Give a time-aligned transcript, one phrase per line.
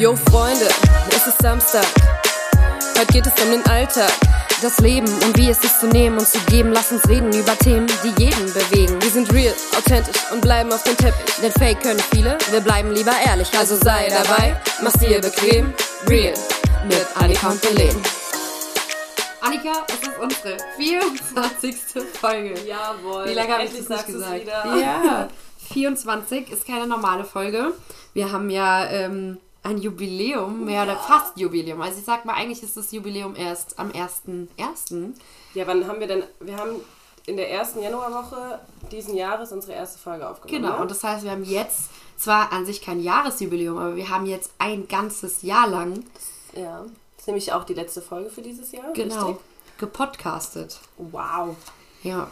[0.00, 0.66] Yo Freunde,
[1.10, 1.84] es ist Samstag.
[2.98, 4.10] Heute geht es um den Alltag,
[4.62, 6.72] das Leben und wie es ist zu nehmen und zu geben.
[6.72, 8.96] Lass uns reden über Themen, die jeden bewegen.
[9.02, 11.34] Wir sind real, authentisch und bleiben auf dem Teppich.
[11.42, 13.52] Denn Fake können viele, wir bleiben lieber ehrlich.
[13.58, 15.74] Also sei dabei, mach's dir bequem.
[16.08, 16.32] Real
[16.88, 18.02] mit Annika und Belen.
[19.42, 21.76] Annika, es ist unsere 24.
[22.18, 22.54] Folge.
[22.66, 23.26] Jawohl.
[23.26, 24.46] Wie lange habe ich das nicht gesagt?
[24.46, 25.28] Ja,
[25.74, 27.74] 24 ist keine normale Folge.
[28.14, 31.80] Wir haben ja ähm, ein Jubiläum, mehr oder fast Jubiläum.
[31.82, 35.12] Also ich sag mal, eigentlich ist das Jubiläum erst am 1.1.
[35.54, 36.22] Ja, wann haben wir denn?
[36.40, 36.76] Wir haben
[37.26, 38.60] in der ersten Januarwoche
[38.90, 40.62] diesen Jahres unsere erste Folge aufgenommen.
[40.62, 40.82] Genau, ne?
[40.82, 44.50] und das heißt, wir haben jetzt zwar an sich kein Jahresjubiläum, aber wir haben jetzt
[44.58, 46.04] ein ganzes Jahr lang
[46.54, 46.84] ja.
[47.16, 48.92] Das ist nämlich auch die letzte Folge für dieses Jahr.
[48.92, 49.44] genau Richtig?
[49.78, 50.80] gepodcastet.
[50.96, 51.56] Wow.
[52.02, 52.28] Ja.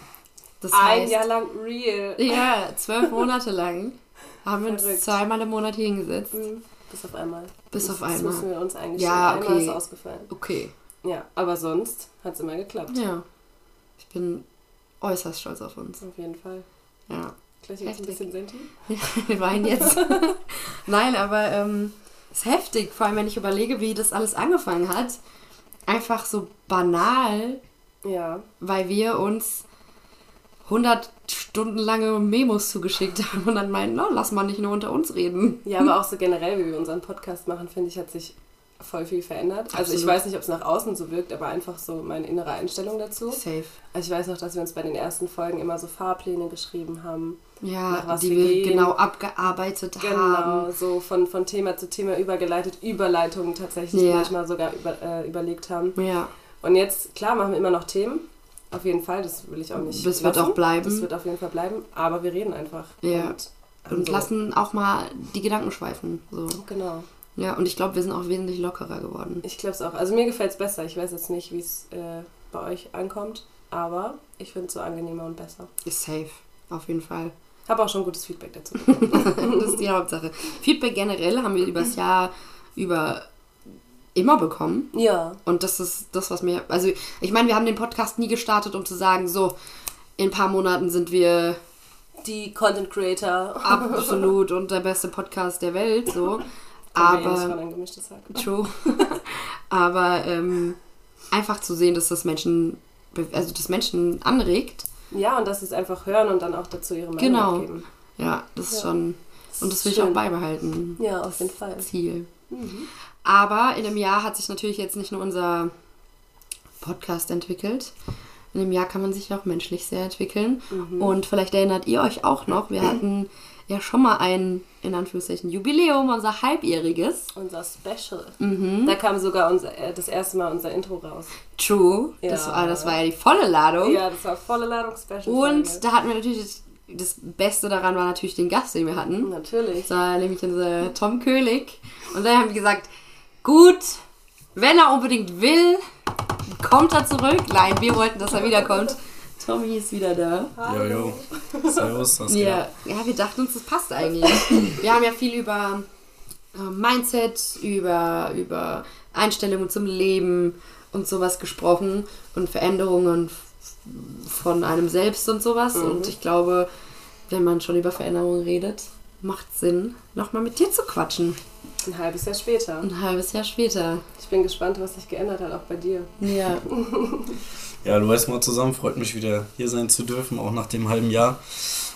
[0.60, 2.14] Das Ein heißt, Jahr lang real.
[2.18, 3.92] ja, zwölf Monate lang
[4.44, 6.34] haben wir uns zweimal im Monat hier hingesetzt.
[6.34, 6.62] Mhm.
[6.90, 7.44] Bis auf einmal.
[7.70, 8.32] Bis das, auf Das einmal.
[8.32, 9.62] müssen wir uns eigentlich Ja, Einmal okay.
[9.64, 10.20] ist ausgefallen.
[10.30, 10.70] Okay.
[11.02, 12.96] Ja, aber sonst hat es immer geklappt.
[12.96, 13.22] Ja.
[13.98, 14.44] Ich bin
[15.00, 16.02] äußerst stolz auf uns.
[16.02, 16.62] Auf jeden Fall.
[17.08, 17.34] Ja.
[17.62, 18.56] Gleich jetzt ein bisschen senti.
[19.26, 19.96] Wir weinen jetzt.
[20.86, 21.92] Nein, aber ähm,
[22.32, 25.08] ist heftig, vor allem wenn ich überlege, wie das alles angefangen hat.
[25.86, 27.60] Einfach so banal,
[28.04, 28.42] Ja.
[28.60, 29.64] weil wir uns
[30.70, 34.92] 100 Stunden lange Memos zugeschickt haben und dann meinten, oh, lass mal nicht nur unter
[34.92, 35.60] uns reden.
[35.64, 38.34] Ja, aber auch so generell, wie wir unseren Podcast machen, finde ich, hat sich
[38.80, 39.74] voll viel verändert.
[39.74, 40.06] Also ich Absolut.
[40.06, 43.30] weiß nicht, ob es nach außen so wirkt, aber einfach so meine innere Einstellung dazu.
[43.32, 43.64] Safe.
[43.92, 47.02] Also ich weiß noch, dass wir uns bei den ersten Folgen immer so Fahrpläne geschrieben
[47.02, 47.38] haben.
[47.60, 50.72] Ja, die wir wir genau abgearbeitet Genau, haben.
[50.72, 54.14] so von, von Thema zu Thema übergeleitet, Überleitungen tatsächlich Ja.
[54.16, 55.92] manchmal sogar über, äh, überlegt haben.
[56.00, 56.28] Ja,
[56.62, 58.20] Und jetzt, klar, machen wir immer noch Themen.
[58.70, 60.04] Auf jeden Fall, das will ich auch nicht.
[60.04, 60.50] Das wird lassen.
[60.50, 60.84] auch bleiben.
[60.84, 62.84] Das wird auf jeden Fall bleiben, aber wir reden einfach.
[63.00, 63.28] Ja.
[63.28, 63.52] Und,
[63.90, 66.22] und also, lassen auch mal die Gedanken schweifen.
[66.30, 66.48] So.
[66.66, 67.02] Genau.
[67.36, 69.40] Ja, und ich glaube, wir sind auch wesentlich lockerer geworden.
[69.44, 69.94] Ich glaube es auch.
[69.94, 70.84] Also mir gefällt es besser.
[70.84, 74.80] Ich weiß jetzt nicht, wie es äh, bei euch ankommt, aber ich finde es so
[74.80, 75.68] angenehmer und besser.
[75.84, 76.30] Ist safe,
[76.68, 77.30] auf jeden Fall.
[77.68, 80.30] Habe auch schon gutes Feedback dazu das ist die Hauptsache.
[80.62, 82.32] Feedback generell haben wir übers Jahr
[82.74, 83.22] über
[84.18, 84.90] immer bekommen.
[84.94, 85.32] ja.
[85.44, 86.62] Und das ist das, was mir.
[86.68, 86.88] Also,
[87.20, 89.54] ich meine, wir haben den Podcast nie gestartet, um zu sagen, so,
[90.16, 91.56] in ein paar Monaten sind wir
[92.26, 93.54] Die Content Creator.
[93.64, 96.38] absolut und der beste Podcast der Welt, so.
[96.40, 96.42] Eh
[96.94, 97.58] Aber.
[98.34, 98.66] True.
[99.70, 100.74] Aber ähm,
[101.30, 102.76] einfach zu sehen, dass das Menschen.
[103.32, 104.84] Also, das Menschen anregt.
[105.10, 107.54] Ja, und dass sie es einfach hören und dann auch dazu ihre Meinung Genau.
[107.56, 107.84] abgeben.
[108.18, 108.90] Ja, das ist Ja.
[108.90, 109.14] schon.
[109.60, 110.08] Und das will ich Schön.
[110.10, 110.96] auch beibehalten.
[111.00, 111.78] Ja, auf jeden Fall.
[111.78, 112.26] Ziel.
[112.50, 112.86] Mhm.
[113.28, 115.68] Aber in einem Jahr hat sich natürlich jetzt nicht nur unser
[116.80, 117.92] Podcast entwickelt.
[118.54, 120.62] In einem Jahr kann man sich auch menschlich sehr entwickeln.
[120.70, 121.02] Mhm.
[121.02, 123.28] Und vielleicht erinnert ihr euch auch noch, wir hatten
[123.66, 127.26] ja schon mal ein, in Anführungszeichen, Jubiläum, unser halbjähriges.
[127.34, 128.24] Unser Special.
[128.38, 128.86] Mhm.
[128.86, 131.26] Da kam sogar unser, äh, das erste Mal unser Intro raus.
[131.58, 132.14] True.
[132.22, 132.52] Das, Ja.
[132.52, 133.92] war, das war ja die volle Ladung.
[133.92, 135.26] Ja, das war volle Ladung Special.
[135.28, 138.96] Und da hatten wir natürlich, das, das Beste daran war natürlich den Gast, den wir
[138.96, 139.28] hatten.
[139.28, 139.86] Natürlich.
[139.86, 141.78] Das war nämlich unser Tom König.
[142.16, 142.88] Und dann haben wir gesagt,
[143.48, 143.78] gut,
[144.54, 145.78] wenn er unbedingt will,
[146.68, 147.42] kommt er zurück.
[147.50, 148.94] Nein, wir wollten, dass er wiederkommt.
[149.44, 150.74] Tommy ist wieder da.
[150.76, 151.14] Jojo.
[151.64, 154.30] Servus, was Ja, ja, wir dachten uns, das passt eigentlich.
[154.82, 155.82] Wir haben ja viel über
[156.54, 160.60] äh, Mindset, über, über Einstellungen zum Leben
[160.92, 162.04] und sowas gesprochen
[162.34, 163.30] und Veränderungen
[164.26, 165.74] von einem selbst und sowas.
[165.76, 166.68] Und ich glaube,
[167.30, 168.82] wenn man schon über Veränderungen redet,
[169.22, 171.34] macht Sinn, nochmal mit dir zu quatschen.
[171.88, 172.80] Ein halbes Jahr später.
[172.82, 173.98] Ein halbes Jahr später.
[174.20, 176.02] Ich bin gespannt, was sich geändert hat, auch bei dir.
[176.20, 176.58] Ja.
[177.84, 178.74] Ja, hallo erstmal zusammen.
[178.74, 181.38] Freut mich wieder hier sein zu dürfen, auch nach dem halben Jahr.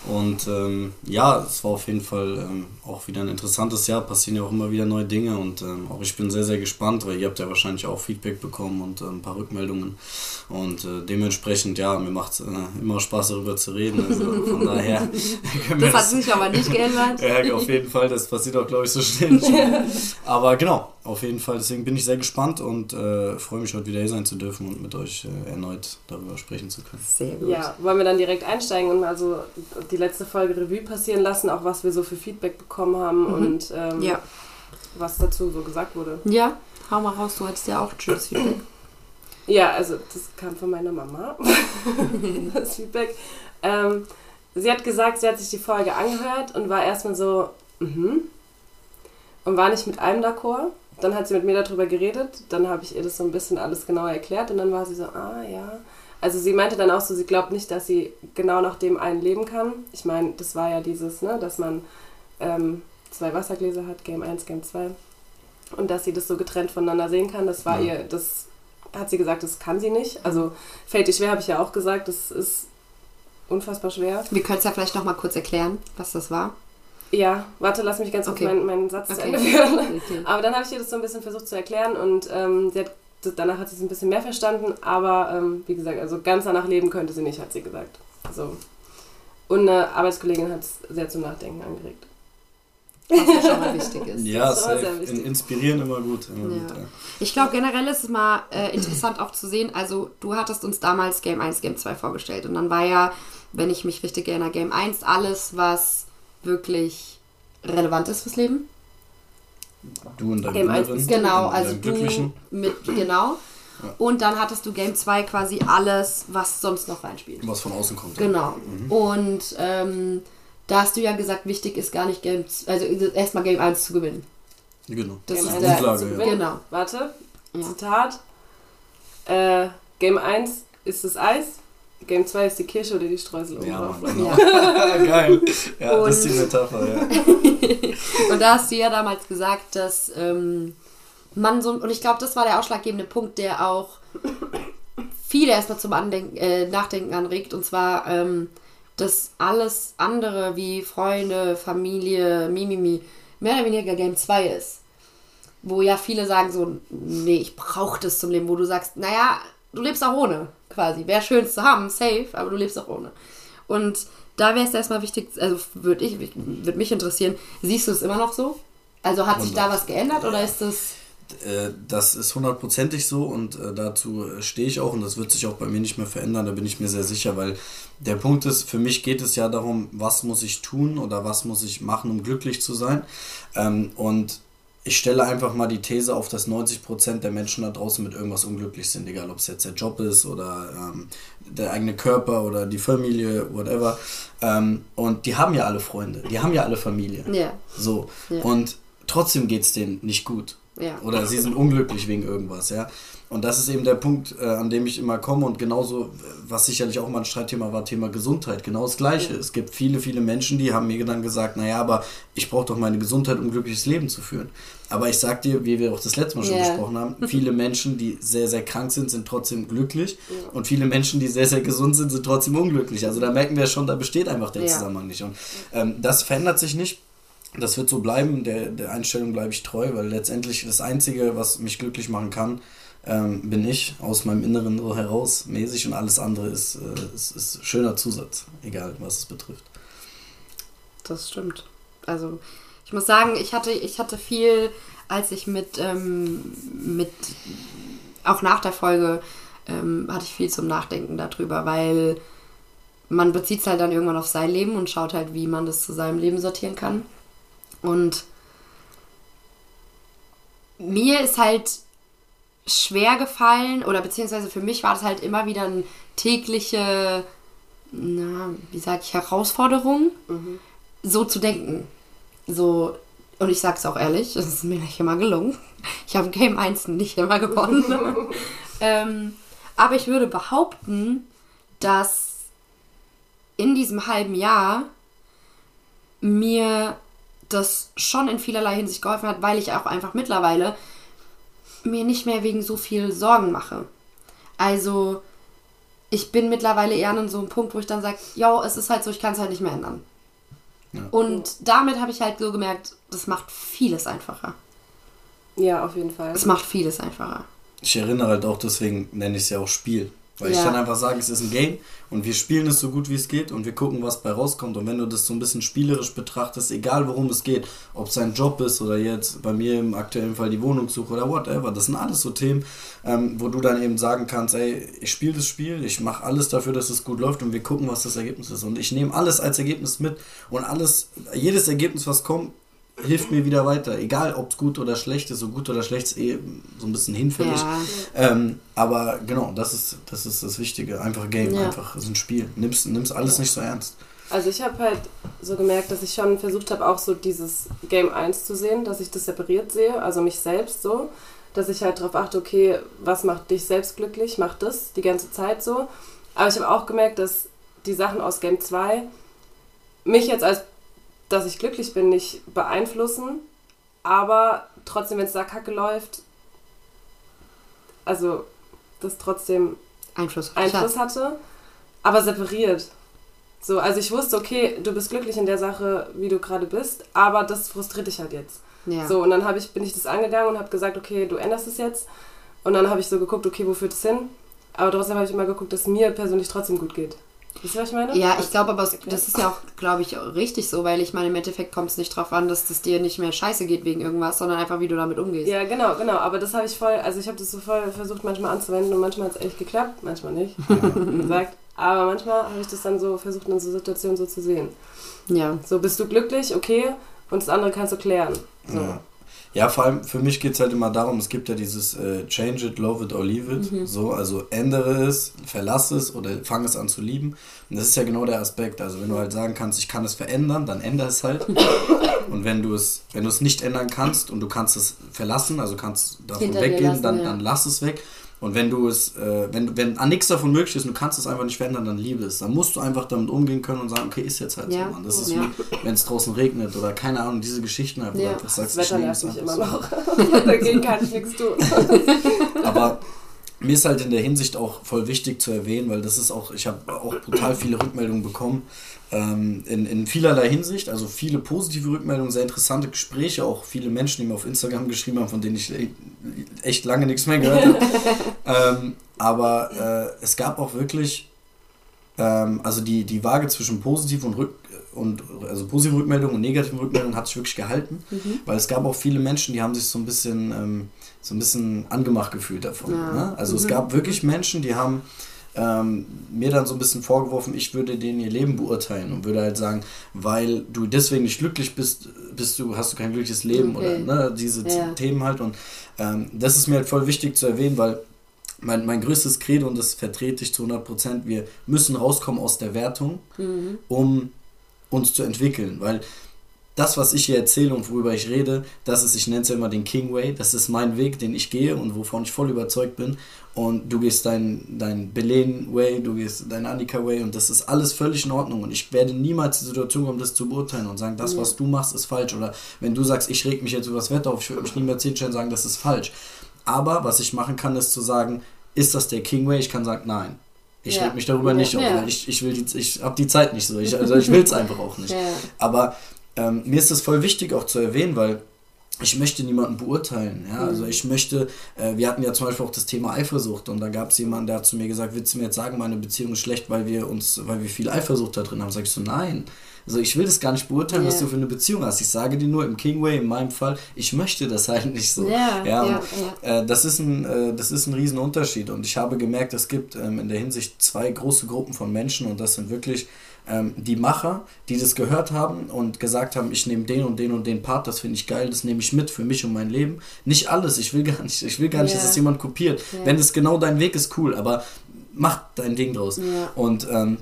[0.05, 4.01] Und ähm, ja, es war auf jeden Fall ähm, auch wieder ein interessantes Jahr.
[4.01, 7.05] Passieren ja auch immer wieder neue Dinge und ähm, auch ich bin sehr, sehr gespannt,
[7.05, 9.95] weil ihr habt ja wahrscheinlich auch Feedback bekommen und äh, ein paar Rückmeldungen.
[10.49, 12.45] Und äh, dementsprechend, ja, mir macht es äh,
[12.81, 14.05] immer Spaß darüber zu reden.
[14.05, 14.99] Also von daher
[15.67, 17.21] können wir Das hat sich aber nicht geändert.
[17.23, 18.09] Ja, auf jeden Fall.
[18.09, 19.85] Das passiert auch, glaube ich, so schnell nicht mehr.
[20.25, 21.57] Aber genau, auf jeden Fall.
[21.57, 24.67] Deswegen bin ich sehr gespannt und äh, freue mich, heute wieder hier sein zu dürfen
[24.67, 27.01] und mit euch äh, erneut darüber sprechen zu können.
[27.05, 27.49] Sehr gut.
[27.49, 29.37] Ja, wollen wir dann direkt einsteigen und mal so
[29.93, 33.71] die letzte Folge Revue passieren lassen, auch was wir so für Feedback bekommen haben und
[33.75, 34.19] ähm, Ja.
[34.97, 36.19] was dazu so gesagt wurde.
[36.25, 36.57] ja,
[36.89, 38.55] hau mal raus, du hattest ja auch tschüss Feedback.
[39.45, 41.37] Ja, also das kam von meiner Mama,
[42.53, 43.13] das Feedback.
[43.61, 44.07] Ähm,
[44.55, 47.49] sie hat gesagt, sie hat sich die Folge angehört und war erstmal so,
[47.79, 48.21] mhm.
[49.43, 50.67] Und war nicht mit allem d'accord.
[51.01, 53.57] Dann hat sie mit mir darüber geredet, dann habe ich ihr das so ein bisschen
[53.57, 55.79] alles genauer erklärt und dann war sie so, ah ja.
[56.23, 59.21] Also sie meinte dann auch so, sie glaubt nicht, dass sie genau nach dem einen
[59.21, 59.73] leben kann.
[59.91, 61.81] Ich meine, das war ja dieses, ne, dass man
[62.39, 62.81] ähm,
[63.11, 64.91] zwei Wassergläser hat, Game 1, Game 2.
[65.75, 67.45] und dass sie das so getrennt voneinander sehen kann.
[67.45, 67.95] Das war Ja.
[67.95, 68.45] ihr, das
[68.97, 70.25] hat sie gesagt, das kann sie nicht.
[70.25, 70.51] Also
[70.87, 72.67] fällt ihr schwer, habe ich ja auch gesagt, das ist
[73.49, 74.23] unfassbar schwer.
[74.31, 76.55] Wir können es ja vielleicht noch mal kurz erklären, was das war.
[77.11, 78.45] Ja, warte, lass mich ganz kurz Okay.
[78.45, 79.23] meinen, meinen Satz zu Okay.
[79.27, 79.79] Ende führen.
[79.97, 80.21] Okay.
[80.23, 82.79] Aber dann habe ich ihr das so ein bisschen versucht zu erklären und ähm, sie
[82.79, 82.91] hat,
[83.31, 86.67] danach hat sie es ein bisschen mehr verstanden, aber ähm, wie gesagt, also ganz danach
[86.67, 87.97] leben könnte sie nicht, hat sie gesagt.
[88.35, 88.55] So.
[89.47, 92.05] Und eine Arbeitskollegin hat es sehr zum Nachdenken angeregt.
[93.09, 94.25] Was ja schon mal wichtig ist.
[94.25, 95.19] Ja, Das ist wichtig.
[95.19, 96.29] In, inspirieren immer gut.
[96.29, 96.61] Immer Ja.
[96.61, 96.83] gut ja.
[97.19, 99.71] Ich glaube, generell ist es mal äh, interessant auch zu sehen.
[99.75, 102.45] Also, du hattest uns damals Game 1, Game 2 vorgestellt.
[102.45, 103.11] Und dann war ja,
[103.51, 106.05] wenn ich mich richtig erinnere, Game 1 alles, was
[106.43, 107.19] wirklich
[107.65, 108.69] relevant ist fürs Leben.
[110.17, 112.33] Du und dein Game eins Inneren, ist Genau, und also du Glücklichen.
[112.51, 113.35] mit, genau.
[113.83, 113.95] Ja.
[113.97, 117.45] Und dann hattest du Game 2 quasi alles, was sonst noch reinspielt.
[117.47, 118.17] Was von außen kommt.
[118.17, 118.55] Genau.
[118.65, 118.91] Mhm.
[118.91, 120.21] Und ähm,
[120.67, 123.93] da hast du ja gesagt, wichtig ist gar nicht Game, also erstmal Game 1 zu
[123.93, 124.23] gewinnen.
[124.87, 125.17] Genau.
[125.25, 126.25] Das Game ist der- Grundlage, ja.
[126.25, 126.59] Genau.
[126.69, 127.13] Warte.
[127.61, 128.19] Zitat.
[129.25, 129.67] Äh,
[129.99, 131.45] Game 1 ist das Eis,
[132.07, 134.25] Game 2 ist die Kirsche oder die Streusel oben Ja, genau.
[134.37, 134.97] Ja.
[134.97, 135.41] Geil.
[135.79, 137.01] Ja, Und- das ist die Metapher, ja.
[138.33, 140.75] Und da hast du ja damals gesagt, dass ähm,
[141.35, 143.97] man so, und ich glaube, das war der ausschlaggebende Punkt, der auch
[145.27, 147.53] viele erstmal zum Andenken, äh, Nachdenken anregt.
[147.53, 148.49] Und zwar, ähm,
[148.97, 153.01] dass alles andere wie Freunde, Familie, Mimimi,
[153.39, 154.79] mehr oder weniger Game 2 ist.
[155.63, 158.47] Wo ja viele sagen so, nee, ich brauche das zum Leben.
[158.47, 159.39] Wo du sagst, naja,
[159.73, 161.07] du lebst auch ohne, quasi.
[161.07, 163.11] Wäre schön zu haben, safe, aber du lebst auch ohne.
[163.67, 166.17] Und da wäre es erstmal wichtig, also würde ich,
[166.75, 168.59] mich interessieren, siehst du es immer noch so?
[169.03, 170.75] Also hat sich da was geändert oder ist das...
[171.45, 175.31] Äh, Das ist hundertprozentig so und äh, dazu äh, stehe ich auch und das wird
[175.31, 177.57] sich auch bei mir nicht mehr verändern, da bin ich mir sehr sicher, weil
[177.99, 181.45] der Punkt ist, für mich geht es ja darum, was muss ich tun oder was
[181.45, 183.03] muss ich machen, um glücklich zu sein.
[183.55, 184.39] Ähm, Und
[184.85, 188.43] ich stelle einfach mal die These auf, dass 90% der Menschen da draußen mit irgendwas
[188.43, 191.07] unglücklich sind, egal ob es jetzt der Job ist oder ähm,
[191.39, 193.97] der eigene Körper oder die Familie, whatever.
[194.41, 197.23] Ähm, und die haben ja alle Freunde, die haben ja alle Familie.
[197.31, 198.09] Ja, So.
[198.29, 198.41] Ja.
[198.41, 198.75] Und
[199.07, 200.57] trotzdem geht es denen nicht gut.
[200.77, 200.99] ja.
[201.01, 202.89] Oder sie sind unglücklich wegen irgendwas, ja.
[203.33, 206.07] Und das ist eben der Punkt, äh, an dem ich immer komme und genauso, äh,
[206.47, 209.33] was sicherlich auch mal ein Streitthema war, Thema Gesundheit, genau das Gleiche.
[209.33, 212.03] Es gibt viele, viele Menschen, die haben mir dann gesagt, naja, aber
[212.35, 214.49] ich brauche doch meine Gesundheit, um ein glückliches Leben zu führen.
[214.89, 216.63] Aber ich sag dir, wie wir auch das letzte Mal schon Ja.
[216.63, 220.19] besprochen haben, viele Menschen, die sehr, sehr krank sind, sind trotzdem glücklich
[220.53, 223.03] und viele Menschen, die sehr, sehr gesund sind, sind trotzdem unglücklich.
[223.07, 224.67] Also da merken wir schon, da besteht einfach der Ja.
[224.67, 225.23] Zusammenhang nicht.
[225.23, 225.35] Und
[225.73, 226.99] ähm, das verändert sich nicht.
[227.59, 231.57] Das wird so bleiben, der, der Einstellung bleibe ich treu, weil letztendlich das Einzige, was
[231.59, 232.61] mich glücklich machen kann,
[233.05, 237.35] ähm, bin ich aus meinem Inneren so heraus mäßig und alles andere ist, äh, ist,
[237.35, 239.63] ist schöner Zusatz, egal was es betrifft.
[241.03, 241.65] Das stimmt.
[242.05, 242.39] Also
[242.85, 244.69] ich muss sagen, ich hatte, ich hatte viel,
[245.07, 247.11] als ich mit, ähm, mit
[248.23, 249.21] auch nach der Folge
[249.67, 252.19] ähm, hatte ich viel zum Nachdenken darüber, weil
[253.09, 255.83] man bezieht es halt dann irgendwann auf sein Leben und schaut halt, wie man das
[255.83, 257.05] zu seinem Leben sortieren kann.
[257.81, 258.23] Und
[260.77, 261.82] mir ist halt
[262.65, 265.83] schwer gefallen, oder beziehungsweise für mich war das halt immer wieder eine
[266.15, 267.23] tägliche,
[267.91, 270.11] na, wie sag ich, Herausforderung,
[271.03, 271.87] so zu denken.
[272.47, 272.95] So,
[273.39, 275.57] und ich sag's auch ehrlich, es ist mir nicht immer gelungen.
[276.07, 277.83] Ich habe Game 1 nicht immer gewonnen.
[278.79, 279.33] ähm,
[279.75, 281.27] aber ich würde behaupten,
[281.79, 282.45] dass
[283.57, 284.83] in diesem halben Jahr
[286.21, 286.95] mir
[287.49, 290.75] das schon in vielerlei Hinsicht geholfen hat, weil ich auch einfach mittlerweile
[291.85, 293.85] mir nicht mehr wegen so viel Sorgen mache.
[294.57, 295.21] Also,
[296.09, 298.89] ich bin mittlerweile eher an so einem Punkt, wo ich dann sage, ja, es ist
[298.89, 300.03] halt so, ich kann es halt nicht mehr ändern.
[300.93, 301.01] Ja.
[301.11, 304.53] Und damit habe ich halt so gemerkt, das macht vieles einfacher.
[305.55, 306.31] Ja, auf jeden Fall.
[306.33, 307.45] Es macht vieles einfacher.
[307.81, 310.11] Ich erinnere halt auch, deswegen nenne ich es ja auch Spiel.
[310.39, 310.63] Weil ich Ja.
[310.63, 311.77] kann einfach sagen, es ist ein Game
[312.09, 314.75] und wir spielen es so gut wie es geht und wir gucken, was bei rauskommt.
[314.77, 318.17] Und wenn du das so ein bisschen spielerisch betrachtest, egal worum es geht, ob es
[318.17, 321.85] ein Job ist oder jetzt bei mir im aktuellen Fall die Wohnungssuche oder whatever, das
[321.85, 322.65] sind alles so Themen,
[323.05, 326.49] ähm, wo du dann eben sagen kannst, ey, ich spiele das Spiel, ich mache alles
[326.49, 328.63] dafür, dass es gut läuft und wir gucken, was das Ergebnis ist.
[328.63, 330.17] Und ich nehme alles als Ergebnis mit
[330.49, 332.51] und alles, jedes Ergebnis, was kommt,
[333.05, 333.97] hilft mir wieder weiter.
[333.97, 335.39] Egal, ob es gut oder schlecht ist.
[335.39, 336.39] So gut oder schlecht ist eh
[336.79, 337.61] so ein bisschen hinfällig.
[337.61, 337.79] Ja.
[338.15, 341.01] Ähm, aber genau, das ist, das ist das Wichtige.
[341.01, 341.65] Einfach Game, Ja.
[341.65, 342.49] einfach ist ein Spiel.
[342.55, 343.95] Nimm's, nimm's alles nicht so ernst.
[344.29, 344.99] Also ich habe halt
[345.41, 348.99] so gemerkt, dass ich schon versucht habe, auch so dieses Game 1 zu sehen, dass
[348.99, 351.09] ich das separiert sehe, also mich selbst so,
[351.53, 355.31] dass ich halt darauf achte, okay, was macht dich selbst glücklich, mach das die ganze
[355.31, 355.87] Zeit so.
[356.33, 357.45] Aber ich habe auch gemerkt, dass
[357.85, 359.03] die Sachen aus Game 2
[360.05, 360.61] mich jetzt als,
[361.29, 363.39] dass ich glücklich bin, nicht beeinflussen,
[364.03, 366.21] aber trotzdem, wenn es da kacke läuft,
[368.05, 368.45] also
[368.99, 369.77] das trotzdem
[370.15, 371.37] Einfluss, Einfluss hatte,
[372.03, 372.89] aber separiert.
[373.61, 377.05] So, also ich wusste, okay, du bist glücklich in der Sache, wie du gerade bist,
[377.13, 378.61] aber das frustriert dich halt jetzt.
[378.85, 379.07] Ja.
[379.07, 381.67] So, und dann hab ich, bin ich das angegangen und habe gesagt, okay, du änderst
[381.67, 382.07] es jetzt.
[382.65, 384.29] Und dann habe ich so geguckt, okay, wo führt es hin?
[384.73, 387.15] Aber trotzdem habe ich immer geguckt, dass es mir persönlich trotzdem gut geht.
[387.61, 388.17] Wisst ihr, was ich meine?
[388.17, 391.27] Ja, ich glaube aber, das ist ja auch, glaube ich, richtig so, weil ich meine,
[391.27, 394.01] im Endeffekt kommt es nicht drauf an, dass das dir nicht mehr scheiße geht wegen
[394.01, 395.47] irgendwas, sondern einfach, wie du damit umgehst.
[395.47, 396.17] Ja, genau, genau.
[396.17, 398.99] Aber das habe ich voll, also ich habe das so voll versucht manchmal anzuwenden und
[398.99, 401.55] manchmal hat es echt geklappt, manchmal nicht, wie gesagt.
[401.75, 404.69] Aber manchmal habe ich das dann so versucht, in so Situationen so zu sehen.
[405.27, 405.57] Ja.
[405.65, 406.93] So, bist du glücklich, okay,
[407.31, 408.33] und das andere kannst du klären.
[408.67, 408.79] So.
[408.79, 408.99] Ja.
[409.53, 412.25] Ja, vor allem für mich geht es halt immer darum, es gibt ja dieses äh,
[412.25, 413.71] Change it, love it or leave it.
[413.71, 413.85] Mhm.
[413.85, 417.35] So, also ändere es, verlasse es oder fange es an zu lieben.
[417.69, 418.81] Und das ist ja genau der Aspekt.
[418.81, 421.45] Also wenn du halt sagen kannst, ich kann es verändern, dann ändere es halt.
[422.31, 425.59] und wenn du es, wenn du es nicht ändern kannst und du kannst es verlassen,
[425.59, 427.25] also kannst davon weggehen, dann, ja.
[427.25, 428.03] dann lass es weg.
[428.43, 431.17] Und wenn du es, äh, wenn, wenn an nichts davon möglich ist und du kannst
[431.17, 432.39] es einfach nicht verändern, dann liebe es.
[432.39, 434.87] Dann musst du einfach damit umgehen können und sagen, okay, ist jetzt halt Ja.
[434.87, 435.03] so, Mann.
[435.05, 435.43] Das ist Ja.
[435.43, 438.19] wie, wenn es draußen regnet oder keine Ahnung, diese Geschichten einfach.
[438.19, 438.31] Ja.
[438.31, 439.89] einfach Das sagst, Wetter ich liebe nervt mich immer noch.
[440.45, 441.53] Dagegen kann ich nichts tun.
[442.65, 442.99] Aber
[443.63, 446.51] mir ist halt in der Hinsicht auch voll wichtig zu erwähnen, weil das ist auch,
[446.51, 448.63] ich habe auch brutal viele Rückmeldungen bekommen.
[449.11, 454.21] Ähm, in, in vielerlei Hinsicht, also viele positive Rückmeldungen, sehr interessante Gespräche, auch viele Menschen,
[454.21, 455.89] die mir auf Instagram geschrieben haben, von denen ich e-
[456.63, 457.79] echt lange nichts mehr gehört habe.
[458.81, 461.29] ähm, aber äh, es gab auch wirklich,
[462.17, 464.55] ähm, also die, die Waage zwischen positiv und Rück
[464.93, 468.03] und also positive Rückmeldungen und negativen Rückmeldungen hat sich wirklich gehalten,
[468.45, 470.89] weil es gab auch viele Menschen, die haben sich so ein bisschen ähm,
[471.23, 472.91] so ein bisschen angemacht gefühlt davon.
[472.91, 473.11] Ja.
[473.13, 473.37] Ne?
[473.37, 475.01] Also es gab wirklich Menschen, die haben
[475.55, 479.41] ähm, mir dann so ein bisschen vorgeworfen, ich würde denen ihr Leben beurteilen und würde
[479.41, 479.81] halt sagen,
[480.13, 484.03] weil du deswegen nicht glücklich bist, bist du, hast du kein glückliches Leben Okay.
[484.03, 484.91] oder ne, diese Ja.
[484.93, 485.39] Themen halt.
[485.41, 485.55] Und
[485.97, 487.99] ähm, das ist mir halt voll wichtig zu erwähnen, weil
[488.59, 492.57] mein, mein größtes Credo, und das vertrete ich zu 100 Prozent, wir müssen rauskommen aus
[492.57, 493.77] der Wertung, Mhm.
[493.87, 494.31] um
[494.89, 496.01] uns zu entwickeln, weil
[496.75, 499.55] das, was ich hier erzähle und worüber ich rede, das ist, ich nenne es ja
[499.55, 502.49] immer den King Way, das ist mein Weg, den ich gehe und wovon ich voll
[502.49, 503.17] überzeugt bin.
[503.55, 507.69] Und du gehst dein, dein Belen Way, du gehst dein Annika Way und das ist
[507.69, 508.63] alles völlig in Ordnung.
[508.63, 511.41] Und ich werde niemals die Situation kommen, das zu beurteilen und sagen, das, Ja.
[511.41, 512.33] was du machst, ist falsch.
[512.33, 514.75] Oder wenn du sagst, ich reg mich jetzt über das Wetter auf, ich würde mich
[514.75, 516.11] nie mehr zehnstellen sagen, das ist falsch.
[516.65, 518.41] Aber was ich machen kann, ist zu sagen,
[518.73, 519.59] ist das der King Way?
[519.59, 520.39] Ich kann sagen, nein.
[520.81, 521.03] Ich Ja.
[521.05, 521.57] reg mich darüber Ja.
[521.57, 523.77] nicht auf, weil ich, ich will die, ich habe die Zeit nicht so.
[523.77, 525.13] Ich, also ich will es einfach auch nicht.
[525.59, 525.95] Aber
[526.35, 528.41] ähm, mir ist es voll wichtig auch zu erwähnen, weil
[529.01, 530.45] ich möchte niemanden beurteilen.
[530.47, 530.61] Ja?
[530.61, 530.69] Mhm.
[530.69, 533.89] Also ich möchte, äh, wir hatten ja zum Beispiel auch das Thema Eifersucht und da
[533.89, 536.33] gab es jemanden, der hat zu mir gesagt, willst du mir jetzt sagen, meine Beziehung
[536.33, 538.71] ist schlecht, weil wir uns, weil wir viel Eifersucht da drin haben?
[538.71, 539.45] Sag ich so, nein.
[539.85, 541.21] Also ich will das gar nicht beurteilen, was Ja.
[541.21, 541.99] du für eine Beziehung hast.
[541.99, 545.27] Ich sage dir nur im Kingway, in meinem Fall, ich möchte das halt nicht so.
[545.27, 545.99] Ja, ja, und,
[546.41, 546.61] ja.
[546.61, 549.95] Äh, das, ist ein, äh, das ist ein Riesenunterschied und ich habe gemerkt, es gibt
[549.95, 553.07] ähm, in der Hinsicht zwei große Gruppen von Menschen und das sind wirklich
[553.47, 557.31] ähm, die Macher, die das gehört haben und gesagt haben, ich nehme den und den
[557.31, 559.69] und den Part, das finde ich geil, das nehme ich mit für mich und mein
[559.69, 559.99] Leben.
[560.25, 562.81] Nicht alles, ich will gar nicht, ich will gar nicht, dass das jemand kopiert.
[562.91, 563.05] Ja.
[563.05, 564.63] Wenn es genau dein Weg ist, cool, aber
[565.13, 566.17] mach dein Ding draus.
[566.17, 566.51] Ja.
[566.55, 567.17] Und ähm,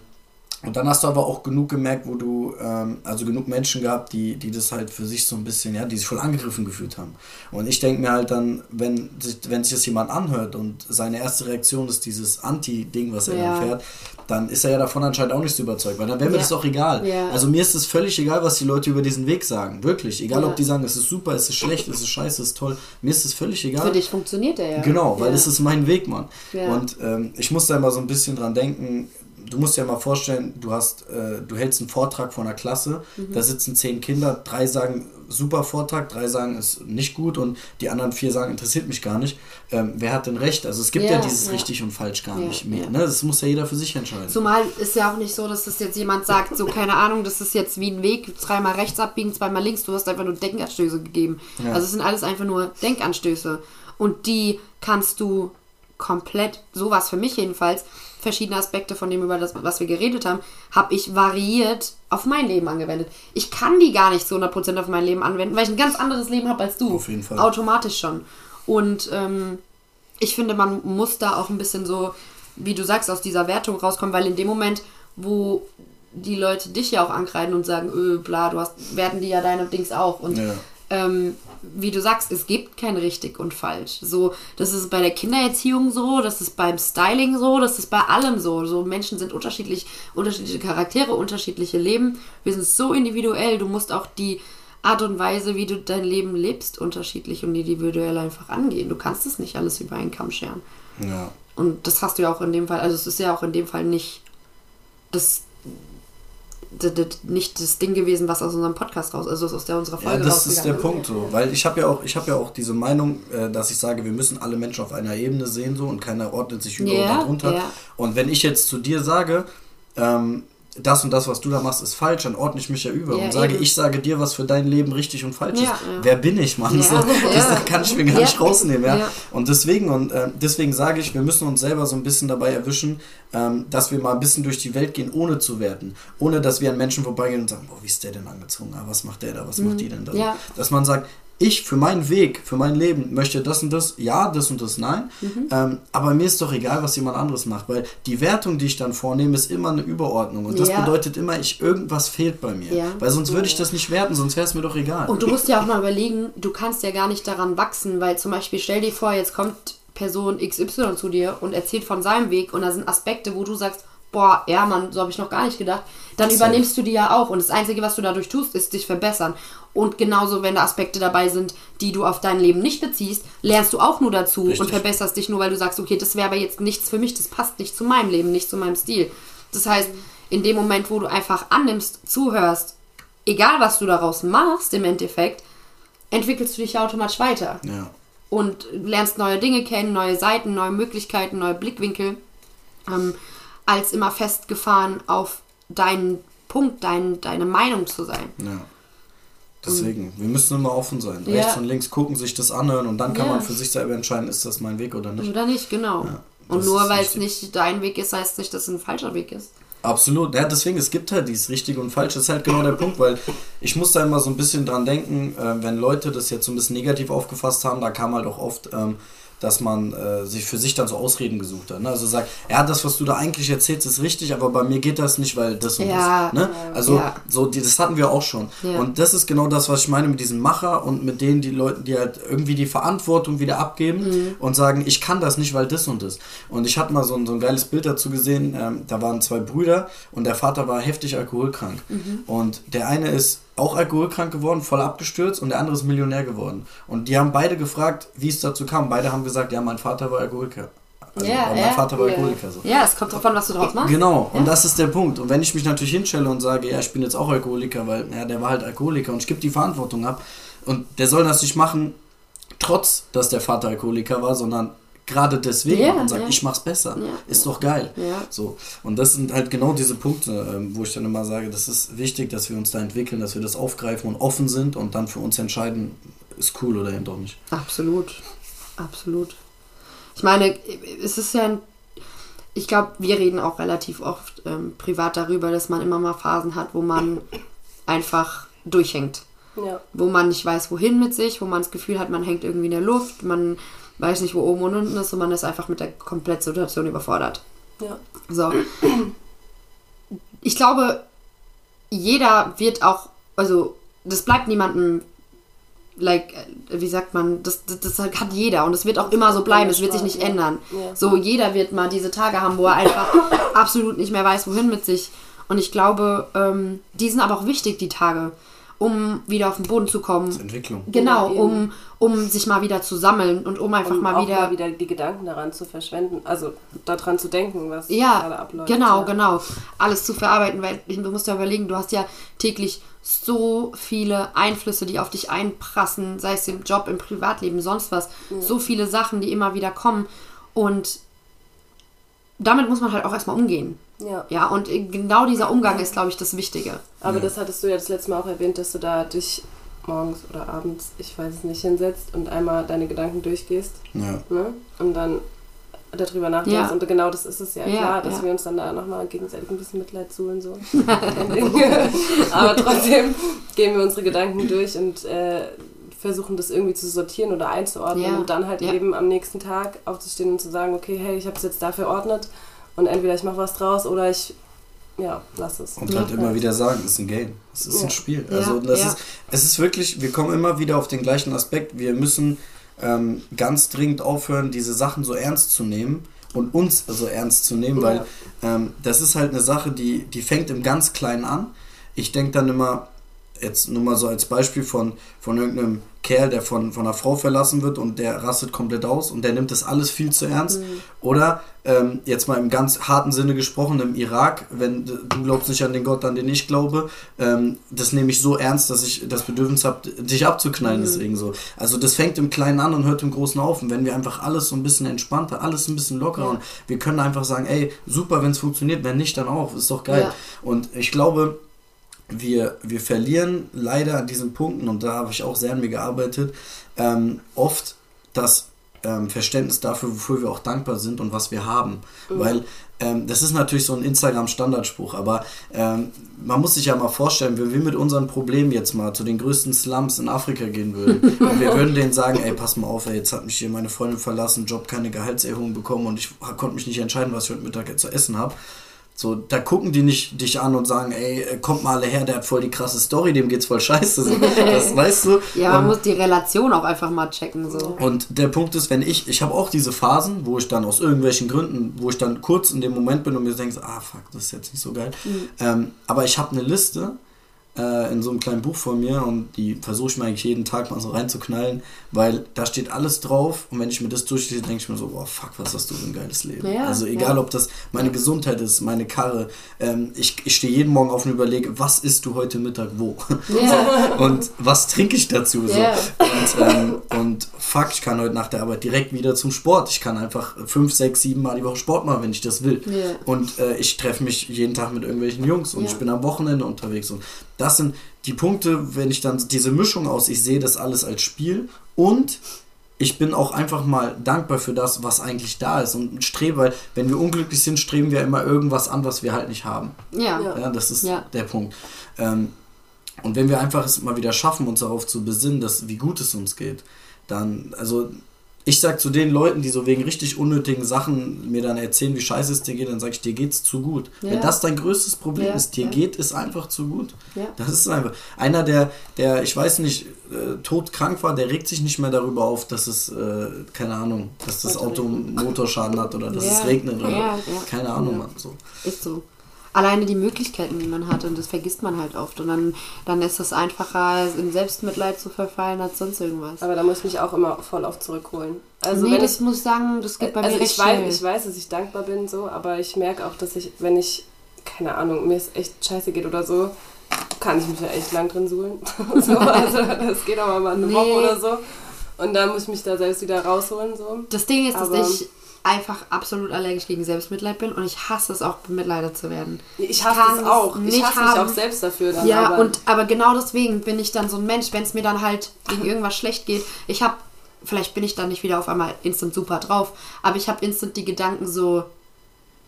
[0.66, 4.14] und dann hast du aber auch genug gemerkt, wo du, ähm, also genug Menschen gehabt,
[4.14, 6.98] die, die das halt für sich so ein bisschen, ja, die sich voll angegriffen gefühlt
[6.98, 7.16] haben.
[7.52, 11.18] Und ich denke mir halt dann, wenn sich, wenn sich das jemand anhört und seine
[11.20, 13.56] erste Reaktion ist dieses Anti-Ding, was er Ja.
[13.60, 13.84] dann fährt,
[14.28, 16.42] dann ist er ja davon anscheinend auch nicht so überzeugt, weil dann wäre mir Ja.
[16.42, 17.06] das doch egal.
[17.08, 17.30] Ja.
[17.32, 19.84] Also mir ist es völlig egal, was die Leute über diesen Weg sagen.
[19.84, 20.22] Wirklich.
[20.24, 22.58] Egal, ob die sagen, es ist super, es ist schlecht, es ist scheiße, es ist
[22.58, 22.78] toll.
[23.02, 23.88] Mir ist es völlig egal.
[23.88, 24.82] Für dich funktioniert der ja.
[24.82, 26.26] Genau, weil es ist mein Weg, Mann.
[26.54, 29.10] Und ähm, ich muss da immer so ein bisschen dran denken.
[29.52, 33.04] Du musst dir mal vorstellen, du hast, äh, du hältst einen Vortrag vor einer Klasse,
[33.18, 33.34] Mhm.
[33.34, 37.90] da sitzen zehn Kinder, drei sagen super Vortrag, drei sagen ist nicht gut und die
[37.90, 39.38] anderen vier sagen interessiert mich gar nicht.
[39.72, 40.66] Ähm, wer hat denn recht?
[40.66, 41.52] Also es gibt ja, Ja, dieses ja.
[41.54, 42.90] richtig und falsch gar Ja, nicht mehr.
[42.90, 43.00] Ne?
[43.00, 44.28] Das muss ja jeder für sich entscheiden.
[44.30, 47.40] Zumal ist ja auch nicht so, dass das jetzt jemand sagt, so keine Ahnung, das
[47.40, 51.02] ist jetzt wie ein Weg, dreimal rechts abbiegen, zweimal links, du hast einfach nur Denkanstöße
[51.02, 51.40] gegeben.
[51.66, 53.60] Also es sind alles einfach nur Denkanstöße.
[53.98, 55.52] Und die kannst du
[55.98, 57.84] komplett, sowas für mich jedenfalls,
[58.22, 60.40] verschiedene Aspekte von dem, über das, was wir geredet haben,
[60.72, 63.08] habe ich variiert auf mein Leben angewendet.
[63.34, 65.96] Ich kann die gar nicht zu 100% auf mein Leben anwenden, weil ich ein ganz
[65.96, 66.96] anderes Leben habe als du.
[66.96, 67.40] Auf jeden Fall.
[67.40, 68.22] Automatisch schon.
[68.68, 69.58] Und ähm,
[70.20, 72.14] ich finde, man muss da auch ein bisschen so,
[72.56, 74.84] wie du sagst, aus dieser Wertung rauskommen, weil in dem Moment,
[75.16, 75.64] wo
[76.14, 79.42] die Leute dich ja auch ankreiden und sagen, öh, bla, du hast, werden die ja
[79.42, 80.20] deine Dings auch.
[80.20, 80.54] Und Ja.
[80.90, 84.00] ähm, wie du sagst, es gibt kein richtig und falsch.
[84.02, 88.02] So, das ist bei der Kindererziehung so, das ist beim Styling so, das ist bei
[88.02, 88.66] allem so.
[88.66, 92.20] So Menschen sind unterschiedlich, unterschiedliche Charaktere, unterschiedliche Leben.
[92.44, 93.58] Wir sind so individuell.
[93.58, 94.42] Du musst auch die
[94.82, 98.90] Art und Weise, wie du dein Leben lebst, unterschiedlich und individuell einfach angehen.
[98.90, 100.62] Du kannst es nicht alles über einen Kamm scheren.
[101.00, 101.32] Ja.
[101.56, 103.52] Und das hast du ja auch in dem Fall, also es ist ja auch in
[103.52, 104.22] dem Fall nicht
[105.12, 105.44] das,
[107.24, 110.24] nicht das Ding gewesen, was aus unserem Podcast raus, also aus der unserer Ja, Folge
[110.26, 112.74] das ist der Punkt so, weil ich habe ja auch, ich habe ja auch diese
[112.74, 116.00] Meinung, äh, dass ich sage, wir müssen alle Menschen auf einer Ebene sehen so und
[116.00, 117.54] keiner ordnet sich über Ja, oder drunter.
[117.56, 117.64] ja.
[117.98, 119.46] Und wenn ich jetzt zu dir sage,
[119.98, 120.44] ähm,
[120.78, 123.18] das und das, was du da machst, ist falsch, dann ordne ich mich ja über
[123.18, 123.64] Ja, und sage, eben.
[123.64, 125.82] ich sage dir, was für dein Leben richtig und falsch Ja, ist.
[125.82, 126.00] ja.
[126.02, 126.82] Wer bin ich, Mann?
[126.82, 129.10] So, das kann ich mir gar nicht rausnehmen, ja.
[129.32, 132.54] Und deswegen und äh, deswegen sage ich, wir müssen uns selber so ein bisschen dabei
[132.54, 133.02] erwischen,
[133.34, 136.62] ähm, dass wir mal ein bisschen durch die Welt gehen, ohne zu werten, ohne dass
[136.62, 138.74] wir an Menschen vorbeigehen und sagen, boah, wie ist der denn angezogen?
[138.74, 139.46] Ah, was macht der da?
[139.48, 140.14] Was macht die denn da?
[140.14, 140.38] Mhm.
[140.56, 141.10] Dass man sagt,
[141.42, 144.78] ich für meinen Weg, für mein Leben möchte das und das, ja, das und das,
[144.78, 145.10] nein.
[145.22, 145.48] Mhm.
[145.52, 148.78] Ähm, aber mir ist doch egal, was jemand anderes macht, weil die Wertung, die ich
[148.78, 150.46] dann vornehme, ist immer eine Überordnung.
[150.46, 150.82] Und das Ja.
[150.82, 152.74] bedeutet immer, ich irgendwas fehlt bei mir.
[152.74, 152.86] Ja.
[153.00, 155.10] Weil sonst würde ich das nicht werten, sonst wäre es mir doch egal.
[155.10, 158.18] Und du musst ja auch mal überlegen, du kannst ja gar nicht daran wachsen, weil
[158.18, 162.30] zum Beispiel stell dir vor, jetzt kommt Person XY zu dir und erzählt von seinem
[162.30, 165.30] Weg und da sind Aspekte, wo du sagst, boah, ja Mann, so habe ich noch
[165.30, 165.84] gar nicht gedacht,
[166.18, 166.44] dann Safe.
[166.44, 169.34] übernimmst du die ja auch und das Einzige, was du dadurch tust, ist dich verbessern.
[169.74, 173.72] Und genauso, wenn da Aspekte dabei sind, die du auf dein Leben nicht beziehst, lernst
[173.72, 174.60] du auch nur dazu Richtig.
[174.60, 177.14] und verbesserst dich nur, weil du sagst, okay, das wäre aber jetzt nichts für mich,
[177.14, 179.10] das passt nicht zu meinem Leben, nicht zu meinem Stil.
[179.54, 179.90] Das heißt,
[180.30, 182.76] in dem Moment, wo du einfach annimmst, zuhörst,
[183.26, 185.44] egal was du daraus machst im Endeffekt,
[186.10, 187.90] entwickelst du dich ja automatisch weiter ja.
[188.30, 192.18] und lernst neue Dinge kennen, neue Seiten, neue Möglichkeiten, neue Blickwinkel,
[192.88, 193.16] ähm,
[193.72, 198.30] als immer festgefahren auf deinen Punkt, dein, deine Meinung zu sein.
[198.38, 198.62] Ja.
[199.66, 201.24] Deswegen, wir müssen immer offen sein.
[201.28, 201.36] Ja.
[201.44, 203.34] Rechts und links gucken, sich das anhören und dann kann Ja.
[203.34, 205.30] man für sich selber entscheiden, ist das mein Weg oder nicht.
[205.30, 206.04] Oder nicht, genau.
[206.06, 209.14] Ja, und nur weil es nicht dein Weg ist, heißt nicht, dass es ein falscher
[209.14, 209.52] Weg ist.
[209.84, 210.34] Absolut.
[210.36, 212.16] Ja, deswegen, es gibt halt dieses Richtige und Falsche.
[212.16, 213.18] Das ist halt genau der Punkt, weil
[213.62, 216.52] ich muss da immer so ein bisschen dran denken, äh, wenn Leute das jetzt so
[216.52, 218.98] ein bisschen negativ aufgefasst haben, da kam halt auch oft, ähm,
[219.42, 221.82] dass man äh, sich für sich dann so Ausreden gesucht hat.
[221.82, 221.90] Ne?
[221.90, 225.00] Also sagt, ja, das, was du da eigentlich erzählst, ist richtig, aber bei mir geht
[225.00, 226.34] das nicht, weil das und Ja, das.
[226.34, 226.50] Ne?
[226.74, 227.16] Also, ja.
[227.28, 228.48] so, die, das hatten wir auch schon.
[228.64, 228.80] Ja.
[228.80, 231.52] Und das ist genau das, was ich meine mit diesem Macher und mit denen, die
[231.52, 234.36] Leute, die halt irgendwie die Verantwortung wieder abgeben Mhm.
[234.40, 236.20] und sagen, ich kann das nicht, weil das und das.
[236.50, 239.22] Und ich hatte mal so ein, so ein geiles Bild dazu gesehen, ähm, da waren
[239.22, 241.82] zwei Brüder und der Vater war heftig alkoholkrank.
[241.90, 242.20] Mhm.
[242.28, 246.66] Und der eine ist auch alkoholkrank geworden, voll abgestürzt und der andere ist Millionär geworden.
[246.88, 248.90] Und die haben beide gefragt, wie es dazu kam.
[248.90, 250.70] Beide haben gesagt, ja, mein Vater war Alkoholiker.
[251.14, 252.14] Also, Ja, mein ja, Vater war ja.
[252.14, 252.50] Alkoholiker.
[252.52, 252.62] So.
[252.64, 253.90] Ja, es kommt drauf an, was du draus machst.
[253.90, 254.40] Genau, Ja.
[254.40, 255.20] und das ist der Punkt.
[255.20, 258.08] Und wenn ich mich natürlich hinstelle und sage, ja, ich bin jetzt auch Alkoholiker, weil
[258.14, 260.22] ja, der war halt Alkoholiker und ich gebe die Verantwortung ab
[260.66, 261.94] und der soll das nicht machen,
[262.60, 264.72] trotz dass der Vater Alkoholiker war, sondern
[265.12, 266.28] gerade deswegen Ja, und sagt, ja.
[266.30, 266.98] ich mach's besser.
[266.98, 267.12] Ja.
[267.28, 267.94] Ist doch geil.
[268.30, 268.58] So.
[268.84, 271.98] Und das sind halt genau diese Punkte, ähm, wo ich dann immer sage, das ist
[271.98, 275.08] wichtig, dass wir uns da entwickeln, dass wir das aufgreifen und offen sind und dann
[275.08, 275.96] für uns entscheiden,
[276.38, 277.38] ist cool oder eben doch nicht.
[277.52, 278.16] Absolut.
[278.78, 279.36] Absolut.
[280.16, 280.58] Ich meine,
[281.04, 281.60] es ist ja ein.
[282.54, 286.56] Ich glaube, wir reden auch relativ oft ähm, privat darüber, dass man immer mal Phasen
[286.56, 287.22] hat, wo man
[287.86, 289.24] einfach durchhängt.
[289.56, 289.82] Ja.
[289.94, 292.66] Wo man nicht weiß, wohin mit sich, wo man das Gefühl hat, man hängt irgendwie
[292.66, 293.58] in der Luft, man
[293.98, 297.42] weiß nicht, wo oben und unten ist und man ist einfach mit der Komplettsituation überfordert.
[297.82, 298.00] Ja.
[298.30, 298.52] So.
[300.42, 301.04] Ich glaube,
[301.90, 305.02] jeder wird auch, also das bleibt niemandem,
[305.98, 306.34] like,
[306.70, 309.70] wie sagt man, das, das, das hat jeder und es wird auch immer so bleiben,
[309.70, 310.30] es wird sich nicht Ja.
[310.30, 310.58] ändern.
[310.72, 310.96] Ja.
[310.96, 313.14] So, jeder wird mal diese Tage haben, wo er einfach
[313.54, 315.10] absolut nicht mehr weiß, wohin mit sich.
[315.48, 318.32] Und ich glaube, ähm, die sind aber auch wichtig, die Tage,
[318.82, 320.32] um wieder auf den Boden zu kommen.
[320.40, 320.82] Entwicklung.
[320.88, 324.42] Genau, um, um sich mal wieder zu sammeln und um einfach um mal auch wieder
[324.42, 328.68] mal wieder die Gedanken daran zu verschwenden, also daran zu denken, was Ja, gerade abläuft.
[328.72, 329.04] genau, ja.
[329.06, 329.40] genau.
[329.78, 332.06] Alles zu verarbeiten, weil du musst ja überlegen, du hast ja
[332.40, 337.92] täglich so viele Einflüsse, die auf dich einprassen, sei es im Job, im Privatleben, sonst
[337.92, 338.10] was.
[338.40, 340.08] So viele Sachen, die immer wieder kommen.
[340.56, 341.02] Und
[342.40, 343.78] damit muss man halt auch erstmal umgehen.
[344.08, 344.26] Ja.
[344.30, 346.80] Ja, und genau dieser Umgang ist, glaube ich, das Wichtige.
[347.02, 347.24] Aber Ja.
[347.24, 349.44] das hattest du ja das letzte Mal auch erwähnt, dass du da dich
[349.88, 354.22] morgens oder abends, ich weiß es nicht, hinsetzt und einmal deine Gedanken durchgehst Ja.
[354.30, 354.54] ne?
[354.80, 355.20] und dann
[355.92, 356.60] darüber nachdenkst.
[356.60, 356.70] Ja.
[356.72, 358.24] Und genau das ist es ja, Ja, klar, dass ja.
[358.24, 360.40] wir uns dann da nochmal gegenseitig ein bisschen Mitleid suhlen.
[360.42, 360.58] So.
[362.32, 363.16] Aber trotzdem
[363.56, 365.42] gehen wir unsere Gedanken durch und äh,
[366.00, 368.74] versuchen das irgendwie zu sortieren oder einzuordnen Ja, und dann halt ja.
[368.74, 371.72] eben am nächsten Tag aufzustehen und zu sagen, okay, hey, ich habe es jetzt da
[371.72, 372.28] verordnet
[372.76, 374.34] und entweder ich mache was draus oder ich
[374.98, 375.78] ja, lass es.
[375.78, 377.86] Und halt immer wieder sagen, es ist ein Game, es ist Ja.
[377.86, 378.26] ein Spiel.
[378.30, 378.88] Ja, Also das ja.
[378.90, 378.98] ist,
[379.32, 381.78] es ist wirklich, wir kommen immer wieder auf den gleichen Aspekt.
[381.80, 382.38] Wir müssen
[382.82, 386.04] ähm, ganz dringend aufhören, diese Sachen so ernst zu nehmen
[386.34, 388.06] und uns so ernst zu nehmen, weil
[388.44, 391.48] ähm, das ist halt eine Sache, die, die fängt im ganz Kleinen an.
[391.96, 392.88] Ich denke dann immer,
[393.42, 397.16] jetzt nur mal so als Beispiel von, von irgendeinem Kerl, der von, von einer Frau
[397.16, 400.60] verlassen wird und der rastet komplett aus und der nimmt das alles viel zu ernst.
[400.60, 400.82] Mhm.
[401.00, 405.64] Oder ähm, jetzt mal im ganz harten Sinne gesprochen, im Irak, wenn du glaubst nicht
[405.64, 409.08] an den Gott, an den ich glaube, ähm, das nehme ich so ernst, dass ich
[409.08, 410.86] das Bedürfnis habe, dich abzuknallen, mhm.
[410.86, 411.34] deswegen so.
[411.56, 413.62] Also das fängt im Kleinen an und hört im Großen auf.
[413.62, 416.32] Und wenn wir einfach alles so ein bisschen entspannter, alles ein bisschen lockerer ja.
[416.32, 419.70] und wir können einfach sagen, ey, super, wenn es funktioniert, wenn nicht, dann auch, ist
[419.70, 420.08] doch geil.
[420.08, 420.14] Ja.
[420.42, 421.38] Und ich glaube,
[422.12, 425.70] wir, wir verlieren leider an diesen Punkten, und da habe ich auch sehr an mir
[425.70, 426.34] gearbeitet,
[426.78, 427.76] ähm, oft
[428.14, 428.48] das
[428.84, 431.82] ähm, Verständnis dafür, wofür wir auch dankbar sind und was wir haben.
[432.10, 432.20] Mhm.
[432.20, 432.44] Weil
[432.80, 435.92] ähm, das ist natürlich so ein Instagram-Standardspruch, aber ähm,
[436.24, 439.20] man muss sich ja mal vorstellen, wenn wir mit unseren Problemen jetzt mal zu den
[439.20, 442.88] größten Slums in Afrika gehen würden und wir würden denen sagen, ey, pass mal auf,
[442.88, 446.56] ey, jetzt hat mich hier meine Freundin verlassen, Job keine Gehaltserhöhung bekommen und ich konnte
[446.56, 448.34] mich nicht entscheiden, was ich heute Mittag zu essen habe
[449.02, 452.18] so, da gucken die nicht dich an und sagen, ey, kommt mal alle her, der
[452.18, 454.04] hat voll die krasse Story, dem geht's voll scheiße.
[454.04, 455.20] So, das weißt du.
[455.34, 457.50] Ja, man und, muss die Relation auch einfach mal checken.
[457.50, 457.78] So.
[457.80, 460.82] Und der Punkt ist, wenn ich, ich habe auch diese Phasen, wo ich dann aus
[460.82, 464.04] irgendwelchen Gründen, wo ich dann kurz in dem Moment bin und mir denke, ah fuck,
[464.14, 464.92] das ist jetzt nicht so geil.
[465.04, 465.30] Mhm.
[465.40, 466.92] Ähm, aber ich habe eine Liste,
[467.58, 470.46] äh, in so einem kleinen Buch von mir und die versuche ich mir eigentlich jeden
[470.46, 471.62] Tag mal so reinzuknallen,
[471.92, 474.88] weil da steht alles drauf und wenn ich mir das durchlese, denke ich mir so,
[474.88, 476.48] boah, fuck, was hast du für ein geiles Leben.
[476.48, 477.22] Ja, also egal, ja.
[477.22, 479.28] ob das meine Gesundheit ist, meine Karre,
[479.60, 482.96] ähm, ich, ich stehe jeden Morgen auf und überlege, was isst du heute Mittag wo?
[483.28, 483.96] Ja.
[483.98, 485.48] und was trinke ich dazu?
[485.48, 485.60] So.
[485.60, 489.70] Und, ähm, und fuck, ich kann heute nach der Arbeit direkt wieder zum Sport.
[489.70, 492.62] Ich kann einfach fünf, sechs, sieben Mal die Woche Sport machen, wenn ich das will.
[493.06, 496.46] Und äh, ich treffe mich jeden Tag mit irgendwelchen Jungs und ich bin am Wochenende
[496.46, 497.02] unterwegs und
[497.42, 497.76] das sind
[498.06, 502.20] die Punkte, wenn ich dann diese Mischung aus, ich sehe das alles als Spiel und
[502.78, 506.54] ich bin auch einfach mal dankbar für das, was eigentlich da ist und strebe, weil
[506.74, 509.72] wenn wir unglücklich sind, streben wir immer irgendwas an, was wir halt nicht haben.
[509.92, 510.20] Ja.
[510.20, 511.06] ja das ist ja.
[511.14, 511.56] der Punkt.
[512.00, 512.34] Ähm,
[513.04, 516.02] und wenn wir einfach es mal wieder schaffen, uns darauf zu besinnen, dass wie gut
[516.02, 516.64] es uns geht,
[517.08, 517.92] dann, also
[518.44, 522.02] ich sag zu den Leuten, die so wegen richtig unnötigen Sachen mir dann erzählen, wie
[522.02, 523.92] scheiße es dir geht, dann sag ich, dir geht's zu gut.
[524.02, 524.12] Ja.
[524.12, 525.72] Wenn das dein größtes Problem ja, ist, dir ja.
[525.72, 526.96] geht es einfach zu gut.
[527.38, 527.94] Das ist einfach.
[528.18, 532.26] Einer, der, der, ich weiß nicht, äh, todkrank war, der regt sich nicht mehr darüber
[532.26, 536.82] auf, dass es, äh, keine Ahnung, dass das Auto Motorschaden hat oder dass es regnet
[536.82, 538.10] oder keine Ahnung, Mann.
[538.16, 538.36] So.
[538.64, 539.04] Ist so
[539.54, 543.02] alleine die Möglichkeiten, die man hat und das vergisst man halt oft und dann, dann
[543.02, 546.42] ist es einfacher, in Selbstmitleid zu verfallen als sonst irgendwas.
[546.42, 548.38] Aber da muss ich mich auch immer voll auf zurückholen.
[548.62, 551.04] Also nee, das ich, muss ich sagen, das geht bei also mir ich weiß, ich
[551.04, 554.06] weiß, dass ich dankbar bin so, aber ich merke auch, dass ich, wenn ich,
[554.46, 556.52] keine Ahnung, mir es echt scheiße geht oder so,
[557.20, 558.60] kann ich mich ja echt lang drin suhlen.
[558.96, 560.74] so, also das geht auch mal eine nee.
[560.74, 561.38] Woche oder so.
[561.98, 563.76] Und dann muss ich mich da selbst wieder rausholen.
[563.78, 564.00] So.
[564.10, 565.10] Das Ding ist, aber dass ich
[565.44, 569.40] einfach absolut allergisch gegen Selbstmitleid bin und ich hasse es auch, bemitleidet zu werden.
[569.58, 570.56] Ich hasse es auch.
[570.64, 571.10] Ich hasse haben.
[571.10, 571.94] mich auch selbst dafür.
[571.94, 572.40] Dann ja, aber.
[572.40, 575.32] und aber genau deswegen bin ich dann so ein Mensch, wenn es mir dann halt
[575.48, 576.44] gegen irgendwas schlecht geht.
[576.68, 576.96] Ich habe,
[577.44, 579.74] vielleicht bin ich dann nicht wieder auf einmal instant super drauf,
[580.04, 581.64] aber ich habe instant die Gedanken so,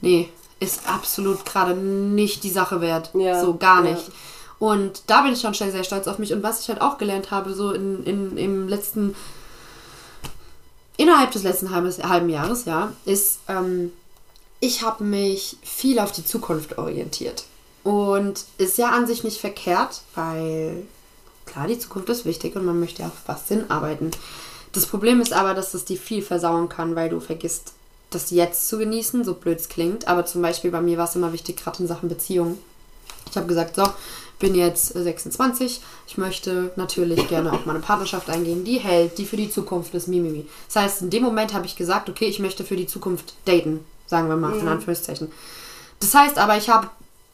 [0.02, 0.30] nee,
[0.60, 3.10] ist absolut gerade nicht die Sache wert.
[3.16, 4.08] Ja, so gar nicht.
[4.08, 4.14] Ja.
[4.60, 6.32] Und da bin ich schon sehr stolz auf mich.
[6.32, 9.14] Und was ich halt auch gelernt habe, so in, in, im letzten
[10.98, 13.92] innerhalb des letzten halben Jahres, ja, ist, ähm,
[14.60, 17.46] ich habe mich viel auf die Zukunft orientiert.
[17.84, 20.86] Und ist ja an sich nicht verkehrt, weil
[21.46, 24.12] klar, die Zukunft ist wichtig und man möchte ja auf was Sinn arbeiten.
[24.72, 27.74] Das Problem ist aber, dass es die viel versauen kann, weil du vergisst,
[28.10, 30.08] das jetzt zu genießen, so blöd es klingt.
[30.08, 32.58] Aber zum Beispiel bei mir war es immer wichtig, gerade in Sachen Beziehung.
[33.30, 33.84] Ich habe gesagt, so,
[34.44, 35.80] bin jetzt 26.
[36.06, 40.10] Ich möchte natürlich gerne auch meine Partnerschaft eingehen, die hält, die für die Zukunft ist,
[40.10, 40.46] mimimi.
[40.68, 43.80] Das heißt, in dem Moment habe ich gesagt, okay, ich möchte für die Zukunft daten,
[44.06, 44.60] sagen wir mal, mhm.
[44.60, 45.32] in Anführungszeichen.
[46.02, 46.90] Das heißt aber, ich habe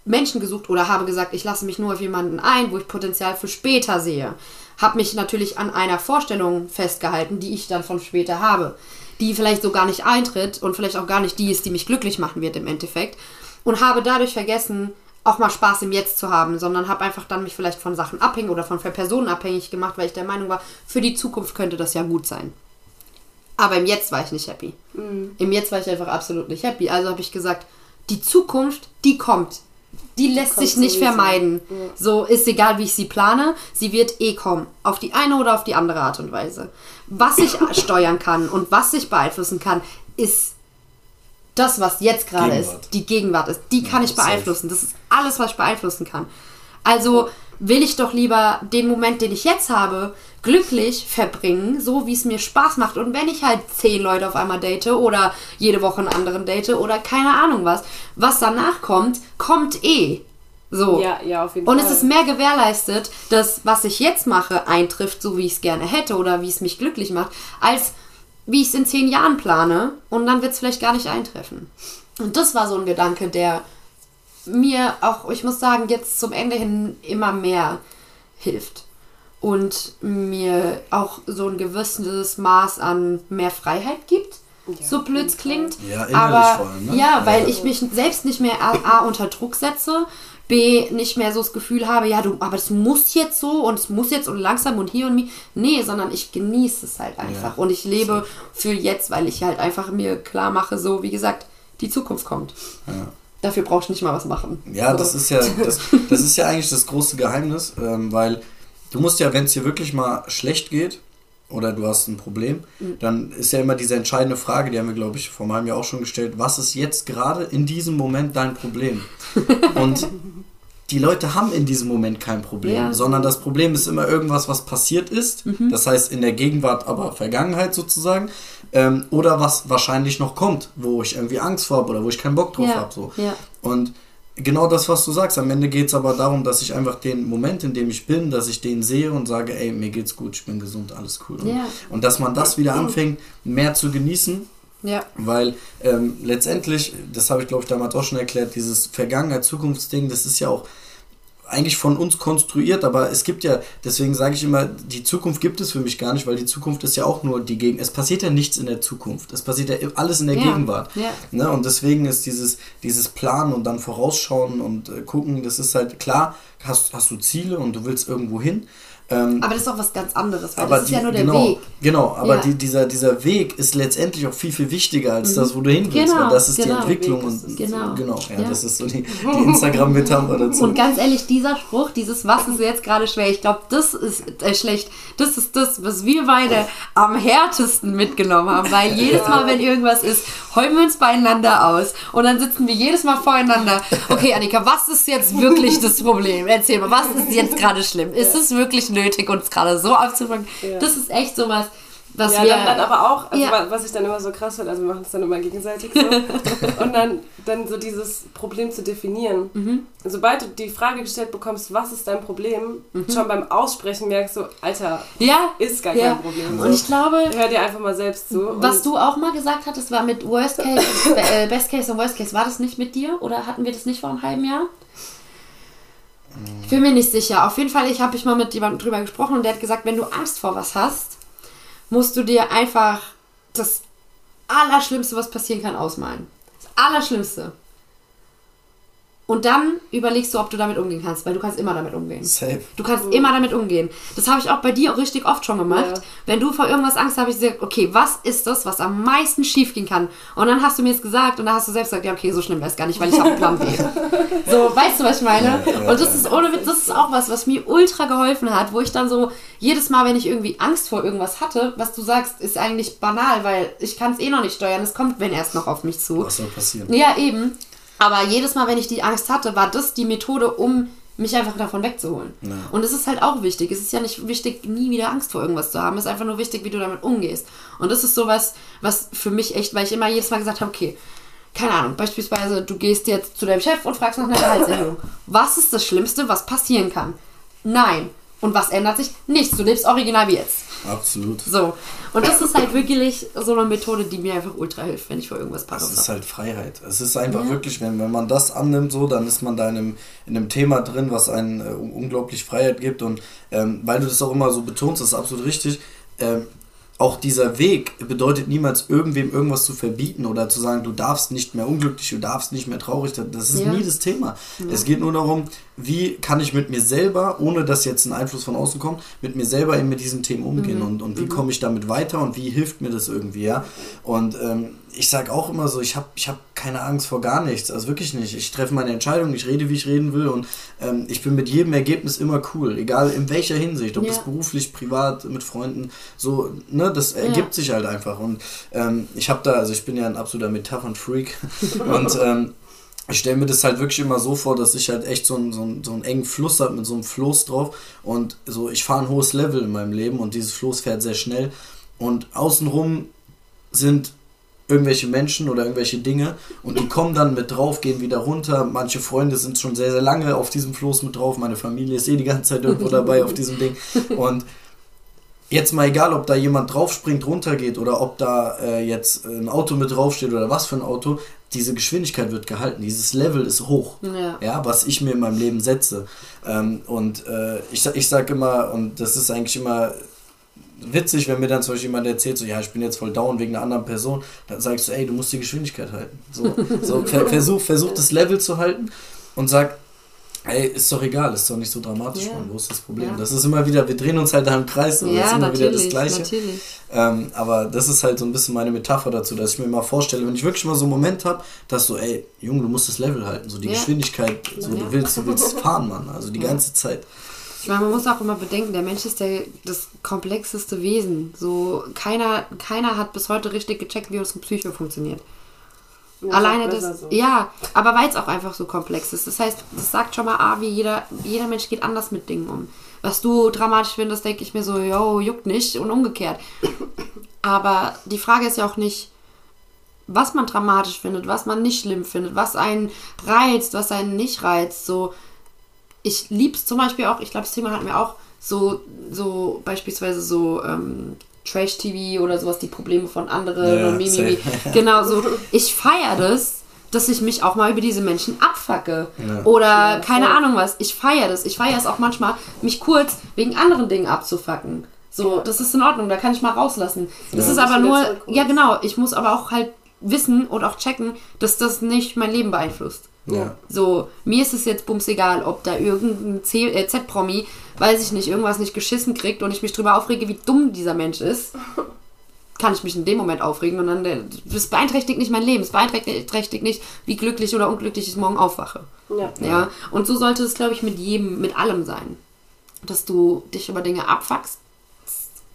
[0.06, 3.36] Menschen gesucht oder habe gesagt, ich lasse mich nur auf jemanden ein, wo ich Potenzial
[3.36, 4.36] für später sehe.
[4.78, 8.78] Habe mich natürlich an einer Vorstellung festgehalten, die ich dann von später habe.
[9.20, 11.88] Die vielleicht so gar nicht eintritt und vielleicht auch gar nicht die ist, die mich
[11.88, 13.18] glücklich machen wird im Endeffekt.
[13.64, 14.92] Und habe dadurch vergessen,
[15.30, 18.22] auch mal Spaß im Jetzt zu haben, sondern habe einfach dann mich vielleicht von Sachen
[18.22, 21.78] abhängig oder von Personen abhängig gemacht, weil ich der Meinung war, für die Zukunft könnte
[21.78, 22.54] das ja gut sein.
[23.58, 24.74] Aber im Jetzt war ich nicht happy.
[24.94, 25.36] Mhm.
[25.38, 26.90] Im Jetzt war ich einfach absolut nicht happy.
[26.90, 27.66] Also habe ich gesagt,
[28.10, 29.60] die Zukunft, die kommt.
[30.18, 31.06] Die lässt sich nicht sowieso.
[31.06, 31.62] vermeiden.
[31.70, 31.76] Ja.
[31.96, 34.68] So ist egal, wie ich sie plane, sie wird eh kommen.
[34.84, 36.70] Auf die eine oder auf die andere Art und Weise.
[37.08, 39.82] Was ich steuern kann und was ich beeinflussen kann,
[40.16, 40.54] ist
[41.60, 44.70] das, was jetzt gerade ist, die Gegenwart ist, die kann ja, ich beeinflussen.
[44.70, 46.26] Das ist alles, was ich beeinflussen kann.
[46.84, 52.14] Also will ich doch lieber den Moment, den ich jetzt habe, glücklich verbringen, so wie
[52.14, 52.98] es mir Spaß macht.
[52.98, 56.70] Und wenn ich halt zehn Leute auf einmal date oder jede Woche einen anderen date
[56.70, 57.84] oder keine Ahnung was,
[58.16, 60.22] was danach kommt, kommt eh.
[60.72, 61.02] So.
[61.02, 61.86] Ja, ja, auf jeden Und Fall.
[61.86, 65.86] es ist mehr gewährleistet, dass was ich jetzt mache eintrifft, so wie ich es gerne
[65.86, 67.94] hätte oder wie es mich glücklich macht, als
[68.52, 71.70] wie ich es in zehn Jahren plane und dann wird es vielleicht gar nicht eintreffen.
[72.20, 73.62] Und das war so ein Gedanke, der
[74.46, 77.80] mir auch, ich muss sagen, jetzt zum Ende hin immer mehr
[78.38, 78.86] hilft.
[79.42, 84.36] Und mir auch so ein gewisses Maß an mehr Freiheit gibt.
[84.68, 85.78] Ja, so blöd klingt.
[85.88, 86.96] Ja, innerlich aber vor allem, ne?
[86.98, 87.48] ja, weil Ja.
[87.48, 90.06] ich mich selbst nicht mehr A, A unter Druck setze,
[90.50, 93.80] B nicht mehr so das Gefühl habe, ja, du, aber es muss jetzt so und
[93.80, 95.30] es muss jetzt und langsam und hier und mi.
[95.54, 97.56] Nee, sondern ich genieße es halt einfach.
[97.56, 101.12] Ja, und ich lebe für jetzt, weil ich halt einfach mir klar mache, so wie
[101.12, 101.46] gesagt,
[101.82, 102.56] die Zukunft kommt.
[102.88, 103.08] Ja.
[103.42, 104.62] Dafür brauchst du nicht mal was machen.
[104.74, 104.98] Ja, so.
[104.98, 108.42] das ist ja, das, das ist ja eigentlich das große Geheimnis, ähm, weil
[108.90, 111.00] du musst ja, wenn es dir wirklich mal schlecht geht
[111.50, 112.60] oder du hast ein Problem,
[113.00, 115.78] dann ist ja immer diese entscheidende Frage, die haben wir, glaube ich, vor einem Jahr
[115.78, 119.02] auch schon gestellt, was ist jetzt gerade in diesem Moment dein Problem?
[119.76, 120.08] Und
[120.92, 122.94] die Leute haben in diesem Moment kein Problem, Ja.
[122.94, 125.44] sondern das Problem ist immer irgendwas, was passiert ist.
[125.70, 128.30] Das heißt in der Gegenwart, aber Vergangenheit sozusagen.
[128.72, 132.18] Ähm, oder was wahrscheinlich noch kommt, wo ich irgendwie Angst vor habe oder wo ich
[132.18, 132.94] keinen Bock drauf Ja, habe.
[132.94, 133.12] So.
[133.18, 133.36] ja.
[133.62, 133.94] Und
[134.44, 137.28] genau das, was du sagst, am Ende geht es aber darum, dass ich einfach den
[137.28, 140.36] Moment, in dem ich bin, dass ich den sehe und sage, ey, mir geht's gut,
[140.36, 141.38] ich bin gesund, alles cool.
[141.42, 141.66] Und, Ja.
[141.90, 144.42] und dass man das wieder anfängt, mehr zu genießen,
[144.84, 145.06] Ja.
[145.18, 150.26] weil ähm, letztendlich, das habe ich glaube ich damals auch schon erklärt, dieses Vergangenheit-Zukunftsding, das
[150.26, 150.66] ist ja auch
[151.50, 155.60] eigentlich von uns konstruiert, aber es gibt ja, deswegen sage ich immer, die Zukunft gibt
[155.62, 157.82] es für mich gar nicht, weil die Zukunft ist ja auch nur die Gegenwart.
[157.88, 159.34] Es passiert ja nichts in der Zukunft.
[159.34, 160.92] Es passiert ja alles in der Ja, Gegenwart.
[160.96, 161.12] ja.
[161.32, 161.50] Ne?
[161.50, 166.00] Und deswegen ist dieses, dieses Planen und dann vorausschauen und äh, gucken, das ist halt
[166.00, 168.68] klar, hast, hast du Ziele und du willst irgendwo hin.
[169.12, 171.12] Ähm, Aber das ist auch was ganz anderes, weil aber das ist ja die- nur
[171.12, 171.58] der genau, Weg.
[171.82, 172.42] Genau, aber Ja.
[172.42, 175.88] die, dieser, dieser Weg ist letztendlich auch viel, viel wichtiger als das, wo du hin
[175.92, 176.14] willst.
[176.14, 176.76] Genau, weil das ist genau.
[176.76, 177.56] die Entwicklung und ist es.
[177.56, 177.96] Genau.
[177.96, 178.50] genau ja, Ja.
[178.50, 179.02] das ist so die,
[179.38, 180.64] die Instagram-Metapher dazu.
[180.64, 184.24] Und ganz ehrlich, dieser Spruch, dieses Was ist jetzt gerade schwer, ich glaube, das ist
[184.44, 184.90] äh, schlecht.
[185.18, 188.72] Das ist das, was wir beide am härtesten mitgenommen haben.
[188.72, 190.24] Weil jedes Mal, wenn irgendwas ist,
[190.56, 191.94] heulen wir uns beieinander aus.
[192.14, 193.82] Und dann sitzen wir jedes Mal voreinander.
[194.10, 196.48] Okay, Annika, was ist jetzt wirklich das Problem?
[196.48, 198.14] Erzähl mal, was ist jetzt gerade schlimm?
[198.14, 200.48] Ist es wirklich nötig, uns gerade so aufzufangen?
[200.62, 200.80] Ja.
[200.80, 201.66] Das ist echt sowas,
[202.16, 202.50] was Ja, wir.
[202.50, 203.52] dann, dann aber auch, also Ja.
[203.52, 205.92] wa- was ich dann immer so krass finde, also wir machen es dann immer gegenseitig
[205.94, 206.00] so.
[206.84, 209.50] und dann, dann so dieses Problem zu definieren.
[209.54, 209.86] Mhm.
[210.04, 212.84] Sobald du die Frage gestellt bekommst, was ist dein Problem,
[213.14, 216.00] schon beim Aussprechen merkst du, Alter, ja, ist gar Mhm.
[216.00, 216.06] ja.
[216.14, 216.60] kein Problem.
[216.60, 218.42] Und ich glaube, Hör dir einfach mal selbst zu.
[218.62, 222.18] Was du auch mal gesagt hattest, war mit Worst Case, äh, Best Case und Worst
[222.18, 222.34] Case.
[222.34, 224.64] War das nicht mit dir oder hatten wir das nicht vor einem halben Jahr?
[226.64, 227.48] Ich bin mir nicht sicher.
[227.48, 229.86] Auf jeden Fall, ich habe ich mal mit jemandem drüber gesprochen und der hat gesagt,
[229.86, 231.18] wenn du Angst vor was hast,
[231.90, 233.02] musst du dir einfach
[233.54, 233.82] das
[234.48, 236.28] Allerschlimmste, was passieren kann, ausmalen.
[236.62, 237.54] Das Allerschlimmste.
[239.30, 242.24] Und dann überlegst du, ob du damit umgehen kannst, weil du kannst immer damit umgehen.
[242.24, 242.62] Safe.
[242.76, 243.88] Du kannst immer damit umgehen.
[244.16, 245.98] Das habe ich auch bei dir auch richtig oft schon gemacht.
[245.98, 246.02] Ja.
[246.26, 249.04] Wenn du vor irgendwas Angst hast, habe ich gesagt, okay, was ist das, was am
[249.04, 250.08] meisten schief gehen kann?
[250.36, 252.32] Und dann hast du mir es gesagt und dann hast du selbst gesagt, ja, okay,
[252.32, 253.66] so schlimm wäre es gar nicht, weil ich habe einen Plan B.
[254.50, 255.62] so, weißt du, was ich meine?
[255.64, 258.50] Ja, ja, und das ist ohne Witz, das ist auch was, was mir ultra geholfen
[258.50, 261.94] hat, wo ich dann so jedes Mal, wenn ich irgendwie Angst vor irgendwas hatte, was
[261.94, 264.82] du sagst, ist eigentlich banal, weil ich kann es eh noch nicht steuern.
[264.82, 266.26] Es kommt, wenn erst noch auf mich zu.
[266.26, 266.92] Was soll passieren?
[266.92, 267.56] Ja, eben.
[268.00, 271.58] Aber jedes Mal, wenn ich die Angst hatte, war das die Methode, um mich einfach
[271.58, 272.34] davon wegzuholen.
[272.42, 272.56] Ja.
[272.72, 273.72] Und es ist halt auch wichtig.
[273.72, 275.98] Es ist ja nicht wichtig, nie wieder Angst vor irgendwas zu haben.
[275.98, 277.46] Es ist einfach nur wichtig, wie du damit umgehst.
[277.78, 280.72] Und das ist sowas, was für mich echt, weil ich immer jedes Mal gesagt habe,
[280.72, 280.98] okay,
[281.54, 284.98] keine Ahnung, beispielsweise, du gehst jetzt zu deinem Chef und fragst nach einer Gehaltserhöhung.
[285.26, 287.16] Was ist das Schlimmste, was passieren kann?
[287.64, 288.10] Nein.
[288.42, 289.12] Und was ändert sich?
[289.28, 289.58] Nichts.
[289.58, 290.60] Du lebst original wie jetzt.
[290.90, 291.42] Absolut.
[291.42, 291.74] So.
[292.14, 295.28] Und das ist halt wirklich so eine Methode, die mir einfach ultra hilft, wenn ich
[295.28, 296.82] vor irgendwas Es Paros ist halt Freiheit.
[296.88, 297.50] Es ist einfach Ja.
[297.50, 300.48] wirklich, wenn, wenn man das annimmt, so, dann ist man da in einem, in einem
[300.48, 303.02] Thema drin, was einen äh, unglaublich Freiheit gibt.
[303.02, 303.22] Und
[303.52, 305.80] ähm, weil du das auch immer so betonst, das ist absolut richtig.
[306.20, 306.48] Ähm,
[306.98, 311.56] auch dieser Weg bedeutet niemals irgendwem irgendwas zu verbieten oder zu sagen, du darfst nicht
[311.56, 313.14] mehr unglücklich, du darfst nicht mehr traurig.
[313.32, 313.72] Das ist Ja.
[313.72, 314.36] nie das Thema.
[314.70, 315.46] Es geht nur darum,
[315.82, 319.36] wie kann ich mit mir selber, ohne dass jetzt ein Einfluss von außen kommt, mit
[319.36, 322.36] mir selber eben mit diesen Themen umgehen und, und wie komme ich damit weiter und
[322.36, 323.64] wie hilft mir das irgendwie, ja.
[324.04, 327.44] Und ähm, ich sage auch immer so, ich habe ich hab keine Angst vor gar
[327.46, 328.36] nichts, also wirklich nicht.
[328.36, 330.48] Ich treffe meine Entscheidung, ich rede, wie ich reden will und
[330.82, 334.10] ähm, ich bin mit jedem Ergebnis immer cool, egal in welcher Hinsicht, ob Ja.
[334.10, 338.20] das beruflich, privat, mit Freunden, so, ne, das ergibt sich halt einfach.
[338.20, 338.42] Und
[338.74, 341.38] ähm, ich habe da, also ich bin ja ein absoluter Metaphern-Freak
[341.96, 342.54] und ähm,
[343.10, 345.52] ich stelle mir das halt wirklich immer so vor, dass ich halt echt so einen,
[345.52, 348.84] so einen, so einen engen Fluss habe mit so einem Floß drauf und so, ich
[348.84, 351.52] fahre ein hohes Level in meinem Leben und dieses Floß fährt sehr schnell
[351.98, 353.06] und außenrum
[353.72, 354.14] sind
[354.68, 358.66] irgendwelche Menschen oder irgendwelche Dinge und die kommen dann mit drauf, gehen wieder runter.
[358.66, 361.40] Manche Freunde sind schon sehr, sehr lange auf diesem Floß mit drauf.
[361.40, 363.76] Meine Familie ist eh die ganze Zeit irgendwo dabei auf diesem Ding.
[364.16, 364.46] Und
[365.50, 369.76] jetzt mal egal, ob da jemand draufspringt, runtergeht oder ob da äh, jetzt ein Auto
[369.76, 371.20] mit draufsteht oder was für ein Auto,
[371.54, 374.38] diese Geschwindigkeit wird gehalten, dieses Level ist hoch, Ja.
[374.42, 376.08] ja, was ich mir in meinem Leben setze.
[376.46, 379.94] Ähm, und äh, ich, ich sage immer, und das ist eigentlich immer
[380.82, 383.40] witzig, wenn mir dann zum Beispiel jemand erzählt, so, ja, ich bin jetzt voll down
[383.40, 386.18] wegen einer anderen Person, dann sagst du, ey, du musst die Geschwindigkeit halten.
[386.32, 388.90] So, so ver versuch, versuch das Level zu halten
[389.36, 389.78] und sag,
[390.50, 392.34] ey, ist doch egal, ist doch nicht so dramatisch, Ja.
[392.34, 393.10] Mann, wo ist das Problem?
[393.10, 393.18] Ja.
[393.18, 395.38] Das ist immer wieder, wir drehen uns halt da im Kreis, so, das ist Ja,
[395.38, 396.20] immer wieder das Gleiche.
[396.20, 396.60] natürlich.
[396.92, 399.84] Ähm, aber das ist halt so ein bisschen meine Metapher dazu, dass ich mir immer
[399.84, 402.90] vorstelle, wenn ich wirklich mal so einen Moment habe, dass so, ey, Junge, du musst
[402.90, 403.74] das Level halten, so die Ja.
[403.74, 404.76] Geschwindigkeit, so Ja.
[404.78, 406.48] du willst, du willst fahren, Mann, also die Ja.
[406.48, 407.04] ganze Zeit.
[407.62, 411.34] Ich meine, man muss auch immer bedenken, der Mensch ist der, das komplexeste Wesen.
[411.38, 415.20] So, keiner, keiner hat bis heute richtig gecheckt, wie unsere Psyche funktioniert.
[416.22, 417.08] Ja, Alleine das, so.
[417.12, 419.28] ja, aber weil es auch einfach so komplex ist.
[419.28, 422.50] Das heißt, das sagt schon mal, ah, wie jeder, jeder Mensch geht anders mit Dingen
[422.50, 422.68] um.
[423.02, 426.40] Was du dramatisch findest, denke ich mir so, yo, juckt nicht und umgekehrt.
[427.42, 429.10] Aber die Frage ist ja auch nicht,
[430.08, 432.92] was man dramatisch findet, was man nicht schlimm findet, was einen
[433.26, 434.86] reizt, was einen nicht reizt.
[434.86, 435.14] So,
[436.04, 440.22] ich lieb's zum Beispiel auch, ich glaube, das Thema hatten wir auch, so, so beispielsweise
[440.22, 441.18] so ähm,
[441.52, 444.38] Trash-TV oder sowas, die Probleme von anderen Ja, und Mimimi.
[444.74, 445.24] Genau so.
[445.52, 446.56] Ich feiere das,
[446.92, 449.08] dass ich mich auch mal über diese Menschen abfacke.
[449.18, 449.44] Ja.
[449.44, 450.76] Oder keine Ahnung was.
[450.80, 451.46] Ich feiere das.
[451.46, 454.86] Ich feiere es auch manchmal, mich kurz wegen anderen Dingen abzufacken.
[455.12, 457.10] So, das ist in Ordnung, da kann ich mal rauslassen.
[457.32, 457.52] Das Ja.
[457.54, 459.70] ist aber nur, ja genau, ich muss aber auch halt
[460.02, 463.09] wissen und auch checken, dass das nicht mein Leben beeinflusst.
[463.32, 463.56] Ja.
[463.70, 468.28] So, mir ist es jetzt bums egal, ob da irgendein äh, Z-Promi, weiß ich nicht,
[468.28, 471.54] irgendwas nicht geschissen kriegt und ich mich drüber aufrege, wie dumm dieser Mensch ist.
[472.58, 475.64] Kann ich mich in dem Moment aufregen und dann, äh, das beeinträchtigt nicht mein Leben,
[475.64, 478.82] es beeinträchtigt nicht, wie glücklich oder unglücklich ich morgen aufwache.
[479.10, 479.34] Ja.
[479.40, 482.18] Ja, und so sollte es, glaube ich, mit jedem, mit allem sein.
[482.84, 484.60] Dass du dich über Dinge abfuckst,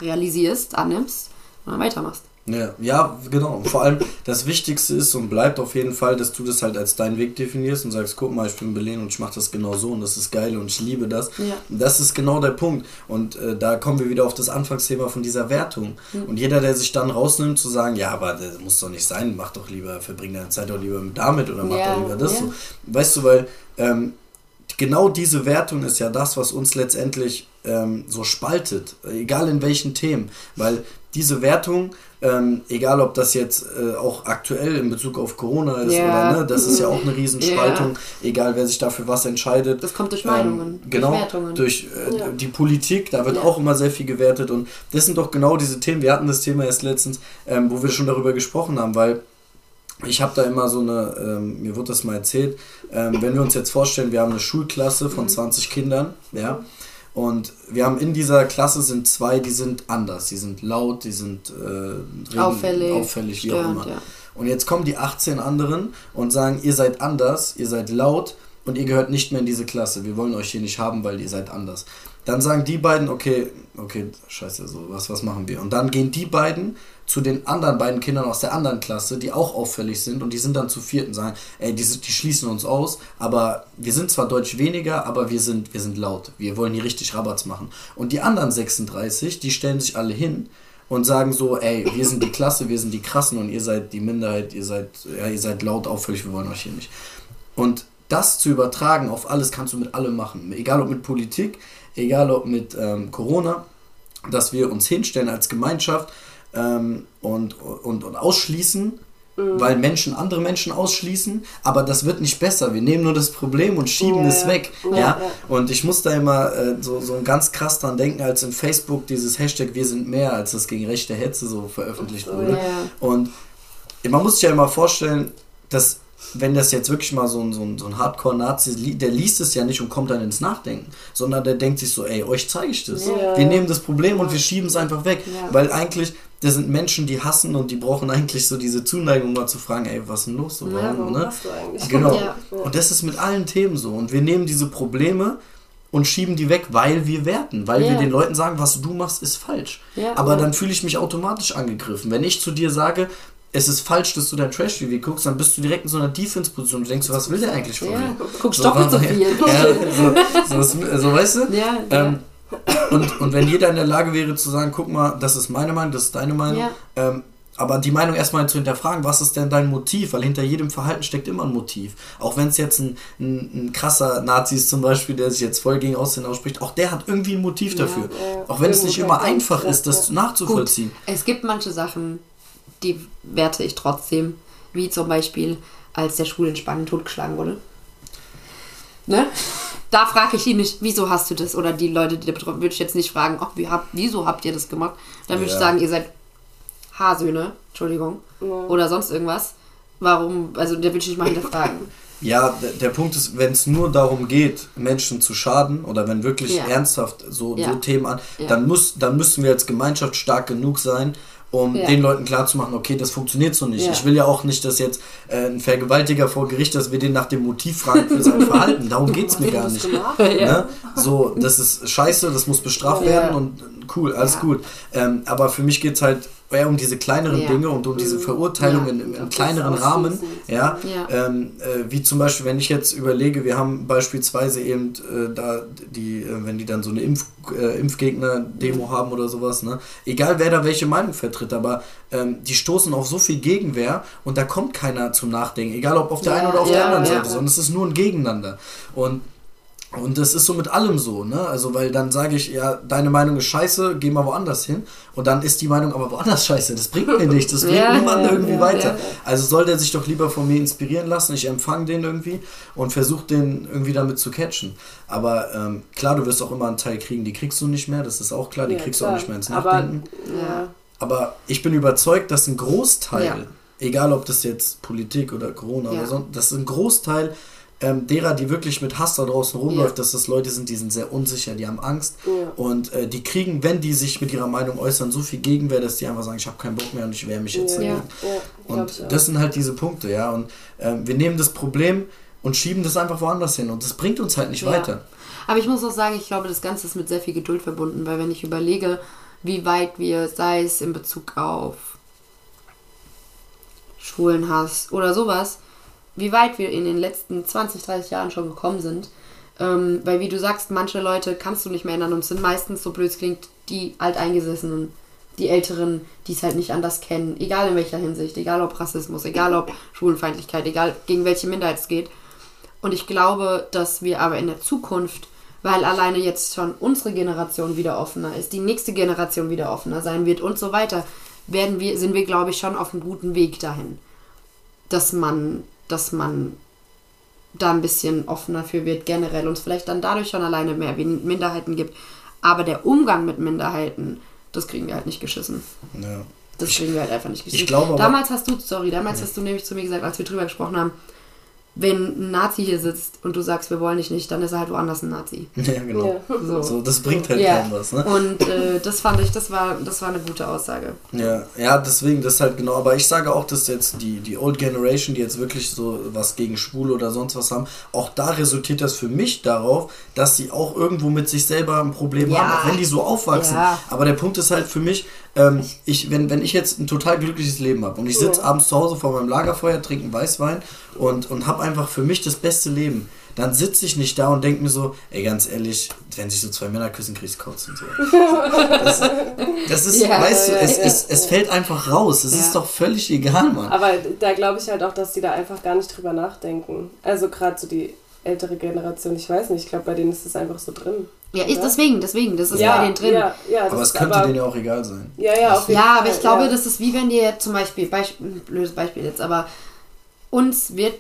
[0.00, 1.30] realisierst, annimmst
[1.64, 2.22] und dann weitermachst.
[2.46, 3.62] Ja, ja, genau.
[3.64, 6.94] Vor allem das Wichtigste ist und bleibt auf jeden Fall, dass du das halt als
[6.94, 9.74] deinen Weg definierst und sagst, guck mal, ich bin Belen und ich mache das genau
[9.74, 11.30] so und das ist geil und ich liebe das.
[11.38, 11.54] Ja.
[11.70, 12.87] Das ist genau der Punkt.
[13.09, 15.96] Und äh, da kommen wir wieder auf das Anfangsthema von dieser Wertung.
[16.26, 19.37] Und jeder, der sich dann rausnimmt zu sagen, ja, aber das muss doch nicht sein,
[19.37, 22.35] mach doch lieber, verbring deine Zeit doch lieber damit oder mach Ja, doch lieber das
[22.35, 22.40] ja.
[22.40, 22.54] so.
[22.87, 24.12] Weißt du, weil ähm,
[24.76, 29.94] genau diese Wertung ist ja das, was uns letztendlich ähm, so spaltet, egal in welchen
[29.94, 31.90] Themen, weil diese Wertung,
[32.22, 36.05] ähm, egal ob das jetzt äh, auch aktuell in Bezug auf Corona ist Ja.
[36.09, 39.83] oder ne, das ist ja auch eine Riesenspaltung, egal wer sich dafür was entscheidet.
[39.83, 41.55] Das kommt durch Meinungen, Ähm, genau, durch Wertungen.
[41.55, 42.29] durch äh, Ja.
[42.29, 43.42] die Politik, da wird Ja.
[43.42, 46.40] auch immer sehr viel gewertet und das sind doch genau diese Themen, wir hatten das
[46.40, 49.20] Thema erst letztens, ähm, wo wir schon darüber gesprochen haben, weil
[50.07, 52.59] ich habe da immer so eine, ähm, mir wurde das mal erzählt,
[52.92, 55.11] ähm, wenn wir uns jetzt vorstellen, wir haben eine Schulklasse Mhm.
[55.11, 56.64] von 20 Kindern, ja,
[57.14, 61.12] und wir haben in dieser Klasse sind zwei, die sind anders, die sind laut, die
[61.12, 63.87] sind äh, reden- auffällig, auffällig wie auch immer.
[63.88, 64.03] ja.
[64.35, 68.77] Und jetzt kommen die 18 anderen und sagen, ihr seid anders, ihr seid laut und
[68.77, 70.05] ihr gehört nicht mehr in diese Klasse.
[70.05, 71.85] Wir wollen euch hier nicht haben, weil ihr seid anders.
[72.24, 73.46] Dann sagen die beiden, okay,
[73.77, 75.61] okay, scheiße, so, was, was machen wir?
[75.61, 79.32] Und dann gehen die beiden zu den anderen beiden Kindern aus der anderen Klasse, die
[79.32, 82.48] auch auffällig sind und die sind dann zu viert und sagen, ey, die, die schließen
[82.48, 86.32] uns aus, aber wir sind zwar deutsch weniger, aber wir sind, wir sind laut.
[86.38, 87.68] Wir wollen hier richtig Rabatz machen.
[87.94, 90.48] Und die anderen 36, die stellen sich alle hin
[90.88, 93.92] und sagen so, ey, wir sind die Klasse, wir sind die Krassen und ihr seid
[93.92, 94.88] die Minderheit, ihr seid,
[95.18, 96.90] ja, ihr seid laut, auffällig, wir wollen euch hier nicht.
[97.54, 100.52] Und das zu übertragen auf alles kannst du mit allem machen.
[100.52, 101.58] Egal ob mit Politik,
[101.96, 103.64] egal ob mit ähm, Corona,
[104.30, 106.12] dass wir uns hinstellen als Gemeinschaft
[106.54, 108.98] ähm, und, und, und ausschließen,
[109.36, 112.72] weil Menschen andere Menschen ausschließen, aber das wird nicht besser.
[112.72, 114.70] Wir nehmen nur das Problem und schieben Ja, es weg.
[114.92, 115.20] Ja, Ja.
[115.48, 119.08] Und ich muss da immer äh, so, so ganz krass dran denken, als in Facebook
[119.08, 122.52] dieses Hashtag Wir sind mehr, als das gegen rechte Hetze so veröffentlicht wurde.
[122.52, 122.58] Ja.
[123.00, 123.31] Und
[124.08, 125.33] man muss sich ja immer vorstellen,
[125.68, 125.98] dass
[126.33, 129.54] wenn das jetzt wirklich mal so ein, so ein, so ein Hardcore-Nazi, der liest es
[129.54, 132.72] ja nicht und kommt dann ins Nachdenken, sondern der denkt sich so, ey, euch zeige
[132.72, 133.06] ich das.
[133.06, 133.37] Ja.
[133.37, 135.24] Wir nehmen das Problem und wir schieben es einfach weg.
[135.26, 135.52] Ja.
[135.52, 136.14] Weil eigentlich,
[136.44, 139.86] das sind Menschen, die hassen und die brauchen eigentlich so diese Zuneigung, mal zu fragen,
[139.86, 140.58] ey, was ist denn los?
[140.58, 141.26] So, Ja, warum, warum ne?
[141.26, 141.88] hast du eigentlich?
[141.88, 142.14] Genau.
[142.14, 142.36] Ja.
[142.62, 143.90] Und das ist mit allen Themen so.
[143.94, 145.38] Und wir nehmen diese Probleme
[145.90, 147.98] und schieben die weg, weil wir werten, weil wir Ja.
[147.98, 149.80] den Leuten sagen, was du machst, ist falsch.
[149.96, 150.12] Ja.
[150.16, 150.38] Aber Ja.
[150.40, 152.10] dann fühle ich mich automatisch angegriffen.
[152.10, 153.08] Wenn ich zu dir sage,
[153.52, 156.08] es ist falsch, dass du dein Trash-TV guckst, dann bist du direkt in so einer
[156.08, 158.16] Defense-Position und denkst, was will der eigentlich von mir?
[158.42, 159.20] Guckst So, doppelt so viel.
[159.46, 159.66] Ja,
[160.50, 161.40] so, so, so, weißt du?
[161.90, 162.18] Ähm,
[162.90, 165.72] und, und wenn jeder in der Lage wäre zu sagen, guck mal, das ist meine
[165.72, 166.70] Meinung, das ist deine Meinung, Ja.
[166.96, 167.22] ähm,
[167.56, 170.12] aber die Meinung erstmal zu hinterfragen, was ist denn dein Motiv?
[170.12, 171.94] Weil hinter jedem Verhalten steckt immer ein Motiv.
[172.18, 175.60] Auch wenn es jetzt ein, ein, ein, krasser Nazi ist zum Beispiel, der sich jetzt
[175.60, 178.08] voll gegen Aussehen ausspricht, auch der hat irgendwie ein Motiv dafür.
[178.10, 178.44] Ja, ja.
[178.48, 180.88] Auch wenn es nicht immer einfach ist, das nachzuvollziehen.
[180.90, 182.18] Gut, es gibt manche Sachen,
[182.82, 184.34] die werte ich trotzdem.
[184.72, 185.56] Wie zum Beispiel,
[185.92, 187.58] als der Schwul in Spanien totgeschlagen wurde.
[189.06, 189.26] Ne?
[189.94, 191.54] Da frage ich ihn nicht, wieso hast du das?
[191.54, 194.26] Oder die Leute, die da betroffen würde ich jetzt nicht fragen, oh, wie habt, wieso
[194.26, 194.94] habt ihr das gemacht?
[195.28, 196.10] Dann würde ich sagen, ihr seid
[196.98, 198.46] Haarsöhne, Entschuldigung, ja.
[198.46, 199.54] oder sonst irgendwas.
[200.00, 201.78] Warum, also der will ich nicht mal hinterfragen.
[202.20, 206.22] Ja, der, der Punkt ist, wenn es nur darum geht, Menschen zu schaden oder wenn
[206.22, 206.64] wirklich ja.
[206.64, 207.70] ernsthaft so, ja.
[207.70, 211.16] so Themen an, dann, muss, dann müssen wir als Gemeinschaft stark genug sein,
[211.55, 211.87] um ja.
[211.87, 213.87] den Leuten klarzumachen, okay, das funktioniert so nicht.
[213.87, 213.92] Ja.
[213.92, 217.13] Ich will ja auch nicht, dass jetzt äh, ein Vergewaltiger vor Gericht, dass wir den
[217.13, 218.88] nach dem Motiv fragen für sein Verhalten.
[218.88, 219.87] Darum geht es mir gar nicht.
[220.19, 220.67] Ne?
[220.96, 223.65] So, das ist scheiße, das muss bestraft werden und
[223.96, 224.65] cool, alles gut.
[224.92, 227.48] Ähm, aber für mich geht es halt eher um diese kleineren ja.
[227.48, 228.20] Dinge und um diese mhm.
[228.20, 228.92] Verurteilung ja.
[228.92, 230.18] in, in kleineren Rahmen.
[230.46, 231.26] Ja, ja.
[231.26, 235.62] Ähm, äh, wie zum Beispiel, wenn ich jetzt überlege, wir haben beispielsweise eben äh, da
[235.90, 237.26] die, äh, wenn die dann so eine Impf,
[237.58, 238.90] äh, Impfgegner-Demo mhm.
[238.90, 239.80] haben oder sowas, ne?
[240.06, 241.82] Egal wer da welche Meinung vertritt, aber
[242.12, 246.12] ähm, die stoßen auf so viel Gegenwehr und da kommt keiner zum Nachdenken, egal ob
[246.12, 248.58] auf der einen oder auf der anderen Seite, sondern es ist nur ein Gegeneinander.
[248.94, 249.22] Und
[249.96, 251.40] und das ist so mit allem so, ne?
[251.46, 254.82] Also, weil dann sage ich, ja, deine Meinung ist scheiße, geh mal woanders hin.
[255.14, 256.74] Und dann ist die Meinung aber woanders scheiße.
[256.74, 258.98] Das bringt mir nichts, das bringt ja, niemanden ja, irgendwie ja, weiter.
[259.24, 261.34] Also soll der sich doch lieber von mir inspirieren lassen.
[261.34, 262.40] Ich empfange den irgendwie
[262.74, 264.74] und versuche den irgendwie damit zu catchen.
[265.06, 268.02] Aber ähm, klar, du wirst auch immer einen Teil kriegen, die kriegst du nicht mehr,
[268.02, 270.04] das ist auch klar, die kriegst du auch nicht mehr ins Nachdenken.
[270.98, 273.46] Aber, aber ich bin überzeugt, dass ein Großteil,
[273.78, 277.34] egal ob das jetzt Politik oder Corona oder so, dass ein Großteil
[277.81, 279.96] ähm, derer, die wirklich mit Hass da draußen rumläuft, ja.
[279.96, 282.52] dass das Leute sind, die sind sehr unsicher, die haben Angst ja.
[282.56, 285.96] und äh, die kriegen, wenn die sich mit ihrer Meinung äußern, so viel Gegenwehr, dass
[285.96, 288.02] die einfach sagen, ich habe keinen Bock mehr und ich wehre mich jetzt dagegen.
[288.68, 290.31] und das sind halt diese Punkte, ja.
[290.31, 292.06] Und äh, wir nehmen das Problem
[292.42, 295.04] und schieben das einfach woanders hin und das bringt uns halt nicht weiter.
[295.46, 298.06] Aber ich muss auch sagen, ich glaube, das Ganze ist mit sehr viel Geduld verbunden,
[298.06, 299.00] weil wenn ich überlege,
[299.42, 301.77] wie weit wir, sei es in Bezug auf
[303.98, 305.58] Schwulenhass oder sowas,
[306.17, 309.08] wie weit wir in den letzten 20, 30 Jahren schon gekommen sind.
[309.60, 312.83] Ähm, weil wie du sagst, manche Leute kannst du nicht mehr ändern und sind meistens,
[312.83, 314.92] so blöd es klingt, die Alteingesessenen,
[315.38, 319.25] die Älteren, die es halt nicht anders kennen, egal in welcher Hinsicht, egal ob Rassismus,
[319.25, 322.10] egal ob Schwulenfeindlichkeit, egal gegen welche Minderheit es geht.
[322.83, 325.29] Und ich glaube, dass wir aber in der Zukunft,
[325.62, 330.27] weil alleine jetzt schon unsere Generation wieder offener ist, die nächste Generation wieder offener sein
[330.27, 331.04] wird und so weiter,
[331.46, 333.98] werden wir, sind wir, glaube ich, schon auf einem guten Weg dahin,
[334.88, 336.56] dass man dass man
[337.54, 340.94] da ein bisschen offener für wird generell und es vielleicht dann dadurch schon alleine mehr
[340.94, 341.96] Minderheiten gibt.
[342.40, 344.20] Aber der Umgang mit Minderheiten,
[344.52, 345.62] das kriegen wir halt nicht geschissen.
[346.00, 346.22] Ja.
[346.58, 347.64] Das kriegen wir halt einfach nicht geschissen.
[347.64, 349.26] Ich glaube damals hast du, sorry, damals ja.
[349.26, 350.92] hast du nämlich zu mir gesagt, als wir drüber gesprochen haben,
[351.77, 354.60] wenn ein Nazi hier sitzt und du sagst, wir wollen dich nicht, dann ist er
[354.60, 355.48] halt woanders ein Nazi.
[355.56, 356.22] Ja, genau.
[356.29, 356.37] Ja.
[356.44, 356.62] So.
[356.62, 356.81] so.
[356.83, 357.62] das bringt halt ja.
[357.62, 357.92] kaum was.
[357.92, 358.04] Ne?
[358.04, 360.94] Und äh, das fand ich, das war, das war eine gute Aussage.
[361.12, 362.75] Ja, ja, deswegen, das halt genau.
[362.75, 366.37] Aber ich sage auch, dass jetzt die, die Old Generation, die jetzt wirklich so was
[366.37, 370.50] gegen Schwule oder sonst was haben, auch da resultiert das für mich darauf, dass sie
[370.50, 372.38] auch irgendwo mit sich selber ein Problem ja.
[372.38, 373.56] haben, auch wenn die so aufwachsen.
[373.88, 375.06] Aber der Punkt ist halt für mich,
[375.37, 378.68] ähm, ich, wenn, wenn ich jetzt ein total glückliches Leben habe und ich sitze abends
[378.68, 380.62] zu Hause vor meinem Lagerfeuer, trinke einen Weißwein
[380.96, 384.44] und, und habe einfach für mich das beste Leben, dann sitze ich nicht da und
[384.44, 387.76] denke mir so, ey, ganz ehrlich, wenn sich so zwei Männer küssen, kriegst du Kotzen.
[387.76, 387.85] So.
[388.85, 389.00] Das,
[389.68, 390.82] das ist, ja, weißt ja, du, es, ja.
[390.85, 392.22] es, es fällt einfach raus.
[392.22, 393.72] Es ist doch völlig egal, Mann.
[393.72, 396.90] Aber da glaube ich halt auch, dass die da einfach gar nicht drüber nachdenken.
[397.02, 400.37] Also gerade so die ältere Generation, ich weiß nicht, ich glaube, bei denen ist es
[400.37, 401.08] einfach so drin.
[401.35, 403.14] Ja, ich, deswegen, deswegen, das ist ja, bei denen drin.
[403.14, 405.10] Ja, ja, aber es könnte aber, denen ja auch egal sein.
[405.16, 407.87] Ja, ja, auf jeden ja aber ich glaube, das ist wie wenn dir zum Beispiel,
[407.87, 409.48] Beispiel, blödes Beispiel jetzt, aber
[410.30, 410.94] uns wird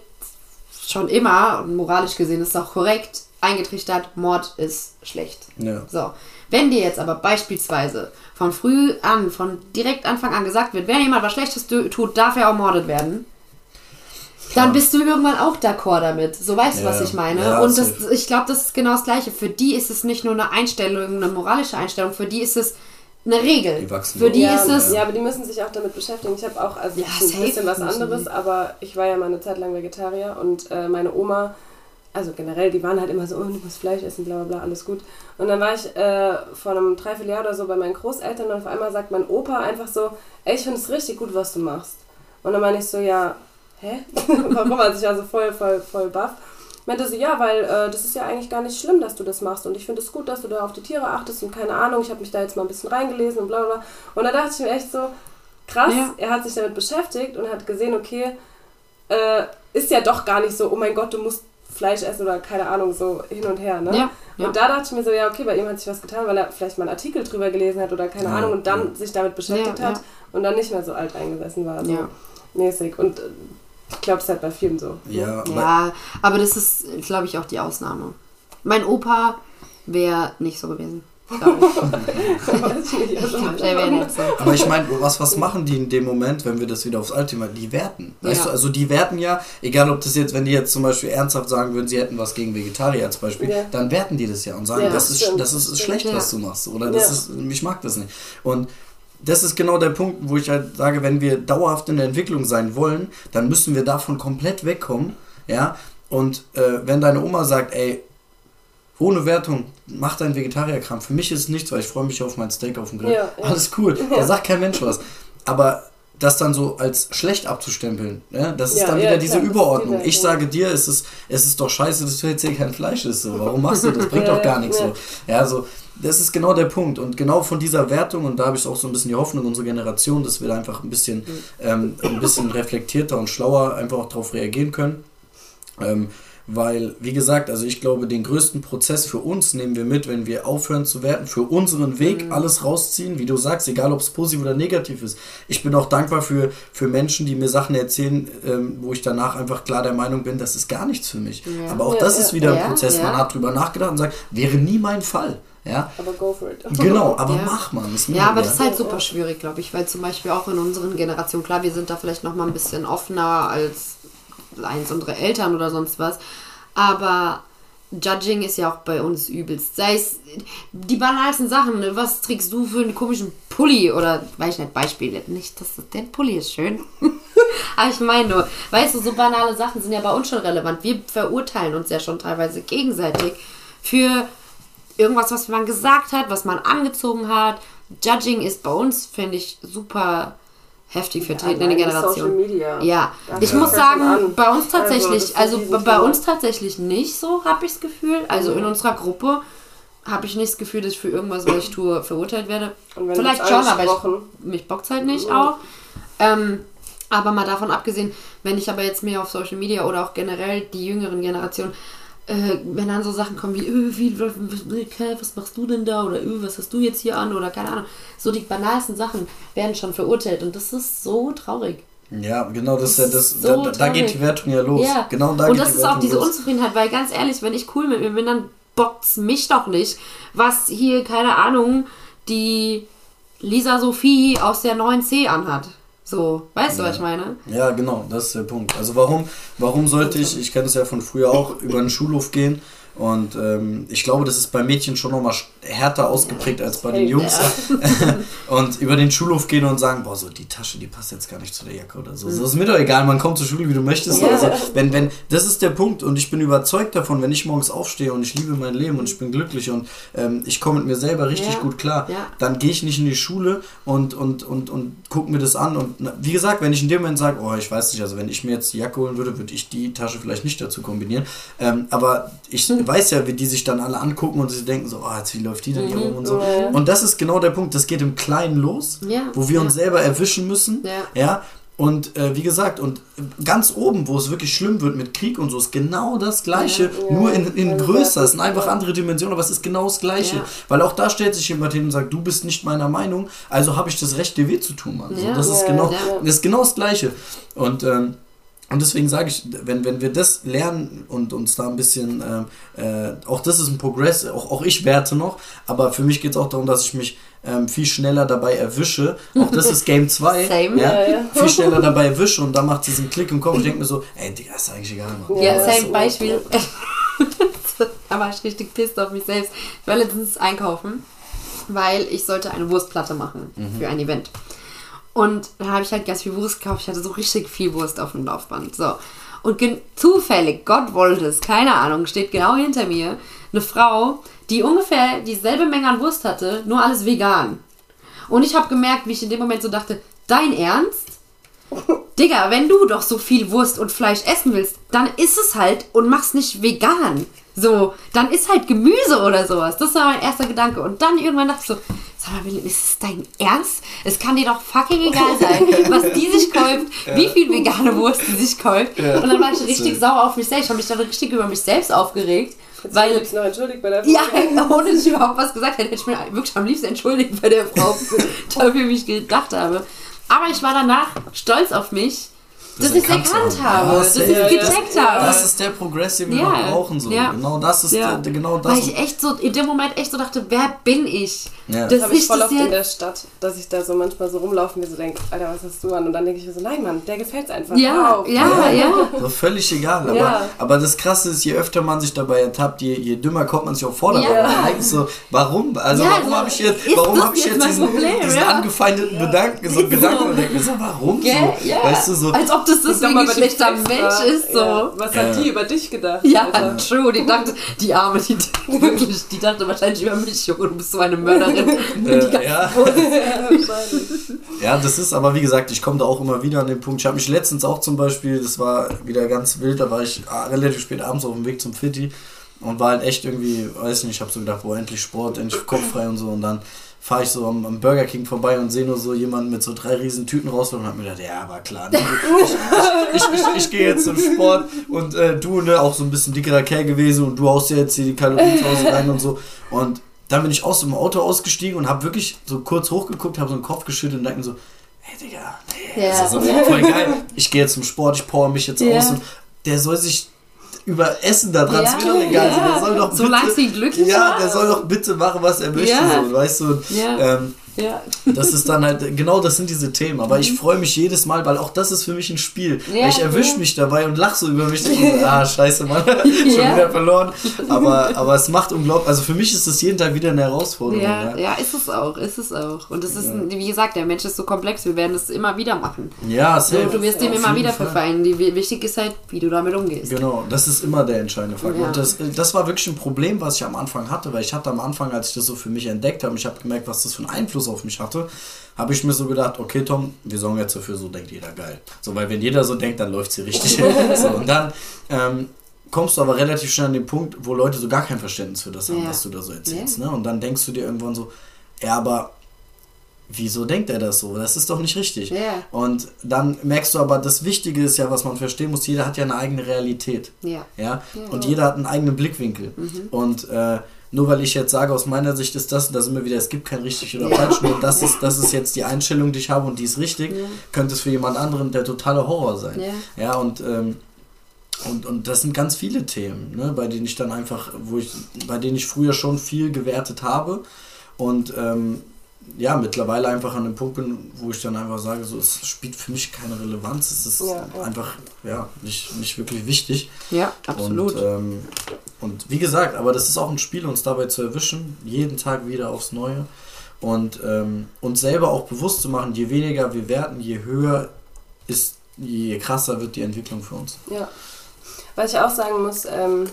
[0.86, 5.46] schon immer, und moralisch gesehen ist es auch korrekt, eingetrichtert, Mord ist schlecht.
[5.56, 5.82] Ja.
[5.88, 6.12] So.
[6.50, 11.00] Wenn dir jetzt aber beispielsweise von früh an, von direkt Anfang an gesagt wird, wenn
[11.00, 13.26] jemand was Schlechtes tut, darf er ermordet werden,
[14.54, 16.36] dann bist du irgendwann auch d'accord damit.
[16.36, 17.40] So weißt du, was ich meine.
[17.40, 19.30] Ja, und das, ich glaube, das ist genau das Gleiche.
[19.30, 22.74] Für die ist es nicht nur eine Einstellung, eine moralische Einstellung, für die ist es
[23.26, 23.80] eine Regel.
[23.80, 24.92] Die wachsen für die ja, ist es.
[24.92, 26.34] Ja, aber die müssen sich auch damit beschäftigen.
[26.36, 29.40] Ich habe auch also ja, ein bisschen was anderes, aber ich war ja mal eine
[29.40, 31.54] Zeit lang Vegetarier und äh, meine Oma,
[32.12, 34.58] also generell, die waren halt immer so, oh, du musst Fleisch essen, bla bla bla,
[34.60, 35.00] alles gut.
[35.38, 38.66] Und dann war ich äh, vor einem Dreivierteljahr oder so bei meinen Großeltern und auf
[38.66, 40.10] einmal sagt mein Opa einfach so,
[40.44, 41.96] ey, ich finde es richtig gut, was du machst.
[42.42, 43.36] Und dann meine ich so, ja,
[43.84, 44.04] hä?
[44.50, 44.80] Warum?
[44.80, 46.32] Also ich also voll, voll, voll baff.
[46.86, 49.40] Meinte sie, ja, weil äh, das ist ja eigentlich gar nicht schlimm, dass du das
[49.40, 49.66] machst.
[49.66, 52.02] Und ich finde es gut, dass du da auf die Tiere achtest und keine Ahnung,
[52.02, 53.82] ich habe mich da jetzt mal ein bisschen reingelesen und bla bla.
[54.14, 55.08] Und da dachte ich mir echt so,
[55.66, 56.12] krass, Ja.
[56.18, 58.32] er hat sich damit beschäftigt und hat gesehen, okay,
[59.08, 62.38] äh, ist ja doch gar nicht so, oh mein Gott, du musst Fleisch essen oder
[62.38, 63.96] keine Ahnung, so hin und her, ne?
[63.96, 64.46] Ja, ja.
[64.46, 66.36] Und da dachte ich mir so, ja, okay, bei ihm hat sich was getan, weil
[66.36, 69.10] er vielleicht mal einen Artikel drüber gelesen hat oder keine Ja, Ahnung und dann sich
[69.10, 70.00] damit beschäftigt hat
[70.32, 72.08] und dann nicht mehr so alt eingesessen war, so Ja.
[72.52, 72.96] mäßig.
[72.98, 73.22] Und äh,
[73.94, 74.98] ich glaube, es ist halt bei vielen so.
[75.08, 75.92] Ja, aber Ja,
[76.22, 78.14] aber das ist, glaube ich, auch die Ausnahme.
[78.62, 79.36] Mein Opa
[79.86, 81.02] wäre nicht so gewesen.
[81.28, 81.64] Glaub ich.
[83.14, 84.22] Ich der wäre nicht so.
[84.38, 87.12] Aber ich meine, was, was machen die in dem Moment, wenn wir das wieder aufs
[87.12, 88.14] alte Thema, die werten.
[88.20, 88.44] Weißt Ja.
[88.46, 91.48] du, also die werten ja, egal ob das jetzt, wenn die jetzt zum Beispiel ernsthaft
[91.48, 93.64] sagen würden, sie hätten was gegen Vegetarier als Beispiel, Ja.
[93.70, 96.38] dann werten die das ja und sagen, Ja, das, ist, das ist schlecht, was du
[96.38, 96.68] machst.
[96.68, 98.10] Oder das ist, ich mag das nicht.
[98.42, 98.68] Und
[99.24, 102.44] das ist genau der Punkt, wo ich halt sage, wenn wir dauerhaft in der Entwicklung
[102.44, 105.14] sein wollen, dann müssen wir davon komplett wegkommen.
[105.46, 105.76] Ja.
[106.08, 108.02] Und äh, wenn deine Oma sagt, ey,
[108.98, 111.00] ohne Wertung, mach deinen Vegetarierkram.
[111.00, 113.12] Für mich ist es nichts, weil ich freue mich auf mein Steak auf dem Grill.
[113.12, 113.44] Ja, ja.
[113.44, 113.98] Alles cool.
[114.10, 115.00] Da sagt kein Mensch was.
[115.44, 115.90] Aber
[116.24, 118.54] das dann so als schlecht abzustempeln, ne?
[118.56, 120.00] das ist Ja, dann wieder klar, diese ist Überordnung.
[120.02, 122.72] die Ich sage dir, es ist, es ist doch scheiße, dass du jetzt hier kein
[122.72, 123.22] Fleisch isst.
[123.22, 123.38] So.
[123.38, 124.06] Warum machst du das?
[124.08, 124.94] Bringt doch gar nichts so.
[125.26, 125.66] Ja, so.
[126.02, 126.98] Das ist genau der Punkt.
[126.98, 129.44] Und genau von dieser Wertung, und da habe ich auch so ein bisschen die Hoffnung,
[129.46, 131.24] unsere Generation, dass wir da einfach ein bisschen,
[131.60, 135.04] ähm, ein bisschen reflektierter und schlauer einfach auch darauf reagieren können.
[135.80, 136.08] Ähm,
[136.46, 140.26] weil, wie gesagt, also ich glaube, den größten Prozess für uns nehmen wir mit, wenn
[140.26, 144.10] wir aufhören zu werten, für unseren Weg alles rausziehen, wie du sagst, egal ob es
[144.10, 145.16] positiv oder negativ ist.
[145.48, 149.36] Ich bin auch dankbar für, für Menschen, die mir Sachen erzählen, ähm, wo ich danach
[149.36, 151.44] einfach klar der Meinung bin, das ist gar nichts für mich.
[151.46, 151.72] Ja.
[151.72, 152.98] Aber auch das ist wieder ein ja, Prozess.
[152.98, 153.18] Man ja.
[153.18, 155.40] hat drüber nachgedacht und sagt, wäre nie mein Fall.
[155.64, 156.62] Ja, Aber go for it.
[156.78, 157.94] genau, aber mach man.
[157.94, 160.58] Ist Ja, aber das ist halt super schwierig, glaube ich, weil zum Beispiel auch in
[160.58, 163.94] unseren Generationen, klar, wir sind da vielleicht noch mal ein bisschen offener als
[164.62, 166.18] eins unsere Eltern oder sonst was,
[166.74, 167.42] aber
[168.02, 169.76] Judging ist ja auch bei uns übelst.
[169.76, 170.18] Sei es
[170.72, 171.94] die banalsten Sachen, ne?
[171.94, 176.02] was trägst du für einen komischen Pulli oder, weiß ich nicht, Beispiele, nicht, dass der
[176.02, 176.80] Pulli ist schön.
[177.76, 180.82] aber ich meine nur, weißt du, so banale Sachen sind ja bei uns schon relevant.
[180.82, 183.34] Wir verurteilen uns ja schon teilweise gegenseitig
[183.82, 184.28] für
[184.96, 187.60] irgendwas, was man gesagt hat, was man angezogen hat.
[188.02, 190.36] Judging ist bei uns, finde ich, super
[190.88, 192.14] heftig vertreten in der alleine Generation.
[192.14, 192.80] Social Media.
[192.82, 196.20] Ja, Da ich muss das sagen, bei uns Also, das tatsächlich, also, ein bei uns
[196.22, 198.20] tatsächlich nicht so, habe ich das Gefühl.
[198.28, 198.58] Also Mhm.
[198.58, 199.40] in unserer Gruppe
[200.04, 202.72] habe ich nicht das Gefühl, dass ich für irgendwas, was ich tue, verurteilt werde.
[203.14, 205.34] Vielleicht schon, aber ich, mich bockt halt nicht Mhm.
[205.36, 205.54] auch.
[206.18, 206.60] Ähm,
[207.10, 208.12] aber mal davon abgesehen,
[208.42, 211.72] wenn ich aber jetzt mehr auf Social Media oder auch generell die jüngeren Generationen,
[212.26, 216.20] äh, wenn dann so Sachen kommen wie, äh, wie was, machst du denn da oder
[216.20, 217.84] äh, was hast du jetzt hier an oder keine Ahnung,
[218.18, 221.82] so die banalsten Sachen werden schon verurteilt und das ist so traurig.
[222.10, 224.86] Ja, genau, das, ist ja das, so da, da geht die Wertung ja los.
[224.86, 226.26] Ja, Genau da und das ist auch diese los.
[226.26, 228.44] Unzufriedenheit, weil ganz ehrlich, wenn ich cool mit mir bin, dann
[228.74, 229.98] bockt's mich doch nicht,
[230.32, 231.86] was hier, keine Ahnung,
[232.28, 232.86] die
[233.40, 235.68] Lisa Sophie aus der 9C anhat.
[236.14, 237.36] So, weißt du, was ich meine?
[237.46, 238.76] Ja, genau, das ist der Punkt.
[238.76, 242.30] Also warum, warum sollte ich, ich kenne es ja von früher auch, über den Schulhof
[242.30, 242.62] gehen
[242.94, 245.34] und ähm, ich glaube, das ist bei Mädchen schon nochmal
[245.66, 247.38] härter ausgeprägt als bei den Jungs.
[248.48, 251.40] und über den Schulhof gehen und sagen, boah, so die Tasche, die passt jetzt gar
[251.40, 252.30] nicht zu der Jacke oder so.
[252.30, 254.20] So ist mir doch egal, man kommt zur Schule, wie du möchtest.
[254.20, 254.28] Ja.
[254.28, 257.70] Also, wenn, wenn, das ist der Punkt und ich bin überzeugt davon, wenn ich morgens
[257.70, 260.88] aufstehe und ich liebe mein Leben und ich bin glücklich und ähm, ich komme mit
[260.88, 261.60] mir selber richtig Ja.
[261.60, 262.26] gut klar, Ja.
[262.38, 265.76] dann gehe ich nicht in die Schule und, und, und, und gucke mir das an.
[265.76, 268.28] Und wie gesagt, wenn ich in dem Moment sage, oh, ich weiß nicht, also wenn
[268.28, 271.24] ich mir jetzt die Jacke holen würde, würde ich die Tasche vielleicht nicht dazu kombinieren.
[271.58, 275.02] Ähm, aber ich weiß ja, wie die sich dann alle angucken und sie denken so,
[275.04, 276.38] oh, jetzt wie läuft die hier rum und so.
[276.38, 276.68] Ja.
[276.72, 279.22] Und das ist genau der Punkt, das geht im Kleinen los, Ja.
[279.34, 279.82] wo wir uns Ja.
[279.84, 280.82] selber erwischen müssen.
[280.84, 281.20] Ja.
[281.20, 281.42] ja?
[281.76, 283.00] Und äh, wie gesagt, und
[283.44, 286.84] ganz oben, wo es wirklich schlimm wird mit Krieg und so, ist genau das Gleiche,
[287.10, 287.16] Ja.
[287.16, 287.76] nur in, in Ja.
[287.76, 288.22] größer.
[288.22, 288.72] Es sind einfach Ja.
[288.72, 290.36] andere Dimensionen, aber es ist genau das Gleiche.
[290.36, 290.44] Ja.
[290.68, 293.76] Weil auch da stellt sich jemand hin und sagt, du bist nicht meiner Meinung, also
[293.76, 295.16] habe ich das Recht, dir weh zu tun, Mann.
[295.16, 295.34] So, Ja.
[295.34, 295.98] das, ist Ja, genau, ja.
[296.22, 297.10] das ist genau das Gleiche.
[297.56, 298.14] Und, ähm,
[298.70, 302.46] und deswegen sage ich, wenn, wenn wir das lernen und uns da ein bisschen, ähm,
[302.82, 306.32] äh, auch das ist ein Progress, auch, auch ich werte noch, aber für mich geht
[306.32, 309.18] es auch darum, dass ich mich ähm, viel schneller dabei erwische.
[309.38, 310.46] Auch das ist Game 2.
[310.48, 310.80] Same.
[310.80, 311.24] Ja, Ja, ja.
[311.32, 313.58] Viel schneller dabei erwische und dann macht es diesen Klick im Kopf.
[313.58, 315.42] Ich denke mir so, ey, Digga, ist eigentlich egal, Mann.
[315.42, 315.92] Ja, Ja, same so.
[315.92, 316.40] Beispiel.
[318.08, 319.50] da war ich richtig pisst auf mich selbst.
[319.82, 321.04] Ich war letztens einkaufen,
[321.68, 324.30] weil ich sollte eine Wurstplatte machen für ein Event.
[325.14, 326.82] Und da habe ich halt ganz viel Wurst gekauft.
[326.82, 328.76] Ich hatte so richtig viel Wurst auf dem Laufband.
[328.76, 328.94] So.
[329.42, 329.62] Und
[329.94, 333.18] zufällig, Gott wollte es, keine Ahnung, steht genau hinter mir
[333.52, 337.62] eine Frau, die ungefähr dieselbe Menge an Wurst hatte, nur alles vegan.
[338.28, 341.08] Und ich habe gemerkt, wie ich in dem Moment so dachte, dein Ernst?
[342.18, 345.86] Digga, wenn du doch so viel Wurst und Fleisch essen willst, dann isst es halt
[345.92, 347.26] und mach's nicht vegan.
[347.56, 349.76] So, dann isst halt Gemüse oder sowas.
[349.76, 350.80] Das war mein erster Gedanke.
[350.80, 351.76] Und dann irgendwann dachte ich so,
[352.24, 353.82] sag mal, Willi, ist es dein Ernst?
[354.04, 358.22] Es kann dir doch fucking egal sein, was die sich kauft, wie viel vegane Wurst
[358.26, 358.98] die sich kauft.
[358.98, 360.64] Und dann war ich richtig sauer auf mich selbst.
[360.64, 362.56] Ich habe mich dann richtig über mich selbst aufgeregt.
[362.82, 364.74] Jetzt Weil, weil, noch entschuldigt bei der ja, Frage.
[364.74, 367.48] ohne dass ich überhaupt was gesagt hätte, hätte ich mir wirklich am liebsten entschuldigt bei
[367.48, 367.96] der Frau
[368.54, 369.86] dafür, wie ich gedacht habe.
[370.28, 372.28] Aber ich war danach stolz auf mich,
[372.78, 374.32] dass ich es erkannt habe, Ja, dass ich safe.
[374.58, 375.26] es gecheckt habe.
[375.26, 377.00] Das ist der Progress, den wir Ja, noch brauchen.
[377.00, 377.10] So.
[377.10, 377.30] ja.
[377.30, 378.16] Genau das ist Ja.
[378.16, 378.72] der, genau das.
[378.72, 381.46] Weil ich echt so in dem Moment echt so dachte, wer bin ich?
[381.68, 381.82] Ja.
[381.86, 384.28] Dass Das habe ich voll das oft in der Stadt, dass ich da so manchmal
[384.28, 386.06] so rumlaufe und mir so denke, Alter, was hast du an?
[386.06, 387.74] Und dann denke ich mir so, nein, Mann, der gefällt's einfach.
[387.76, 388.28] Ja, auf.
[388.28, 388.92] ja, ja.
[389.18, 390.02] So völlig egal.
[390.02, 390.40] Aber, Ja.
[390.58, 393.74] aber das Krasse ist, je öfter man sich dabei ertappt, je, je dümmer kommt man
[393.74, 394.12] sich auch vor.
[394.12, 394.28] dabei.
[394.28, 394.42] Ja.
[394.42, 395.76] Man denkt so, warum?
[395.78, 398.20] Also Ja, warum so, habe ich jetzt, warum das habe ich jetzt diesen, Problem?
[398.22, 398.48] diesen Ja.
[398.48, 401.28] angefeindeten Gedanken, so Gedanken und denke mir so, warum so?
[401.82, 402.30] Weißt du so?
[402.32, 404.24] Als ob das Guck doch deswegen mal ein schlechter Mensch war.
[404.24, 404.52] ist.
[404.52, 404.58] So.
[404.58, 404.92] Ja.
[404.96, 405.42] Was hat Ja.
[405.42, 406.24] die über dich gedacht?
[406.24, 406.76] Ja, Alter?
[406.76, 407.12] true.
[407.12, 408.36] Die dachte, die Arme, die
[408.80, 411.68] wirklich, die dachte wahrscheinlich über mich, Junge, du bist so eine Mörderin.
[412.06, 412.70] Äh, ja.
[414.60, 417.00] Ja, das ist aber wie gesagt, ich komme da auch immer wieder an den Punkt.
[417.00, 420.22] Ich habe mich letztens auch zum Beispiel, das war wieder ganz wild, da war ich
[420.26, 422.10] ah, relativ spät abends auf dem Weg zum Fitti
[422.60, 425.66] und war halt echt irgendwie, weiß nicht, ich habe so gedacht, boah, endlich Sport, endlich
[425.66, 426.62] Kopf frei und so und dann
[427.06, 429.74] fahre ich so am, am Burger King vorbei und sehe nur so jemanden mit so
[429.74, 431.90] drei riesen Tüten rauslaufen und hab mir gedacht, ja, war klar.
[431.90, 431.98] Ne?
[433.12, 436.10] Ich, ich, ich, ich gehe jetzt zum Sport und äh, du, ne, auch so ein
[436.10, 439.20] bisschen dickerer Kerl gewesen und du haust dir jetzt hier die Kalorien zu rein und
[439.20, 439.38] so
[439.70, 443.50] und dann bin ich aus dem Auto ausgestiegen und habe wirklich so kurz hochgeguckt, habe
[443.50, 444.56] so den Kopf geschüttelt und dachte mir so,
[445.00, 445.58] hey Digga,
[445.96, 446.08] nee, Ja.
[446.08, 447.08] das ist so voll geil.
[447.36, 448.96] Ich gehe jetzt zum Sport, ich power mich jetzt Ja.
[448.96, 449.20] aus und
[449.66, 450.30] der soll sich
[450.86, 452.46] über Essen da dran, Ja, ist mir doch egal.
[452.48, 452.68] ja.
[452.68, 455.70] Der soll doch Solange bitte, sie glücklich Ja, der soll doch bitte machen, was er
[455.72, 455.96] möchte,
[456.28, 456.82] so, weißt du.
[456.90, 457.18] Ja.
[457.18, 458.02] ähm, Ja.
[458.24, 460.20] das ist dann halt, genau das sind diese Themen.
[460.20, 462.80] Aber ich freue mich jedes Mal, weil auch das ist für mich ein Spiel.
[462.86, 462.96] Mhm.
[462.96, 463.58] Ja, ich erwische ja.
[463.58, 464.84] mich dabei und lache so über mich.
[464.84, 467.32] Denke so, ah, scheiße, Mann, schon wieder verloren.
[467.68, 471.02] Aber, aber es macht unglaublich, also für mich ist es jeden Tag wieder eine Herausforderung.
[471.04, 472.90] Ja, Ja, ist es auch, ist es auch.
[472.90, 475.76] Und es ist, wie gesagt, der Mensch ist so komplex, wir werden es immer wieder
[475.76, 476.10] machen.
[476.28, 476.88] ja safe.
[476.90, 477.86] du wirst dem immer wieder Fall.
[477.86, 478.22] verfallen.
[478.22, 480.10] Die, wichtig ist halt, wie du damit umgehst.
[480.10, 481.88] Genau, das ist immer der entscheidende Faktor.
[481.88, 484.70] Und das, das war wirklich ein Problem, was ich am Anfang hatte, weil ich hatte
[484.70, 487.02] am Anfang, als ich das so für mich entdeckt habe, und ich habe gemerkt, was
[487.02, 488.28] das für einen Einfluss auf mich hatte,
[488.76, 491.80] habe ich mir so gedacht, okay Tom, wir sorgen jetzt dafür, so denkt jeder geil.
[492.00, 493.76] So, weil wenn jeder so denkt, dann läuft sie richtig.
[494.16, 494.72] so, und dann
[495.08, 495.48] ähm,
[495.90, 498.70] kommst du aber relativ schnell an den Punkt, wo Leute so gar kein Verständnis für
[498.72, 499.10] das haben, Ja.
[499.10, 499.98] was du da so erzählst.
[499.98, 500.06] Ja.
[500.06, 500.10] Ne?
[500.10, 501.30] Und dann denkst du dir irgendwann so,
[501.82, 502.32] ja, aber
[503.28, 504.36] wieso denkt er das so?
[504.36, 505.30] Das ist doch nicht richtig.
[505.30, 505.62] Ja.
[505.70, 509.16] Und dann merkst du aber, das Wichtige ist ja, was man verstehen muss, jeder hat
[509.16, 510.32] ja eine eigene Realität.
[510.42, 510.66] Ja.
[510.76, 511.02] Ja?
[511.30, 512.72] Und jeder hat einen eigenen Blickwinkel.
[513.10, 513.78] Und äh,
[514.14, 516.48] nur weil ich jetzt sage, aus meiner Sicht ist das, da sind wir wieder, es
[516.48, 519.50] gibt kein richtig oder falsch, nur das ist, das ist jetzt die Einstellung, die ich
[519.50, 520.32] habe und die ist richtig,
[520.70, 522.80] könnte es für jemand anderen der totale Horror sein.
[522.80, 523.24] Ja.
[523.24, 523.96] Ja, und, ähm,
[524.88, 528.12] und, und das sind ganz viele Themen, ne, bei denen ich dann einfach, wo ich,
[528.46, 530.62] bei denen ich früher schon viel gewertet habe
[531.16, 532.00] und ähm,
[532.56, 535.96] ja, mittlerweile einfach an dem Punkt bin, wo ich dann einfach sage, so, es spielt
[535.96, 537.82] für mich keine Relevanz, es ist Ja, ja.
[537.82, 540.10] einfach, ja, nicht, nicht wirklich wichtig.
[540.30, 541.14] Ja, absolut.
[541.14, 541.62] Und, ähm,
[542.20, 545.66] und wie gesagt, aber das ist auch ein Spiel, uns dabei zu erwischen, jeden Tag
[545.66, 546.46] wieder aufs Neue.
[547.00, 551.10] Und ähm, uns selber auch bewusst zu machen, je weniger wir werten, je höher
[551.66, 553.98] ist, je krasser wird die Entwicklung für uns.
[554.10, 554.28] Ja.
[555.16, 556.46] Was ich auch sagen muss, ähm,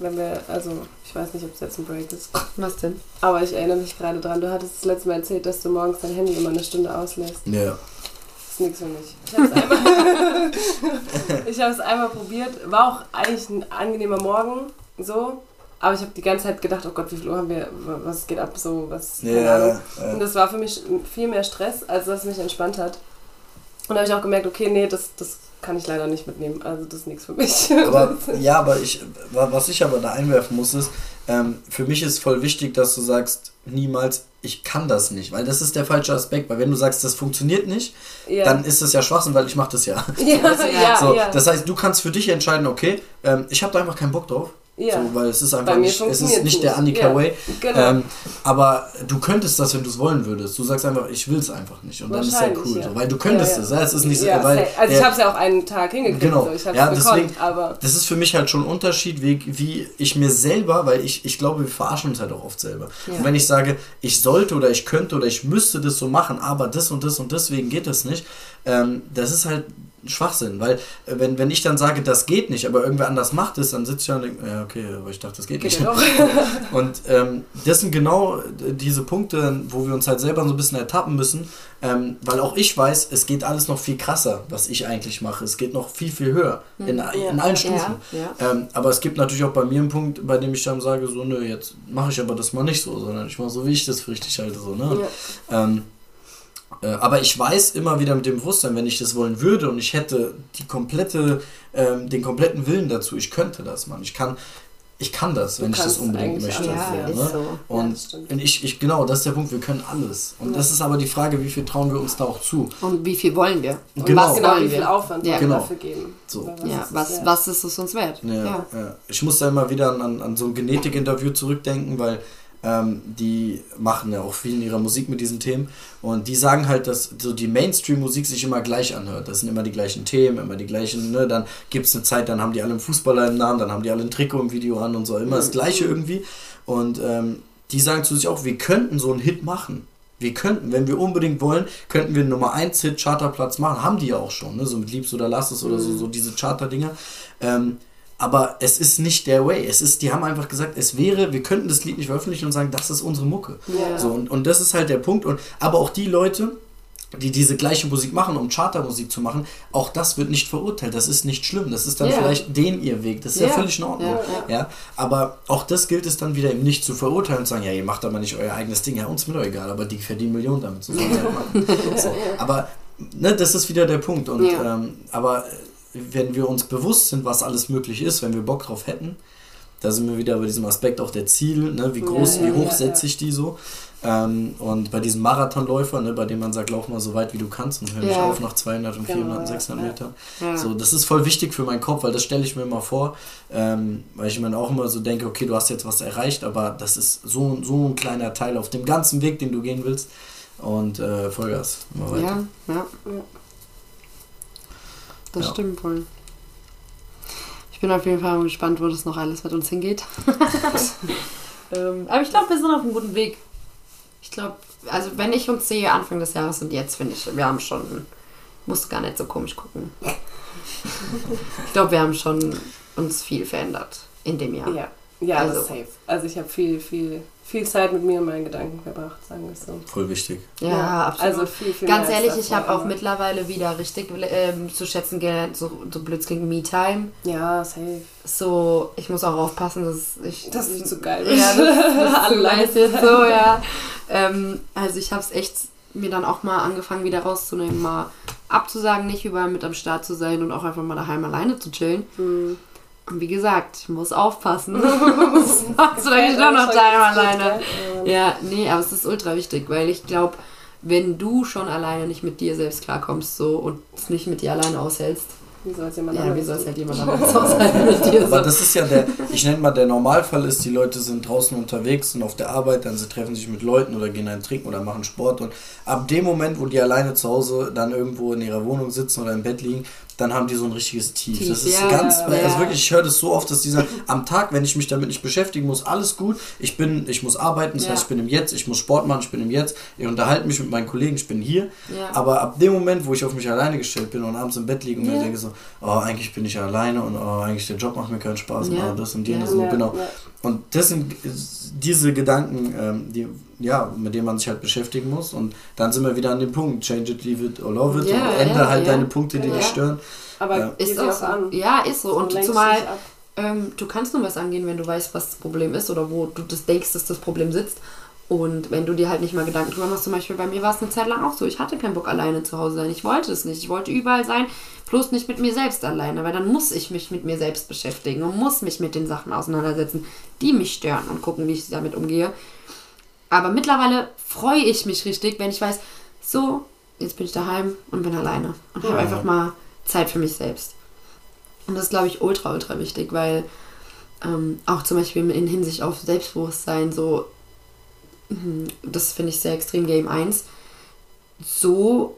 [0.00, 0.70] wenn wir, also
[1.04, 3.00] ich weiß nicht, ob es jetzt ein Break ist, Was denn?
[3.20, 5.98] aber ich erinnere mich gerade dran, du hattest das letzte Mal erzählt, dass du morgens
[6.00, 7.40] dein Handy immer eine Stunde auslässt.
[7.46, 7.70] Ja.
[7.76, 9.14] Das ist nichts für mich.
[9.26, 10.50] Ich habe es einmal,
[11.46, 12.70] ich habe es einmal probiert.
[12.70, 15.42] War auch eigentlich ein angenehmer Morgen, so.
[15.80, 17.68] Aber ich habe die ganze Zeit gedacht, oh Gott, wie viel Uhr haben wir,
[18.04, 19.80] was geht ab, so, was, keine Ja, Ahnung.
[20.14, 20.82] Und das war für mich
[21.14, 22.98] viel mehr Stress, als dass es mich entspannt hat.
[23.88, 26.62] Und da habe ich auch gemerkt, okay, nee, das, das kann ich leider nicht mitnehmen.
[26.62, 27.70] Also das ist nichts für mich.
[27.86, 29.00] aber, ja, aber ich,
[29.32, 30.90] wa- was ich aber da einwerfen muss, ist,
[31.26, 35.44] ähm, für mich ist voll wichtig, dass du sagst, niemals, ich kann das nicht, weil
[35.44, 37.94] das ist der falsche Aspekt, weil wenn du sagst, das funktioniert nicht,
[38.28, 38.44] ja.
[38.44, 40.04] dann ist es ja Schwachsinn, weil ich mache das ja.
[40.16, 40.26] ja,
[40.82, 41.30] ja, so, ja.
[41.30, 44.28] Das heißt, du kannst für dich entscheiden, okay, ähm, ich habe da einfach keinen Bock
[44.28, 44.50] drauf.
[44.78, 44.94] Ja.
[45.02, 46.76] So, weil es ist einfach nicht, es ist nicht der.
[46.78, 47.32] Annika Ja, Way.
[47.60, 47.78] genau.
[47.90, 48.02] Ähm,
[48.44, 50.58] aber du könntest das, wenn du es wollen würdest.
[50.58, 52.00] Du sagst einfach, ich will es einfach nicht.
[52.02, 52.78] Und dann ist ja Wahrscheinlich, cool.
[52.78, 52.88] ja.
[52.88, 53.70] So, weil du könntest Ja, es.
[53.70, 53.76] ja.
[53.76, 55.90] Ja, es ist nicht so, ja, weil also ich habe es ja auch einen Tag
[55.90, 56.20] hingekriegt.
[56.20, 56.44] Genau.
[56.44, 56.52] So.
[56.52, 59.40] Ich habe Ja, es deswegen- aber das ist für mich halt schon ein Unterschied, wie,
[59.46, 62.88] wie ich mir selber, weil ich, ich glaube, wir verarschen uns halt auch oft selber.
[63.06, 63.14] Ja.
[63.14, 66.38] Und wenn ich sage, ich sollte oder ich könnte oder ich müsste das so machen,
[66.38, 68.24] aber das und das und deswegen geht das nicht,
[68.64, 69.64] ähm, das ist halt
[70.08, 70.74] Schwachsinn, weil
[71.06, 73.86] äh, wenn, wenn ich dann sage, das geht nicht, aber irgendwer anders macht es, dann
[73.86, 75.82] sitze ich da und denke, ja, okay, aber ich dachte, das geht, Geht nicht.
[75.82, 75.94] ja.
[76.72, 80.78] Und ähm, das sind genau diese Punkte, wo wir uns halt selber so ein bisschen
[80.78, 81.48] ertappen müssen,
[81.80, 85.44] ähm, weil auch ich weiß, es geht alles noch viel krasser, was ich eigentlich mache.
[85.44, 87.00] Es geht noch viel, viel höher in, in
[87.40, 87.96] allen Stufen.
[88.12, 88.50] Ja, ja.
[88.50, 91.06] Ähm, aber es gibt natürlich auch bei mir einen Punkt, bei dem ich dann sage,
[91.06, 93.72] so, nö, jetzt mache ich aber das mal nicht so, sondern ich mache so, wie
[93.72, 94.58] ich das für richtig halte.
[94.58, 94.98] So, ne?
[96.82, 99.78] Äh, aber ich weiß immer wieder mit dem Bewusstsein, wenn ich das wollen würde und
[99.78, 101.42] ich hätte die komplette,
[101.74, 104.02] ähm, den kompletten Willen dazu, ich könnte das, Mann.
[104.02, 104.36] Ich kann,
[105.00, 106.64] ich kann das, Du wenn ich das unbedingt möchte.
[106.64, 107.28] ja, ist ne?
[107.32, 107.38] so.
[107.38, 110.34] Ja, Und und ich, ich, genau, das ist der Punkt, wir können alles.
[110.40, 112.68] Und das ist aber die Frage, wie viel trauen wir uns da auch zu.
[112.80, 113.78] Und wie viel wollen wir?
[113.94, 114.22] Und Genau.
[114.28, 114.82] was Genau, wollen wie viel?
[114.82, 115.38] Aufwand Ja.
[115.38, 115.54] Genau.
[115.58, 116.14] dafür geben.
[116.26, 116.40] So.
[116.42, 117.26] Oder Ja, ist was, wert?
[117.26, 118.20] was ist es uns wert?
[118.24, 118.96] Ja, ja.
[119.06, 122.18] Ich muss da immer wieder an, an, an so ein Genetikinterview zurückdenken, weil
[122.62, 125.68] ähm, die machen ja auch viel in ihrer Musik mit diesen Themen
[126.02, 129.28] und die sagen halt, dass so die Mainstream-Musik sich immer gleich anhört.
[129.28, 131.28] Das sind immer die gleichen Themen, immer die gleichen, ne?
[131.28, 133.82] Dann gibt es eine Zeit, dann haben die alle einen Fußballer im Namen, dann haben
[133.82, 136.24] die alle ein Trikot im Video an und so, immer das gleiche irgendwie.
[136.66, 139.86] Und ähm, die sagen zu sich auch, wir könnten so einen Hit machen.
[140.18, 143.84] Wir könnten, wenn wir unbedingt wollen, könnten wir einen Nummer 1 Hit Charterplatz machen.
[143.84, 144.66] Haben die ja auch schon, ne?
[144.66, 146.90] so mit Liebst oder Lass es oder so, so diese Charter-Dinger.
[147.40, 147.76] Ähm,
[148.18, 149.66] aber es ist nicht der Way.
[149.66, 152.52] Es ist, die haben einfach gesagt, es wäre, wir könnten das Lied nicht veröffentlichen und
[152.52, 153.58] sagen, das ist unsere Mucke.
[153.68, 153.98] Ja.
[153.98, 155.24] So, und, und das ist halt der Punkt.
[155.24, 156.56] Und, aber auch die Leute,
[157.22, 160.94] die diese gleiche Musik machen, um Chartermusik zu machen, auch das wird nicht verurteilt.
[160.94, 161.70] Das ist nicht schlimm.
[161.70, 162.16] Das ist dann Ja.
[162.18, 163.22] vielleicht den ihr Weg.
[163.22, 163.52] Das ist ja, Ja.
[163.54, 164.16] völlig in Ordnung.
[164.48, 167.54] Ja, Ja, aber auch das gilt es dann wieder eben nicht zu verurteilen und zu
[167.54, 168.96] sagen, ja, ihr macht aber nicht euer eigenes Ding.
[168.96, 170.84] Ja, uns mir doch egal, aber die verdienen Millionen damit.
[170.84, 172.14] So so.
[172.36, 172.68] Aber
[173.16, 174.28] ne, das ist wieder der Punkt.
[174.28, 174.74] Und, Ja.
[174.74, 175.44] ähm, aber
[175.94, 179.16] wenn wir uns bewusst sind, was alles möglich ist, wenn wir Bock drauf hätten,
[179.80, 181.94] da sind wir wieder bei diesem Aspekt auch der Ziele, ne?
[181.94, 183.58] wie groß, Ja, wie ja, hoch ja, setze ich die so.
[184.02, 187.38] Ähm, und bei diesem Marathonläufer, ne, bei dem man sagt, lauf mal so weit wie
[187.38, 188.30] du kannst und hör nicht Ja.
[188.30, 189.90] auf nach 200 und 400 und Genau, 600 ja.
[189.90, 190.14] Metern.
[190.40, 190.56] Ja.
[190.56, 193.16] So, das ist voll wichtig für meinen Kopf, weil das stelle ich mir immer vor,
[193.52, 196.70] ähm, weil ich mir auch immer so denke, okay, du hast jetzt was erreicht, aber
[196.78, 200.08] das ist so, so ein kleiner Teil auf dem ganzen Weg, den du gehen willst.
[200.58, 202.44] Und äh, Vollgas, immer weiter.
[202.68, 202.86] Ja, ja.
[205.32, 205.52] Das Ja.
[205.52, 206.06] stimmt voll.
[207.72, 210.04] Ich bin auf jeden Fall gespannt, wo das noch alles mit uns hingeht.
[211.72, 213.36] ähm, aber ich glaube, wir sind auf einem guten Weg.
[214.20, 214.56] Ich glaube,
[214.90, 218.06] also wenn ich uns sehe, Anfang des Jahres und jetzt, finde ich, wir haben schon,
[218.66, 219.92] musst gar nicht so komisch gucken.
[220.02, 222.58] ich glaube, wir haben schon
[222.96, 224.70] uns viel verändert in dem Jahr.
[224.70, 225.86] Ja, ja also safe.
[226.06, 229.52] Also ich habe viel, viel, viel Zeit mit mir und meinen Gedanken verbracht, sagen wir
[229.52, 229.80] es so.
[229.86, 230.40] Voll wichtig.
[230.60, 231.32] Ja, absolut.
[231.32, 235.56] Also viel, viel Ganz ehrlich, ich habe auch mittlerweile wieder richtig ähm, zu schätzen gelernt,
[235.56, 237.08] so, so blöd klingt, Me-Time.
[237.24, 238.02] Ja, safe.
[238.22, 240.50] So, ich muss auch aufpassen, dass ich.
[240.50, 241.24] Das ist zu geil.
[241.26, 243.62] Ja, das ist alles jetzt so, ja.
[244.10, 245.54] Ähm, also ich habe es echt
[245.94, 248.10] mir dann auch mal angefangen wieder rauszunehmen, mal
[248.48, 251.70] abzusagen, nicht überall mit am Start zu sein und auch einfach mal daheim alleine zu
[251.70, 252.06] chillen.
[252.16, 252.58] Hm.
[253.10, 254.74] Und wie gesagt, ich muss aufpassen.
[254.80, 257.60] Sonst machst du dann doch noch daheim alleine.
[258.04, 260.34] Ja, nee, aber es ist ultra wichtig, weil ich glaube,
[260.82, 264.52] wenn du schon alleine nicht mit dir selbst klarkommst so und es nicht mit dir
[264.52, 265.26] alleine aushältst,
[265.64, 268.42] Wie soll es jemand ja, wie soll es halt jemand anderes aushalten mit dir Aber
[268.42, 272.14] das ist ja der, ich nenne mal der Normalfall ist, die Leute sind draußen unterwegs
[272.14, 274.80] und auf der Arbeit, dann sie treffen sich mit Leuten oder gehen einen trinken oder
[274.80, 275.52] machen Sport und
[275.84, 279.32] ab dem Moment, wo die alleine zu Hause dann irgendwo in ihrer Wohnung sitzen oder
[279.32, 279.84] im Bett liegen,
[280.18, 281.38] dann haben die so ein richtiges Tief.
[281.38, 282.26] Tief, das ist ja, ganz, ja.
[282.26, 284.88] also wirklich, ich höre das so oft, dass die sagen, am Tag, wenn ich mich
[284.88, 287.92] damit nicht beschäftigen muss, alles gut, ich bin, ich muss arbeiten, das Ja.
[287.92, 290.46] heißt, ich bin im Jetzt, ich muss Sport machen, ich bin im Jetzt, ich unterhalte
[290.46, 291.68] mich mit meinen Kollegen, ich bin hier,
[292.12, 294.82] aber ab dem Moment, wo ich auf mich alleine gestellt bin und abends im Bett
[294.82, 297.94] liege und mir denke so, oh, eigentlich bin ich alleine und oh, eigentlich der Job
[297.94, 299.94] macht mir keinen Spaß und oh, das und jenes und Ja, genau.
[300.42, 301.16] Und das sind
[301.82, 303.26] diese Gedanken, ähm, die,
[303.58, 305.32] ja, mit denen man sich halt beschäftigen muss.
[305.32, 308.08] Und dann sind wir wieder an dem Punkt, change it, leave it or love it.
[308.08, 308.92] Ja, und ändere ja, halt ja.
[308.92, 309.56] deine Punkte, die Ja.
[309.56, 309.98] dich stören.
[310.38, 310.68] Aber Ja.
[310.78, 311.26] Ist auch so.
[311.26, 311.52] an.
[311.52, 312.16] Ja, ist so.
[312.16, 312.76] Und lenkst zumal,
[313.36, 316.26] ähm, du kannst nur was angehen, wenn du weißt, was das Problem ist oder wo
[316.26, 317.78] du das denkst, dass das Problem sitzt.
[318.28, 320.74] Und wenn du dir halt nicht mal Gedanken drüber machst, zum Beispiel bei mir war
[320.74, 322.90] es eine Zeit lang auch so, ich hatte keinen Bock alleine zu Hause sein.
[322.90, 323.62] Ich wollte es nicht.
[323.62, 324.46] Ich wollte überall sein,
[324.90, 328.22] bloß nicht mit mir selbst alleine, weil dann muss ich mich mit mir selbst beschäftigen
[328.22, 330.04] und muss mich mit den Sachen auseinandersetzen,
[330.42, 332.32] die mich stören und gucken, wie ich damit umgehe.
[333.30, 335.80] Aber mittlerweile freue ich mich richtig, wenn ich weiß,
[336.22, 336.66] so,
[336.98, 339.00] jetzt bin ich daheim und bin alleine und habe Ja.
[339.00, 339.52] einfach mal
[339.86, 340.74] Zeit für mich selbst.
[341.66, 343.44] Und das ist, glaube ich, ultra, ultra wichtig, weil
[344.22, 347.26] ähm, auch zum Beispiel in Hinsicht auf Selbstbewusstsein, so,
[348.82, 350.44] das finde ich sehr extrem Game 1,
[351.44, 352.16] so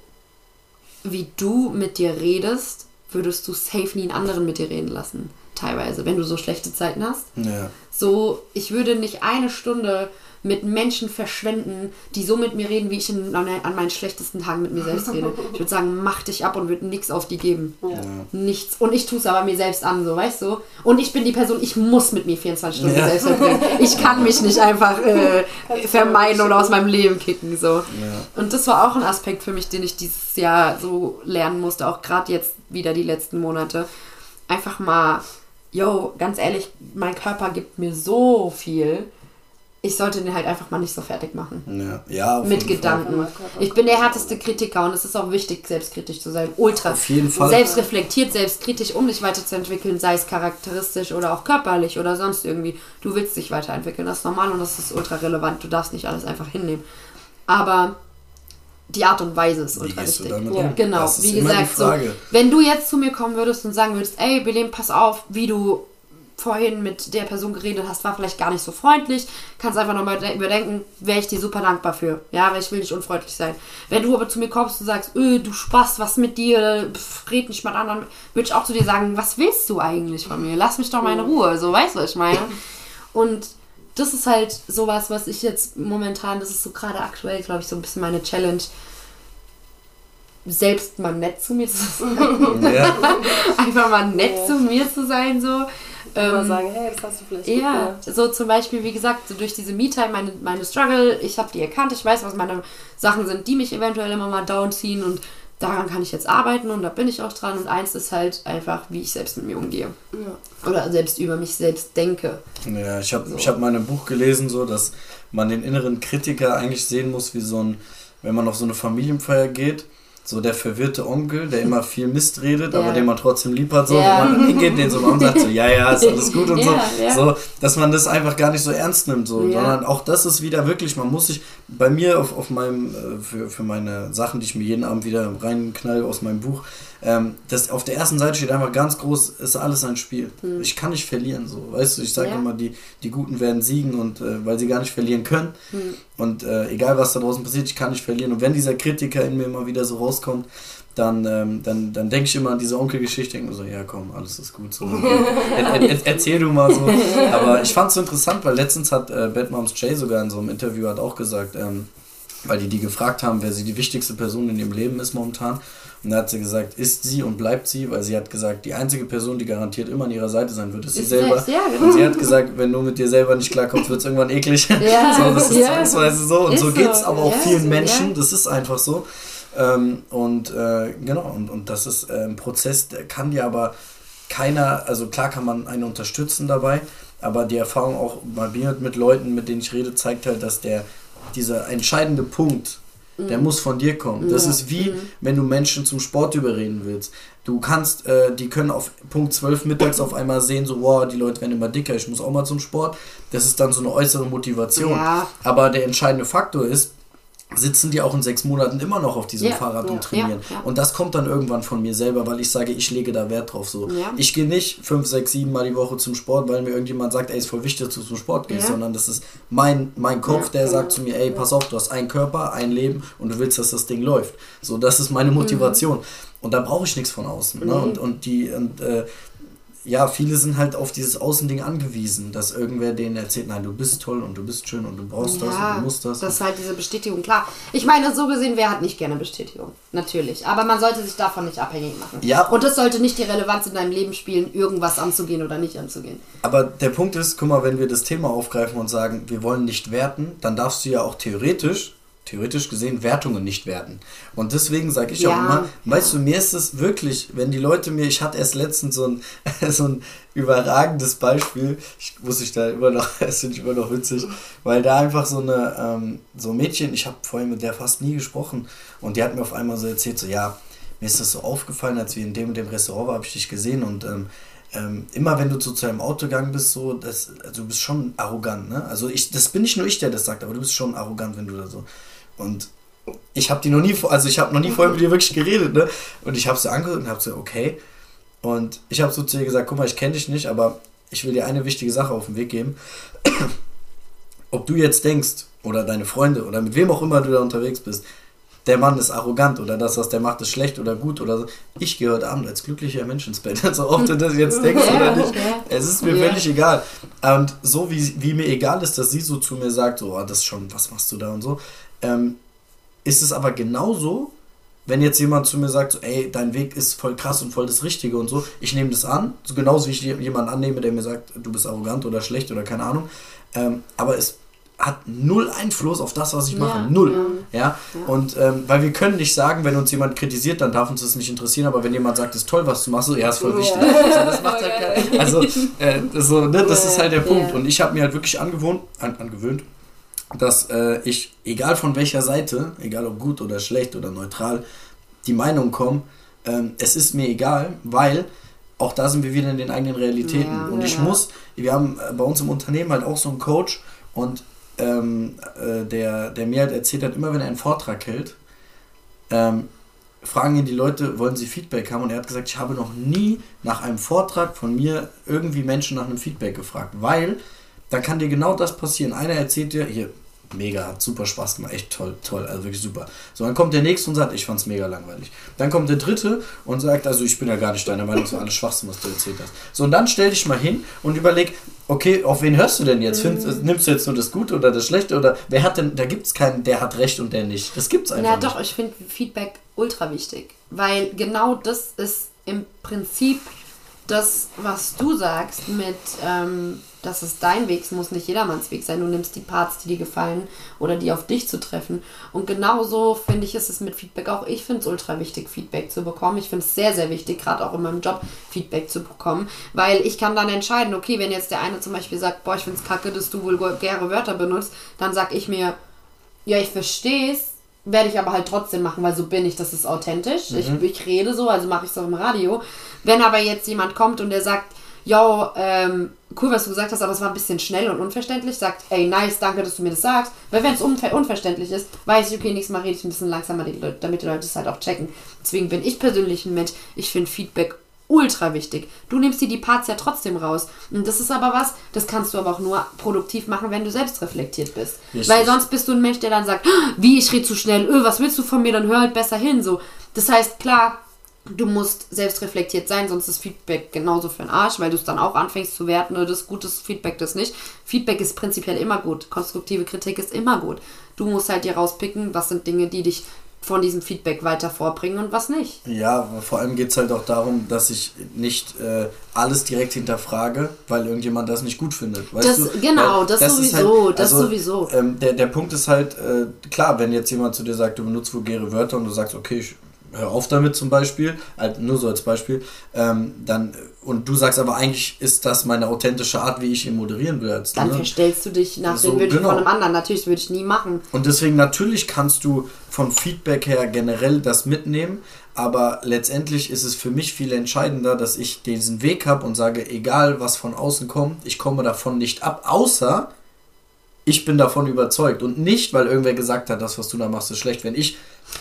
[1.05, 5.31] wie du mit dir redest, würdest du safe nie einen anderen mit dir reden lassen.
[5.55, 7.27] Teilweise, wenn du so schlechte Zeiten hast.
[7.37, 7.71] Ja.
[7.91, 10.09] So, ich würde nicht eine Stunde
[10.43, 14.63] mit Menschen verschwenden, die so mit mir reden, wie ich in, an, meinen schlechtesten Tagen
[14.63, 15.33] mit mir selbst rede.
[15.53, 17.77] Ich würde sagen, mach dich ab und würde nichts auf die geben.
[17.83, 18.01] Ja.
[18.33, 18.77] Nichts.
[18.79, 20.57] Und ich tue es aber mir selbst an, so, weißt du?
[20.83, 23.09] Und ich bin die Person, ich muss mit mir 24 Stunden Ja.
[23.09, 23.61] selbst verbringen.
[23.81, 25.45] Ich kann mich nicht einfach äh,
[25.87, 27.77] vermeiden oder aus meinem Leben kicken, so.
[27.77, 27.83] Ja.
[28.37, 31.87] Und das war auch ein Aspekt für mich, den ich dieses Jahr so lernen musste,
[31.87, 33.87] auch gerade jetzt wieder die letzten Monate.
[34.49, 35.21] Einfach mal,
[35.71, 39.05] yo, ganz ehrlich, mein Körper gibt mir so viel.
[39.83, 41.63] Ich sollte den halt einfach mal nicht so fertig machen.
[41.67, 42.99] Ja, ja auf Mit jeden Fall.
[42.99, 43.27] Gedanken.
[43.61, 46.51] Ich bin der härteste Kritiker und es ist auch wichtig, selbstkritisch zu sein.
[46.59, 46.93] Ultra.
[46.93, 47.49] Auf jeden Fall.
[47.49, 52.79] Selbstreflektiert, selbstkritisch, um dich weiterzuentwickeln, sei es charakteristisch oder auch körperlich oder sonst irgendwie.
[53.01, 55.65] Du willst dich weiterentwickeln, das ist normal und das ist ultra relevant.
[55.65, 56.85] Du darfst nicht alles einfach hinnehmen.
[57.47, 57.97] Aber
[58.89, 60.29] die Art und Weise ist ultra wichtig.
[60.29, 60.73] damit Ja.
[60.77, 62.15] Genau, das ist wie immer gesagt, die so, Frage.
[62.31, 65.47] wenn du jetzt zu mir kommen würdest und sagen würdest, ey, Belen, pass auf, wie
[65.47, 65.87] du
[66.41, 69.27] vorhin mit der Person geredet hast, war vielleicht gar nicht so freundlich,
[69.59, 72.21] kannst einfach nochmal überdenken, wäre ich dir super dankbar für.
[72.33, 73.55] Ja, weil ich will nicht unfreundlich sein.
[73.89, 77.31] Wenn du aber zu mir kommst und sagst, öh, du Spaß, was mit dir, Pff,
[77.31, 80.41] red nicht mit anderen, würde ich auch zu dir sagen, was willst du eigentlich von
[80.43, 80.57] mir?
[80.57, 82.39] Lass mich doch mal in Ruhe, so, weißt du, was ich meine?
[83.13, 83.47] Und
[83.97, 87.67] das ist halt sowas, was ich jetzt momentan, das ist so gerade aktuell, glaube ich,
[87.69, 88.63] so ein bisschen meine Challenge,
[90.47, 92.63] selbst mal nett zu mir zu sein.
[92.75, 92.97] Ja,
[93.59, 94.47] Einfach mal nett Ja.
[94.47, 95.65] zu mir zu sein, so.
[96.15, 99.55] Ähm, sagen, hey, das hast du vielleicht ja, so zum Beispiel, wie gesagt, so durch
[99.55, 102.63] diese Me-Time, meine, meine Struggle, ich habe die erkannt, ich weiß, was meine
[102.97, 105.21] Sachen sind, die mich eventuell immer mal downziehen und
[105.61, 107.59] daran kann ich jetzt arbeiten und da bin ich auch dran.
[107.59, 109.89] Und eins ist halt einfach, wie ich selbst mit mir umgehe.
[110.13, 110.69] Ja.
[110.69, 112.39] Oder selbst über mich selbst denke.
[112.67, 114.93] ja ich habe ich hab mal in einem Buch gelesen, so, dass
[115.31, 117.77] man den inneren Kritiker eigentlich sehen muss, wie so ein,
[118.23, 119.85] wenn man auf so eine Familienfeier geht,
[120.31, 122.81] so der verwirrte Onkel, der immer viel Mist redet, Ja.
[122.81, 124.25] aber den man trotzdem lieb hat, so, Ja.
[124.25, 126.65] wenn man hingeht, den so und sagt so, ja, ja, ist alles gut und Ja,
[126.97, 127.15] so, ja.
[127.15, 130.41] so, dass man das einfach gar nicht so ernst nimmt, so, sondern auch das ist
[130.41, 134.41] wieder wirklich, man muss sich bei mir auf, auf meinem, äh, für, für meine Sachen,
[134.41, 136.63] die ich mir jeden Abend wieder reinknall aus meinem Buch,
[137.03, 140.31] ähm, das auf der ersten Seite steht einfach ganz groß, ist alles ein Spiel.
[140.61, 142.35] Ich kann nicht verlieren, so, weißt du, ich sage Hm.
[142.35, 142.41] Ja.
[142.41, 145.55] immer, die, die Guten werden siegen und äh, weil sie gar nicht verlieren können.
[145.71, 145.95] Hm.
[146.19, 148.33] Und äh, egal was da draußen passiert, ich kann nicht verlieren.
[148.33, 150.47] Und wenn dieser Kritiker in mir immer wieder so rauskommt,
[150.95, 154.11] dann, ähm, dann, dann denke ich immer an diese Onkelgeschichte, denke mir so, ja komm,
[154.15, 154.75] alles ist gut.
[154.75, 154.87] So.
[155.57, 156.87] Er, er, erzähl du mal so.
[157.33, 160.31] Aber ich fand es so interessant, weil letztens hat äh, Bad Moms Jay sogar in
[160.31, 161.89] so einem Interview hat auch gesagt, ähm,
[162.45, 165.61] weil die die gefragt haben, wer sie die wichtigste Person in ihrem Leben ist momentan.
[166.03, 168.73] Und da hat sie gesagt, ist sie und bleibt sie, weil sie hat gesagt, die
[168.73, 171.35] einzige Person, die garantiert immer an ihrer Seite sein wird, ist sie Ist selber.
[171.35, 171.85] selbst, ja, genau.
[171.85, 174.67] Und sie hat gesagt, wenn du mit dir selber nicht klarkommst, wird es irgendwann eklig.
[174.69, 175.67] Ja, so, das ist ja.
[175.67, 176.47] zwangsweise so.
[176.47, 178.15] Und Ist so so, geht es aber auch ja, vielen so, Menschen.
[178.15, 179.07] Das ist einfach so.
[179.59, 183.75] Ähm, und äh, genau, und, und das ist äh, ein Prozess, der kann dir aber
[184.29, 186.81] keiner, also klar kann man einen unterstützen dabei,
[187.21, 190.61] aber die Erfahrung auch bei mir mit Leuten, mit denen ich rede, zeigt halt, dass
[190.61, 190.85] der,
[191.35, 192.79] dieser entscheidende Punkt,
[193.19, 194.31] der muss von dir kommen.
[194.31, 194.51] Das Ja.
[194.51, 195.01] ist wie, Mhm.
[195.21, 197.13] wenn du Menschen zum Sport überreden willst.
[197.45, 201.17] Du kannst, äh, die können auf Punkt 12 mittags auf einmal sehen, so, wow, die
[201.17, 202.97] Leute werden immer dicker, ich muss auch mal zum Sport.
[203.33, 204.93] Das ist dann so eine äußere Motivation.
[204.93, 205.27] Ja.
[205.43, 206.93] Aber der entscheidende Faktor ist,
[207.57, 210.41] sitzen die auch in sechs Monaten immer noch auf diesem Ja, Fahrrad ja, und trainieren.
[210.51, 210.61] ja.
[210.61, 213.53] Und das kommt dann irgendwann von mir selber, weil ich sage, ich lege da Wert
[213.53, 213.69] drauf.
[213.69, 213.89] So.
[214.17, 217.31] Ich gehe nicht fünf, sechs, sieben Mal die Woche zum Sport, weil mir irgendjemand sagt,
[217.31, 220.51] ey, ist voll wichtig, dass du zum Sport gehst, sondern das ist mein, mein Kopf,
[220.51, 220.73] der genau.
[220.73, 223.59] sagt zu mir, ey, pass auf, du hast einen Körper, ein Leben und du willst,
[223.59, 224.35] dass das Ding läuft.
[224.63, 226.01] So, das ist meine Motivation.
[226.43, 227.61] Und da brauche ich nichts von außen.
[227.61, 227.75] Ne?
[227.75, 227.83] Mhm.
[227.83, 229.05] Und, und die, und, äh,
[229.91, 234.01] ja, viele sind halt auf dieses Außending angewiesen, dass irgendwer denen erzählt, nein, du bist
[234.01, 236.21] toll und du bist schön und du brauchst das und du musst das.
[236.21, 237.49] Das ist halt diese Bestätigung, klar.
[237.73, 239.73] Ich meine, so gesehen, wer hat nicht gerne Bestätigung?
[239.91, 240.47] Natürlich.
[240.47, 242.21] Aber man sollte sich davon nicht abhängig machen.
[242.23, 242.47] Ja.
[242.47, 246.21] Und das sollte nicht die Relevanz in deinem Leben spielen, irgendwas anzugehen oder nicht anzugehen.
[246.43, 249.65] Aber der Punkt ist, guck mal, wenn wir das Thema aufgreifen und sagen, wir wollen
[249.65, 251.97] nicht werten, dann darfst du ja auch theoretisch,
[252.31, 253.99] theoretisch gesehen, Wertungen nicht werten.
[254.37, 255.39] Und deswegen sage ich auch Ja.
[255.41, 258.95] immer, weißt du, mir ist es wirklich, wenn die Leute mir, ich hatte erst letztens
[258.95, 259.23] so ein,
[259.71, 260.03] so ein
[260.35, 264.27] überragendes Beispiel, ich muss ich da immer noch, das finde ich immer noch witzig,
[264.63, 268.01] weil da einfach so eine, ähm, so ein Mädchen, ich habe vorhin mit der fast
[268.01, 268.69] nie gesprochen
[269.01, 270.57] und die hat mir auf einmal so erzählt, so ja,
[271.01, 273.33] mir ist das so aufgefallen, als wir in dem und dem Restaurant waren, habe ich
[273.33, 274.27] dich gesehen und ähm,
[274.73, 277.81] ähm, immer wenn du so zu einem Auto gegangen bist, so, das, also du bist
[277.81, 278.85] schon arrogant, ne?
[278.85, 281.37] Also ich, das bin nicht nur ich, der das sagt, aber du bist schon arrogant,
[281.37, 281.85] wenn du da so.
[282.41, 282.69] Und
[283.35, 285.73] ich habe die noch nie, also ich habe noch nie vorher mit dir wirklich geredet,
[285.75, 285.89] ne?
[286.23, 287.79] Und ich habe sie angeguckt und habe so, okay.
[288.43, 290.81] Und ich habe so zu ihr gesagt, guck mal, ich kenne dich nicht, aber
[291.11, 292.77] ich will dir eine wichtige Sache auf den Weg geben.
[294.51, 297.81] Ob du jetzt denkst, oder deine Freunde, oder mit wem auch immer du da unterwegs
[297.81, 298.05] bist,
[298.67, 301.47] der Mann ist arrogant oder das, was der macht, ist schlecht oder gut oder so.
[301.79, 303.61] Ich gehe heute Abend als glücklicher Mensch ins Bett.
[303.65, 305.33] Also ob du das jetzt denkst oder nicht,
[305.71, 306.29] es ist mir Ja.
[306.29, 306.83] völlig egal.
[307.23, 310.23] Und so wie, wie mir egal ist, dass sie so zu mir sagt, so, oh,
[310.23, 311.59] das ist schon, was machst du da und so,
[312.03, 312.37] ähm,
[313.05, 314.33] ist es aber genauso,
[314.87, 317.67] wenn jetzt jemand zu mir sagt, so, ey, dein Weg ist voll krass und voll
[317.67, 320.93] das Richtige und so, ich nehme das an, so genauso wie ich jemanden annehme, der
[320.93, 323.09] mir sagt, du bist arrogant oder schlecht oder keine Ahnung.
[323.55, 324.39] Ähm, aber es
[324.81, 326.79] hat null Einfluss auf das, was ich mache.
[326.79, 327.45] Ja, null.
[327.53, 327.61] ja.
[327.61, 327.77] Ja.
[328.07, 331.17] Und ähm, weil wir können nicht sagen, wenn uns jemand kritisiert, dann darf uns das
[331.17, 333.39] nicht interessieren, aber wenn jemand sagt, es ist toll, was du machst, so, ja, ist
[333.39, 333.75] voll wichtig.
[333.75, 335.43] So, das macht halt also,
[335.79, 337.51] äh, das, so, ne, das ist halt der Punkt.
[337.51, 337.57] Ja.
[337.57, 339.63] Und ich habe mir halt wirklich angewohnt, an, angewöhnt,
[340.39, 344.65] dass äh, ich, egal von welcher Seite, egal ob gut oder schlecht oder neutral,
[345.27, 346.03] die Meinung kommen,
[346.45, 348.25] ähm, es ist mir egal, weil
[348.79, 350.53] auch da sind wir wieder in den eigenen Realitäten.
[350.53, 351.03] Ja, und ich ja.
[351.03, 353.83] muss, wir haben äh, bei uns im Unternehmen halt auch so einen Coach
[354.15, 354.43] und
[354.79, 358.37] ähm, äh, der, der mir halt erzählt hat, immer wenn er einen Vortrag hält,
[359.31, 359.69] ähm,
[360.23, 362.03] fragen ihn die Leute, wollen sie Feedback haben?
[362.03, 365.97] Und er hat gesagt, ich habe noch nie nach einem Vortrag von mir irgendwie Menschen
[365.97, 367.39] nach einem Feedback gefragt, weil
[367.91, 369.13] da kann dir genau das passieren.
[369.13, 370.11] Einer erzählt dir, hier,
[370.55, 373.07] mega, hat super Spaß gemacht, echt toll, toll, also wirklich super.
[373.35, 375.31] So, dann kommt der nächste und sagt, ich fand's mega langweilig.
[375.57, 378.33] Dann kommt der dritte und sagt, also ich bin ja gar nicht deiner Meinung, das
[378.33, 379.53] war alles Schwachsinn, was du erzählt hast.
[379.73, 381.55] So, und dann stell dich mal hin und überleg,
[381.89, 383.21] okay, auf wen hörst du denn jetzt?
[383.23, 385.17] Findest, nimmst du jetzt nur das Gute oder das Schlechte?
[385.17, 387.77] Oder wer hat denn, da gibt's keinen, der hat Recht und der nicht.
[387.77, 388.45] Das gibt's einfach Ja, nicht.
[388.47, 390.55] doch, ich finde Feedback ultra wichtig.
[390.71, 393.41] Weil genau das ist im Prinzip
[394.07, 398.85] das, was du sagst, mit, ähm, dass es dein Weg ist, muss nicht jedermanns Weg
[398.85, 399.01] sein.
[399.01, 400.47] Du nimmst die Parts, die dir gefallen
[400.79, 402.03] oder die auf dich zu treffen.
[402.33, 404.47] Und genauso finde ich, ist es mit Feedback auch.
[404.47, 406.39] Ich finde es ultra wichtig, Feedback zu bekommen.
[406.39, 408.21] Ich finde es sehr, sehr wichtig, gerade auch in meinem Job
[408.51, 409.49] Feedback zu bekommen.
[409.73, 412.65] Weil ich kann dann entscheiden, okay, wenn jetzt der eine zum Beispiel sagt, boah, ich
[412.65, 415.75] finde es kacke, dass du vulgäre Wörter benutzt, dann sag ich mir,
[416.45, 419.73] ja, ich verstehe es, werde ich aber halt trotzdem machen, weil so bin ich, das
[419.73, 420.51] ist authentisch.
[420.51, 422.63] Ich, ich rede so, also mache ich es auch im Radio.
[423.05, 424.75] Wenn aber jetzt jemand kommt und der sagt,
[425.05, 428.57] yo, ähm, cool, was du gesagt hast, aber es war ein bisschen schnell und unverständlich,
[428.57, 430.33] sagt, ey, nice, danke, dass du mir das sagst.
[430.51, 433.29] Weil wenn es unver unverständlich ist, weiß ich, okay, nächstes Mal rede ich ein bisschen
[433.29, 435.09] langsamer, die Leute, damit die Leute es halt auch checken.
[435.43, 437.75] Deswegen bin ich persönlich ein Mensch, ich finde Feedback
[438.09, 438.89] ultra wichtig.
[439.09, 440.67] Du nimmst dir die Parts ja trotzdem raus.
[440.91, 443.91] Und das ist aber was, das kannst du aber auch nur produktiv machen, wenn du
[443.93, 444.99] selbst reflektiert bist.
[445.15, 445.29] Richtig.
[445.29, 447.89] Weil sonst bist du ein Mensch, der dann sagt, "Ah, wie, ich rede zu schnell,
[447.89, 449.63] öh, was willst du von mir, dann hör halt besser hin.
[449.63, 449.81] So.
[450.15, 450.99] Das heißt, klar,
[451.57, 455.05] du musst selbst reflektiert sein, sonst ist Feedback genauso für den Arsch, weil du es
[455.05, 457.55] dann auch anfängst zu werten, oder das ist gutes Feedback, das nicht.
[457.85, 459.31] Feedback ist prinzipiell immer gut.
[459.31, 460.79] Konstruktive Kritik ist immer gut.
[461.17, 463.25] Du musst halt dir rauspicken, was sind Dinge, die dich
[463.63, 465.87] von diesem Feedback weiter vorbringen und was nicht.
[465.87, 470.71] Ja, vor allem geht es halt auch darum, dass ich nicht äh, alles direkt hinterfrage,
[470.89, 472.33] weil irgendjemand das nicht gut findet.
[472.33, 472.81] Weißt Das- du?
[472.81, 474.89] genau, das ist halt, sowieso, das sowieso.
[474.93, 478.05] Ähm, der, der Punkt ist halt, äh, klar, wenn jetzt jemand zu dir sagt, du
[478.05, 479.75] benutzt vulgäre Wörter und du sagst, okay, ich
[480.13, 482.63] hör auf damit zum Beispiel, halt nur so als Beispiel,
[482.95, 486.97] ähm, dann, und du sagst aber eigentlich ist das meine authentische Art, wie ich ihn
[486.97, 487.51] moderieren will.
[487.51, 487.95] Als, Dann ne?
[487.95, 489.51] verstellst du dich nach So, den Wünschen genau.
[489.51, 489.93] von einem anderen.
[489.93, 491.01] Natürlich, würde ich nie machen.
[491.13, 495.19] Und deswegen natürlich kannst du von Feedback her generell das mitnehmen,
[495.55, 499.89] aber letztendlich ist es für mich viel entscheidender, dass ich diesen Weg habe und sage,
[499.89, 503.31] egal was von außen kommt, ich komme davon nicht ab, außer
[504.31, 507.51] ich bin davon überzeugt und nicht, weil irgendwer gesagt hat, das, was du da machst,
[507.51, 507.83] ist schlecht.
[507.85, 508.17] Wenn ich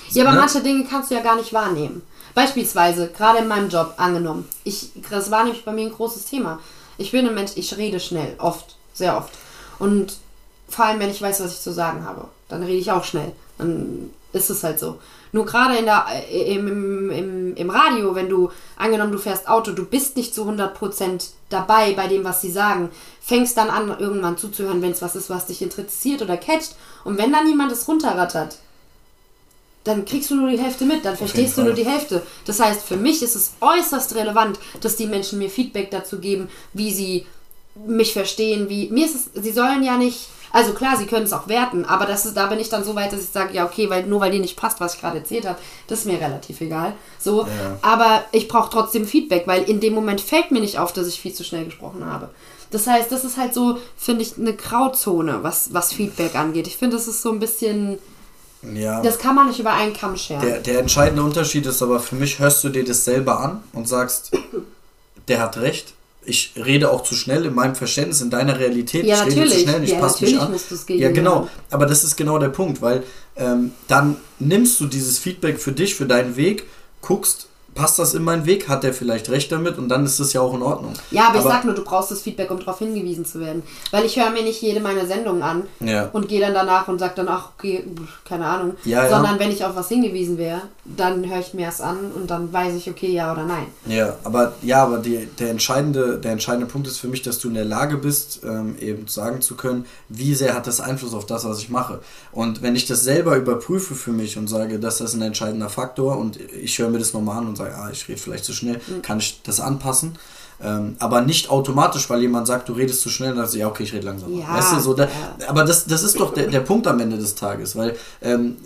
[0.10, 0.40] Ja, aber ne?
[0.40, 2.02] manche Dinge kannst du ja gar nicht wahrnehmen.
[2.34, 4.48] Beispielsweise, gerade in meinem Job angenommen.
[4.64, 6.60] Ich, das war nämlich bei mir ein großes Thema.
[6.98, 9.32] Ich bin ein Mensch, ich rede schnell, oft, sehr oft.
[9.78, 10.18] Und
[10.68, 13.32] vor allem, wenn ich weiß, was ich zu sagen habe, dann rede ich auch schnell.
[13.58, 15.00] Dann ist es halt so.
[15.32, 19.72] Nur gerade in der, äh, im, im, im, Radio, wenn du, angenommen, du fährst Auto,
[19.72, 22.90] du bist nicht zu 100% dabei bei dem, was sie sagen,
[23.22, 26.76] fängst dann an, irgendwann zuzuhören, wenn es was ist, was dich interessiert oder catcht.
[27.04, 28.58] Und wenn dann jemand es runterrattert,
[29.84, 32.22] dann kriegst du nur die Hälfte mit, dann verstehst du nur die Hälfte.
[32.46, 36.50] Das heißt, für mich ist es äußerst relevant, dass die Menschen mir Feedback dazu geben,
[36.74, 37.26] wie sie
[37.76, 41.34] mich verstehen, wie mir ist es, sie sollen ja nicht, also klar, sie können es
[41.34, 43.66] auch werten, aber das ist, da bin ich dann so weit, dass ich sage, ja
[43.66, 46.20] okay, weil nur weil dir nicht passt, was ich gerade erzählt habe, das ist mir
[46.20, 46.94] relativ egal.
[47.20, 47.78] So, Ja.
[47.82, 51.20] aber ich brauche trotzdem Feedback, weil in dem Moment fällt mir nicht auf, dass ich
[51.22, 52.30] viel zu schnell gesprochen habe.
[52.72, 56.68] Das heißt, das ist halt so, finde ich, eine Grauzone, was, was Feedback angeht.
[56.68, 57.98] Ich finde, das ist so ein bisschen,
[58.62, 60.42] ja, das kann man nicht über einen Kamm scheren.
[60.42, 63.88] der, der entscheidende Unterschied ist aber für mich, hörst du dir das selber an und
[63.88, 64.32] sagst,
[65.28, 65.94] der hat recht.
[66.26, 69.06] Ich rede auch zu schnell in meinem Verständnis, in deiner Realität.
[69.06, 69.62] Ja, ich rede zu natürlich.
[69.64, 70.56] schnell, ich Ja, passe mich an.
[70.90, 71.48] Ja, genau.
[71.70, 73.04] Aber das ist genau der Punkt, weil
[73.36, 76.66] ähm, dann nimmst du dieses Feedback für dich, für deinen Weg,
[77.02, 77.49] guckst,
[77.80, 78.68] passt das in meinen Weg?
[78.68, 79.78] Hat der vielleicht recht damit?
[79.78, 80.94] Und dann ist das ja auch in Ordnung.
[81.12, 83.64] Ja, aber, ich sag nur, du brauchst das Feedback, um darauf hingewiesen zu werden.
[83.92, 86.10] Weil ich höre mir nicht jede meiner Sendungen an Ja.
[86.12, 87.86] und gehe dann danach und sag dann, ach, okay,
[88.26, 88.74] keine Ahnung.
[88.84, 89.10] Ja, ja.
[89.10, 92.52] Sondern wenn ich auf was hingewiesen wäre, dann höre ich mir das an und dann
[92.52, 93.68] weiß ich, okay, ja oder nein.
[93.86, 97.48] Ja, aber ja, aber die, der, entscheidende, der entscheidende Punkt ist für mich, dass du
[97.48, 101.26] in der Lage bist, ähm, eben sagen zu können, wie sehr hat das Einfluss auf
[101.26, 102.00] das, was ich mache.
[102.34, 106.18] Und wenn ich das selber überprüfe für mich und sage, dass das ein entscheidender Faktor
[106.18, 108.80] und ich höre mir das nochmal an und sage, ah, ich rede vielleicht zu schnell,
[109.02, 110.18] kann ich das anpassen.
[110.62, 113.68] Ähm, aber nicht automatisch, weil jemand sagt, du redest zu schnell, dann sagst du, ja,
[113.68, 114.38] okay, ich rede langsam.
[114.38, 115.48] Ja, weißt du, so da, ja.
[115.48, 118.58] Aber das, das ist doch der, der Punkt am Ende des Tages, weil ähm,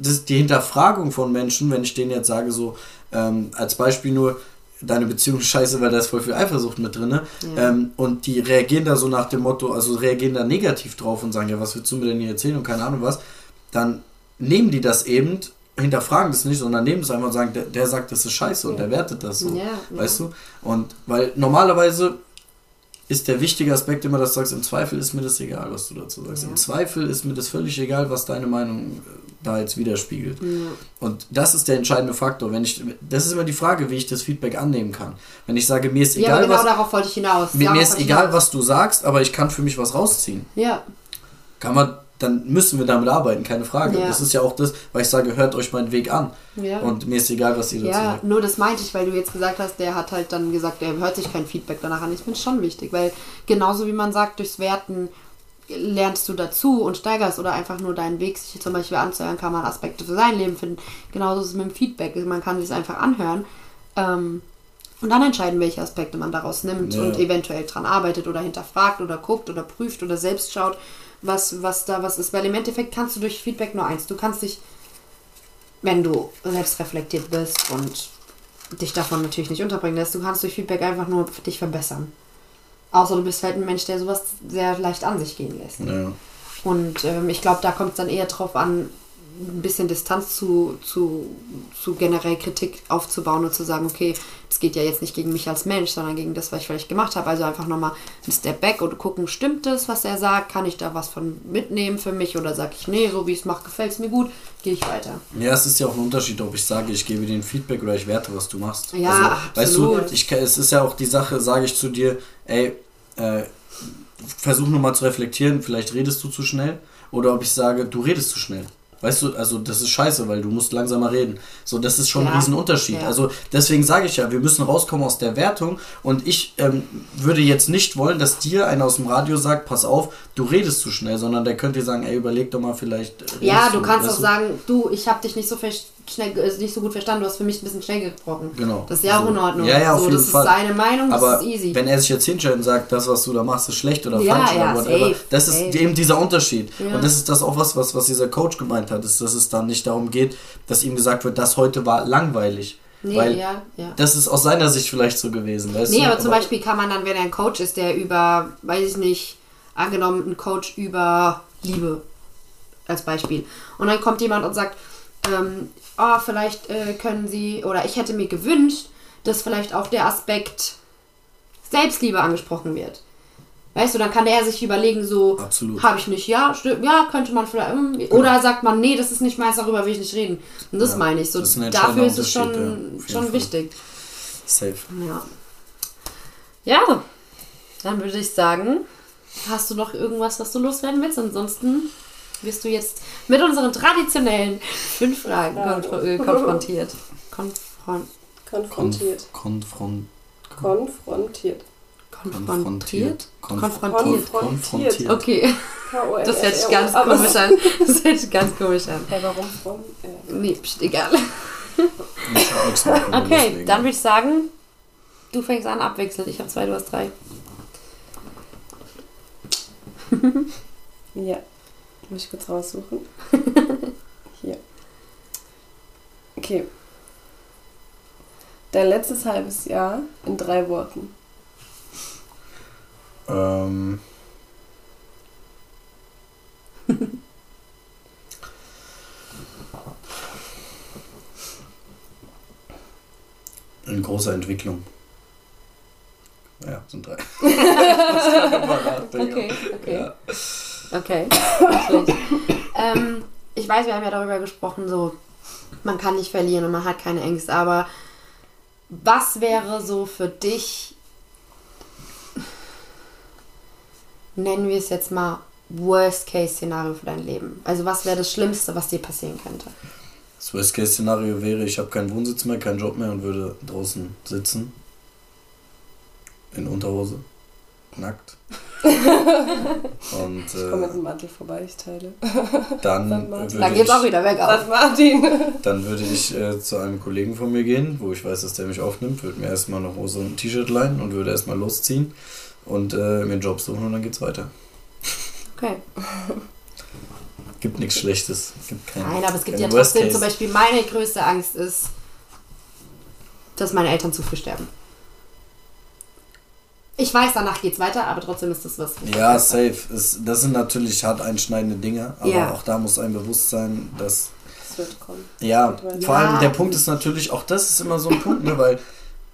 [0.00, 2.76] das, die Hinterfragung von Menschen, wenn ich denen jetzt sage, so
[3.10, 4.40] ähm, als Beispiel nur,
[4.80, 7.10] deine Beziehung ist scheiße, weil da ist voll viel Eifersucht mit drin.
[7.10, 7.68] Ja.
[7.68, 11.32] Ähm, und die reagieren da so nach dem Motto, also reagieren da negativ drauf und
[11.32, 13.20] sagen, ja, was willst du mir denn hier erzählen und keine Ahnung was,
[13.70, 14.02] dann
[14.38, 15.40] nehmen die das eben,
[15.78, 18.68] hinterfragen das nicht, sondern nehmen es einfach und sagen, der, der sagt, das ist scheiße
[18.68, 19.50] und der wertet das so.
[19.54, 19.70] Ja, ja.
[19.90, 20.30] Weißt du?
[20.62, 22.16] Und weil normalerweise
[23.08, 25.88] ist der wichtige Aspekt immer, dass du sagst, im Zweifel ist mir das egal, was
[25.88, 26.44] du dazu sagst.
[26.44, 26.48] Ja.
[26.50, 29.10] Im Zweifel ist mir das völlig egal, was deine Meinung äh,
[29.42, 30.38] da jetzt widerspiegelt.
[30.40, 30.48] Ja.
[31.00, 32.52] Und das ist der entscheidende Faktor.
[32.52, 35.14] Wenn ich, das ist immer die Frage, wie ich das Feedback annehmen kann.
[35.46, 37.52] Wenn ich sage, mir ist Ja, egal, genau was, darauf wollte ich hinaus.
[37.54, 38.34] mir, mir ist egal, hinaus.
[38.34, 40.46] was du sagst, aber ich kann für mich was rausziehen.
[40.54, 40.82] Ja,
[41.60, 43.98] Kann man, dann müssen wir damit arbeiten, keine Frage.
[43.98, 44.06] Ja.
[44.06, 46.30] Das ist ja auch das, weil ich sage, hört euch meinen Weg an.
[46.56, 46.78] ja.
[46.78, 48.24] Und mir ist egal, was ihr dazu Ja, sagt.
[48.24, 50.94] nur das meinte ich, weil du jetzt gesagt hast, der hat halt dann gesagt, er
[50.96, 52.12] hört sich kein Feedback danach an.
[52.12, 53.12] Ich finde es schon wichtig, weil
[53.46, 55.08] genauso wie man sagt, durchs Werten
[55.68, 59.52] lernst du dazu und steigerst oder einfach nur deinen Weg sich zum Beispiel anzuhören, kann
[59.52, 60.76] man Aspekte für sein Leben finden.
[61.12, 62.14] Genauso ist es mit dem Feedback.
[62.26, 63.44] Man kann sich einfach anhören
[63.96, 64.42] ähm,
[65.00, 67.02] und dann entscheiden, welche Aspekte man daraus nimmt Ja.
[67.02, 70.76] und eventuell dran arbeitet oder hinterfragt oder guckt oder prüft oder selbst schaut,
[71.22, 72.32] was, was da was ist.
[72.32, 74.06] Weil im Endeffekt kannst du durch Feedback nur eins.
[74.06, 74.58] Du kannst dich
[75.82, 78.08] wenn du selbst reflektiert bist und
[78.80, 82.10] dich davon natürlich nicht unterbringen lässt, du kannst durch Feedback einfach nur dich verbessern.
[82.92, 85.80] Außer du bist halt ein Mensch, der sowas sehr leicht an sich gehen lässt.
[85.80, 86.12] Ja.
[86.64, 88.88] Und ähm, ich glaube, da kommt es dann eher drauf an,
[89.40, 91.26] ein bisschen Distanz zu, zu,
[91.80, 94.14] zu generell Kritik aufzubauen und zu sagen, okay,
[94.48, 96.88] das geht ja jetzt nicht gegen mich als Mensch, sondern gegen das, was ich vielleicht
[96.88, 97.30] gemacht habe.
[97.30, 97.92] Also einfach nochmal
[98.26, 100.52] ein Step back und gucken, stimmt das, was er sagt?
[100.52, 102.36] Kann ich da was von mitnehmen für mich?
[102.36, 104.30] Oder sage ich, nee, so wie ich es mache, gefällt es mir gut,
[104.62, 105.20] gehe ich weiter.
[105.38, 107.82] Ja, es ist ja auch ein Unterschied, ob ich sage, ich gebe dir ein Feedback
[107.82, 108.92] oder ich werte, was du machst.
[108.92, 112.18] Ja, also, weißt du, ich, es ist ja auch die Sache, sage ich zu dir,
[112.44, 112.76] ey,
[113.16, 113.44] äh,
[114.36, 116.78] versuch nur mal zu reflektieren, vielleicht redest du zu schnell.
[117.10, 118.66] Oder ob ich sage, du redest zu schnell.
[119.02, 121.38] Weißt du, also das ist scheiße, weil du musst langsamer reden.
[121.64, 123.00] So, das ist schon Ja, ein Riesenunterschied.
[123.02, 123.06] ja.
[123.06, 126.84] Also deswegen sage ich ja, wir müssen rauskommen aus der Wertung und ich ähm,
[127.16, 130.80] würde jetzt nicht wollen, dass dir einer aus dem Radio sagt, pass auf, du redest
[130.80, 133.14] zu schnell, sondern der könnte dir sagen, ey, überleg doch mal vielleicht.
[133.40, 135.68] Ja, du kannst auch sagen, du, ich habe dich nicht so, ver-
[136.10, 138.50] schnell, äh, nicht so gut verstanden, du hast für mich ein bisschen schnell gesprochen.
[138.56, 138.84] Genau.
[138.88, 139.28] Das ist ja auch So.
[139.30, 139.66] in Ordnung.
[139.66, 140.44] Ja, ja, auf so, jeden das Fall.
[140.44, 141.74] ist seine Meinung, das Aber ist easy.
[141.74, 144.20] wenn er sich jetzt hinstellt und sagt, das, was du da machst, ist schlecht oder
[144.20, 145.78] Ja, falsch ja, oder whatever, safe, das ist safe.
[145.78, 146.70] eben dieser Unterschied.
[146.78, 146.94] Ja.
[146.96, 149.48] Und das ist das auch was, was, was dieser Coach gemeint hat, ist, dass es
[149.48, 150.36] dann nicht darum geht,
[150.66, 152.78] dass ihm gesagt wird, das heute war langweilig.
[153.02, 153.92] nee, weil ja, ja.
[153.96, 155.74] das ist aus seiner Sicht vielleicht so gewesen.
[155.74, 156.06] Weißt Nee, du?
[156.06, 158.96] aber zum Beispiel kann man dann, wenn er ein Coach ist, der über, weiß ich
[158.96, 159.36] nicht,
[159.74, 162.02] angenommen ein Coach über Liebe
[162.88, 163.44] als Beispiel.
[163.78, 164.76] Und dann kommt jemand und sagt,
[165.32, 168.86] ähm, oh, vielleicht äh, können Sie, oder ich hätte mir gewünscht,
[169.24, 170.74] dass vielleicht auch der Aspekt
[171.70, 173.02] Selbstliebe angesprochen wird.
[173.74, 175.38] Weißt du, dann kann der sich überlegen, so,
[175.82, 179.10] habe ich nicht, ja, stimmt, ja, könnte man vielleicht, ähm, oder sagt man, nee, das
[179.10, 180.42] ist nicht meins, darüber will ich nicht reden.
[180.70, 183.32] Und das Ja, meine ich, so, ist dafür ist es schon, ja, schon Fall.
[183.32, 183.72] wichtig.
[184.44, 184.76] Safe.
[185.06, 185.24] Ja.
[186.64, 187.02] Ja,
[187.82, 188.80] dann würde ich sagen,
[189.48, 191.18] hast du noch irgendwas, was du loswerden willst?
[191.18, 191.90] Ansonsten
[192.42, 195.80] wirst du jetzt mit unseren traditionellen fünf Fragen Ja.
[195.80, 196.90] konf äh, konfrontiert.
[197.30, 198.06] Konfron
[198.50, 199.26] Konfrontiert.
[199.32, 200.06] Konfront,
[200.50, 201.64] Konfrontiert.
[202.10, 203.28] konfrontiert?
[203.40, 204.30] Konfrontiert.
[204.30, 204.32] Konfrontiert.
[204.32, 205.10] Konfrontiert.
[205.10, 205.54] Okay,
[206.24, 207.52] das hört sich ganz komisch an.
[207.86, 209.00] Das hört sich ganz komisch an.
[209.08, 209.46] Hey, warum?
[209.62, 211.10] Von, äh, Nee, pst, egal.
[213.12, 214.50] Okay, dann würde ich sagen,
[215.32, 216.28] du fängst an abwechselnd.
[216.28, 217.10] Ich habe zwei, du hast drei.
[221.14, 221.38] ja.
[222.12, 222.98] Muss ich kurz raussuchen.
[224.42, 224.58] Hier.
[226.36, 226.66] Okay.
[228.70, 231.14] Dein letztes halbes Jahr in drei Worten.
[233.28, 233.98] Ähm.
[243.86, 244.84] In großer Entwicklung.
[246.60, 247.16] Ja, sind drei.
[249.14, 249.94] Okay, okay.
[249.94, 250.14] Ja.
[250.92, 251.28] Okay.
[252.76, 253.24] ähm,
[253.54, 255.16] ich weiß, wir haben ja darüber gesprochen, so
[255.84, 257.88] man kann nicht verlieren und man hat keine Ängste, aber
[258.88, 260.94] was wäre so für dich,
[264.36, 265.40] nennen wir es jetzt mal,
[265.70, 267.60] Worst-Case-Szenario für dein Leben?
[267.64, 269.66] Also was wäre das Schlimmste, was dir passieren könnte?
[270.36, 274.72] Das Worst-Case-Szenario wäre, ich habe keinen Wohnsitz mehr, keinen Job mehr und würde draußen sitzen.
[276.54, 277.18] In Unterhose.
[277.96, 278.36] Nackt.
[278.84, 282.12] und Ich komme mit äh, dem Mantel vorbei, ich teile.
[282.82, 284.48] dann, Dann geht's ich, auch wieder bergauf.
[284.48, 285.24] Was, Martin?
[285.62, 288.66] dann würde ich äh, zu einem Kollegen von mir gehen, wo ich weiß, dass der
[288.66, 292.12] mich aufnimmt, würde mir erstmal eine Hose und ein T-Shirt leihen und würde erstmal losziehen
[292.64, 294.50] und äh, mir einen Job suchen und dann geht's weiter.
[295.56, 295.76] Okay.
[297.60, 298.54] Gibt nichts Schlechtes.
[298.68, 301.84] Gibt kein, Nein, aber es gibt ja trotzdem zum Beispiel, meine größte Angst ist,
[303.54, 304.66] dass meine Eltern zu früh sterben.
[306.96, 308.92] Ich weiß, danach geht's weiter, aber trotzdem ist das was.
[309.16, 309.74] Ja, safe.
[309.94, 312.50] Es, das sind natürlich hart einschneidende Dinge, aber Ja.
[312.52, 314.30] auch da muss einem bewusst sein, dass
[314.68, 315.24] Das wird kommen.
[315.40, 316.06] Ja, Ja.
[316.06, 318.78] vor allem der Punkt ist natürlich, auch das ist immer so ein Punkt, ne, weil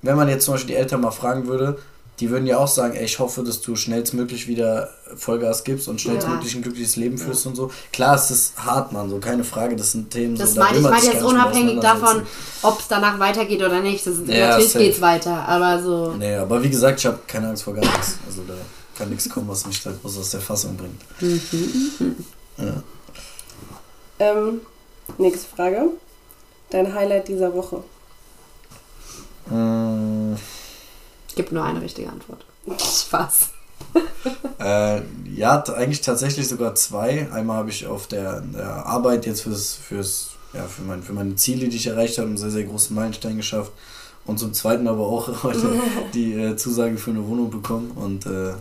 [0.02, 1.78] wenn man jetzt zum Beispiel die Eltern mal fragen würde,
[2.20, 6.01] die würden ja auch sagen, ey, ich hoffe, dass du schnellstmöglich wieder Vollgas gibst und
[6.01, 7.70] schnellstmöglich ein glückliches Leben führst und so.
[7.93, 10.82] Klar, es ist hart, Mann, so keine Frage, das sind Themen, Das so, meine ich
[10.82, 12.23] man meine jetzt unabhängig davon,
[12.62, 14.07] ob es danach weitergeht oder nicht.
[14.07, 14.85] Das, Ja, natürlich safe.
[14.85, 16.15] geht's weiter, aber so.
[16.19, 18.16] Nee, aber wie gesagt, ich habe keine Angst vor gar nichts.
[18.27, 18.55] Also da
[18.97, 21.01] kann nichts kommen, was mich da groß aus der Fassung bringt.
[22.59, 22.82] Ja.
[24.19, 24.61] Ähm,
[25.19, 25.82] nächste Frage.
[26.70, 27.82] Dein Highlight dieser Woche.
[29.49, 30.28] Mm,
[31.35, 32.45] Gibt nur eine richtige Antwort.
[32.79, 33.51] Spaß.
[34.59, 35.03] Äh,
[35.35, 37.29] ja, eigentlich tatsächlich sogar zwei.
[37.33, 41.37] Einmal habe ich auf der, der Arbeit jetzt fürs, fürs, ja, für, mein, für meine
[41.37, 43.73] Ziele, die ich erreicht habe, einen sehr, sehr großen Meilenstein geschafft.
[44.27, 45.81] Und zum zweiten aber auch heute
[46.15, 47.93] die äh, Zusage für eine Wohnung bekommen.
[47.93, 48.53] Und äh,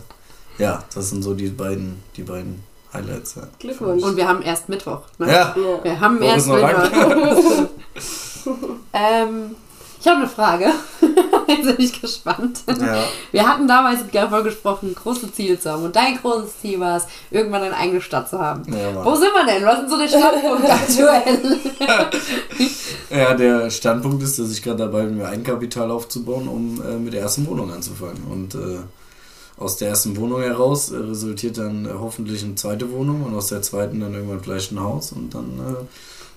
[0.58, 2.62] ja, das sind so die beiden, die beiden
[2.92, 3.34] Highlights.
[3.34, 3.42] Ja.
[3.58, 4.02] Glückwunsch.
[4.02, 5.02] Und wir haben erst Mittwoch.
[5.18, 5.30] Ne?
[5.30, 5.54] Ja.
[5.82, 6.82] Wir haben Woche erst ist noch lang.
[6.82, 7.68] Mittwoch.
[8.92, 9.56] ähm,
[10.00, 10.72] ich habe eine Frage.
[11.56, 12.60] Jetzt bin ich gespannt.
[12.66, 13.04] ja.
[13.32, 15.84] Wir hatten damals davon gesprochen, große Ziele zu haben.
[15.84, 18.70] Und dein großes Ziel war es, irgendwann eine eigene Stadt zu haben.
[18.70, 19.64] Ja, Wo sind wir denn?
[19.64, 21.58] Was sind so die Standpunkte aktuell?
[23.10, 27.14] ja, der Standpunkt ist, dass ich gerade dabei bin, mir Eigenkapital aufzubauen, um äh, mit
[27.14, 28.22] der ersten Wohnung anzufangen.
[28.30, 28.80] Und äh,
[29.56, 33.62] aus der ersten Wohnung heraus äh, resultiert dann hoffentlich eine zweite Wohnung und aus der
[33.62, 35.84] zweiten dann irgendwann vielleicht ein Haus und dann äh,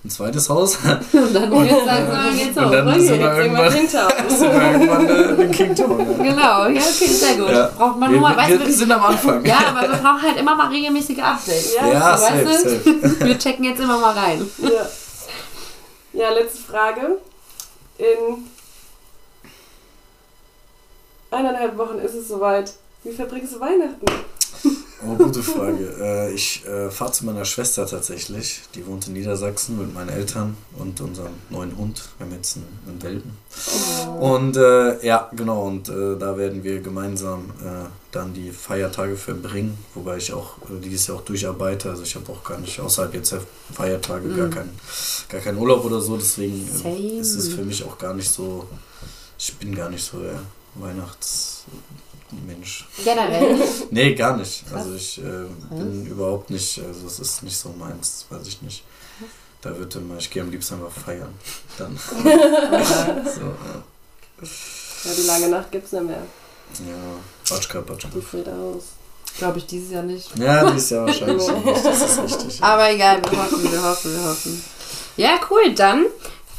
[0.04, 0.76] ein zweites Haus.
[1.12, 2.70] Und dann geht's langsam, geht's Und hoch.
[2.72, 3.00] dann Okay.
[3.06, 3.70] sind wir irgendwann,
[4.28, 5.98] sind wir irgendwann äh, in Kingtown.
[6.00, 6.16] Ja.
[6.24, 7.50] Genau, ja, okay, sehr gut.
[7.50, 7.70] Ja.
[7.78, 9.44] Braucht man Wir, nur mal, weißt wir, sind am Anfang.
[9.44, 11.74] ja, aber wir brauchen halt immer mal regelmäßige Updates.
[11.76, 12.70] Ja, Ja, so, safe, weißt du?
[12.70, 13.20] safe.
[13.26, 14.50] Wir checken jetzt immer mal rein.
[14.58, 16.20] Ja.
[16.20, 17.18] ja, letzte Frage.
[17.98, 18.48] In
[21.30, 22.72] eineinhalb Wochen ist es soweit.
[23.04, 24.04] Wie verbringst du Weihnachten?
[25.04, 25.96] Oh, gute Frage.
[26.00, 28.60] Äh, ich äh, fahre zu meiner Schwester tatsächlich.
[28.74, 32.02] Die wohnt in Niedersachsen mit meinen Eltern und unserem neuen Hund.
[32.18, 33.36] Wir haben jetzt einen, einen Welpen.
[34.20, 35.66] Und äh, ja, genau.
[35.66, 39.76] Und äh, da werden wir gemeinsam äh, dann die Feiertage verbringen.
[39.94, 41.90] Wobei ich auch äh, dieses Jahr auch durcharbeite.
[41.90, 43.40] Also ich habe auch gar nicht außerhalb jetzt der
[43.72, 44.78] Feiertage gar, keinen,
[45.28, 46.16] gar keinen Urlaub oder so.
[46.16, 46.68] Deswegen
[47.18, 48.68] ist es für mich auch gar nicht so.
[49.36, 50.38] Ich bin gar nicht so der
[52.32, 52.86] Weihnachtsmensch.
[53.04, 53.58] Generell.
[53.90, 54.64] Nee, gar nicht.
[54.72, 58.84] Also ich äh, bin überhaupt nicht, also es ist nicht so meins, weiß ich nicht.
[59.60, 61.34] Da wird immer, ich gehe am liebsten einfach feiern.
[61.78, 61.96] Dann.
[62.06, 63.82] so, ja.
[65.04, 66.22] Ja, die lange Nacht gibt's nicht mehr.
[66.86, 66.94] ja,
[67.48, 68.08] Batschka, Batschka.
[68.14, 68.84] Die fällt aus.
[69.38, 70.36] Glaube ich dieses Jahr nicht.
[70.36, 72.58] Ja, die ist ja wahrscheinlich nicht, das ist richtig.
[72.58, 72.66] Ja.
[72.66, 74.64] Aber egal, wir hoffen, wir hoffen, wir hoffen.
[75.16, 76.06] Ja, cool, dann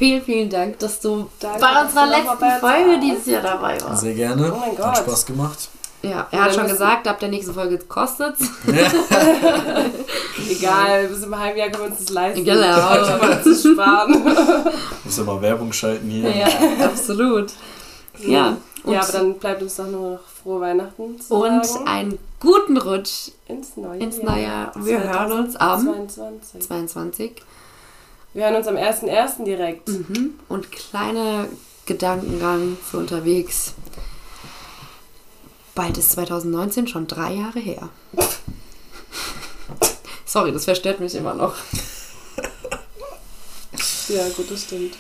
[0.04, 4.02] vielen, vielen Dank, dass du Danke, bei unserer letzten Folge dieses Jahr dabei warst.
[4.02, 4.52] Sehr gerne.
[4.54, 4.98] Oh mein Hat Gott.
[4.98, 5.70] Spaß gemacht.
[6.02, 8.42] Ja, er hat schon gesagt, ab der nächsten Folge kostet's.
[10.50, 12.44] Egal, bis im halben Jahr können wir uns das leisten.
[12.44, 12.60] Genau.
[13.22, 14.12] Mal zu sparen.
[15.06, 16.30] Muss ja mal Werbung schalten hier.
[16.30, 16.48] Ja,
[16.84, 17.54] absolut.
[18.20, 18.58] Ja.
[18.86, 21.88] Ja, aber dann bleibt uns doch nur noch frohe Weihnachten zu und sagen.
[21.88, 24.26] einen guten Rutsch ins neue ins Jahr.
[24.26, 24.72] neue Jahr.
[24.76, 26.60] Wir hören uns am 22.
[26.68, 27.42] 22.
[28.34, 29.44] Wir hören uns am 1.1.
[29.44, 29.88] direkt.
[29.90, 30.40] Mhm.
[30.50, 31.48] Und kleiner
[31.86, 33.74] Gedankengang für unterwegs.
[35.76, 37.90] Bald ist 2019 schon drei Jahre her.
[40.26, 41.56] Sorry, das verstört mich immer noch.
[44.10, 44.96] Ja, gut, das stimmt.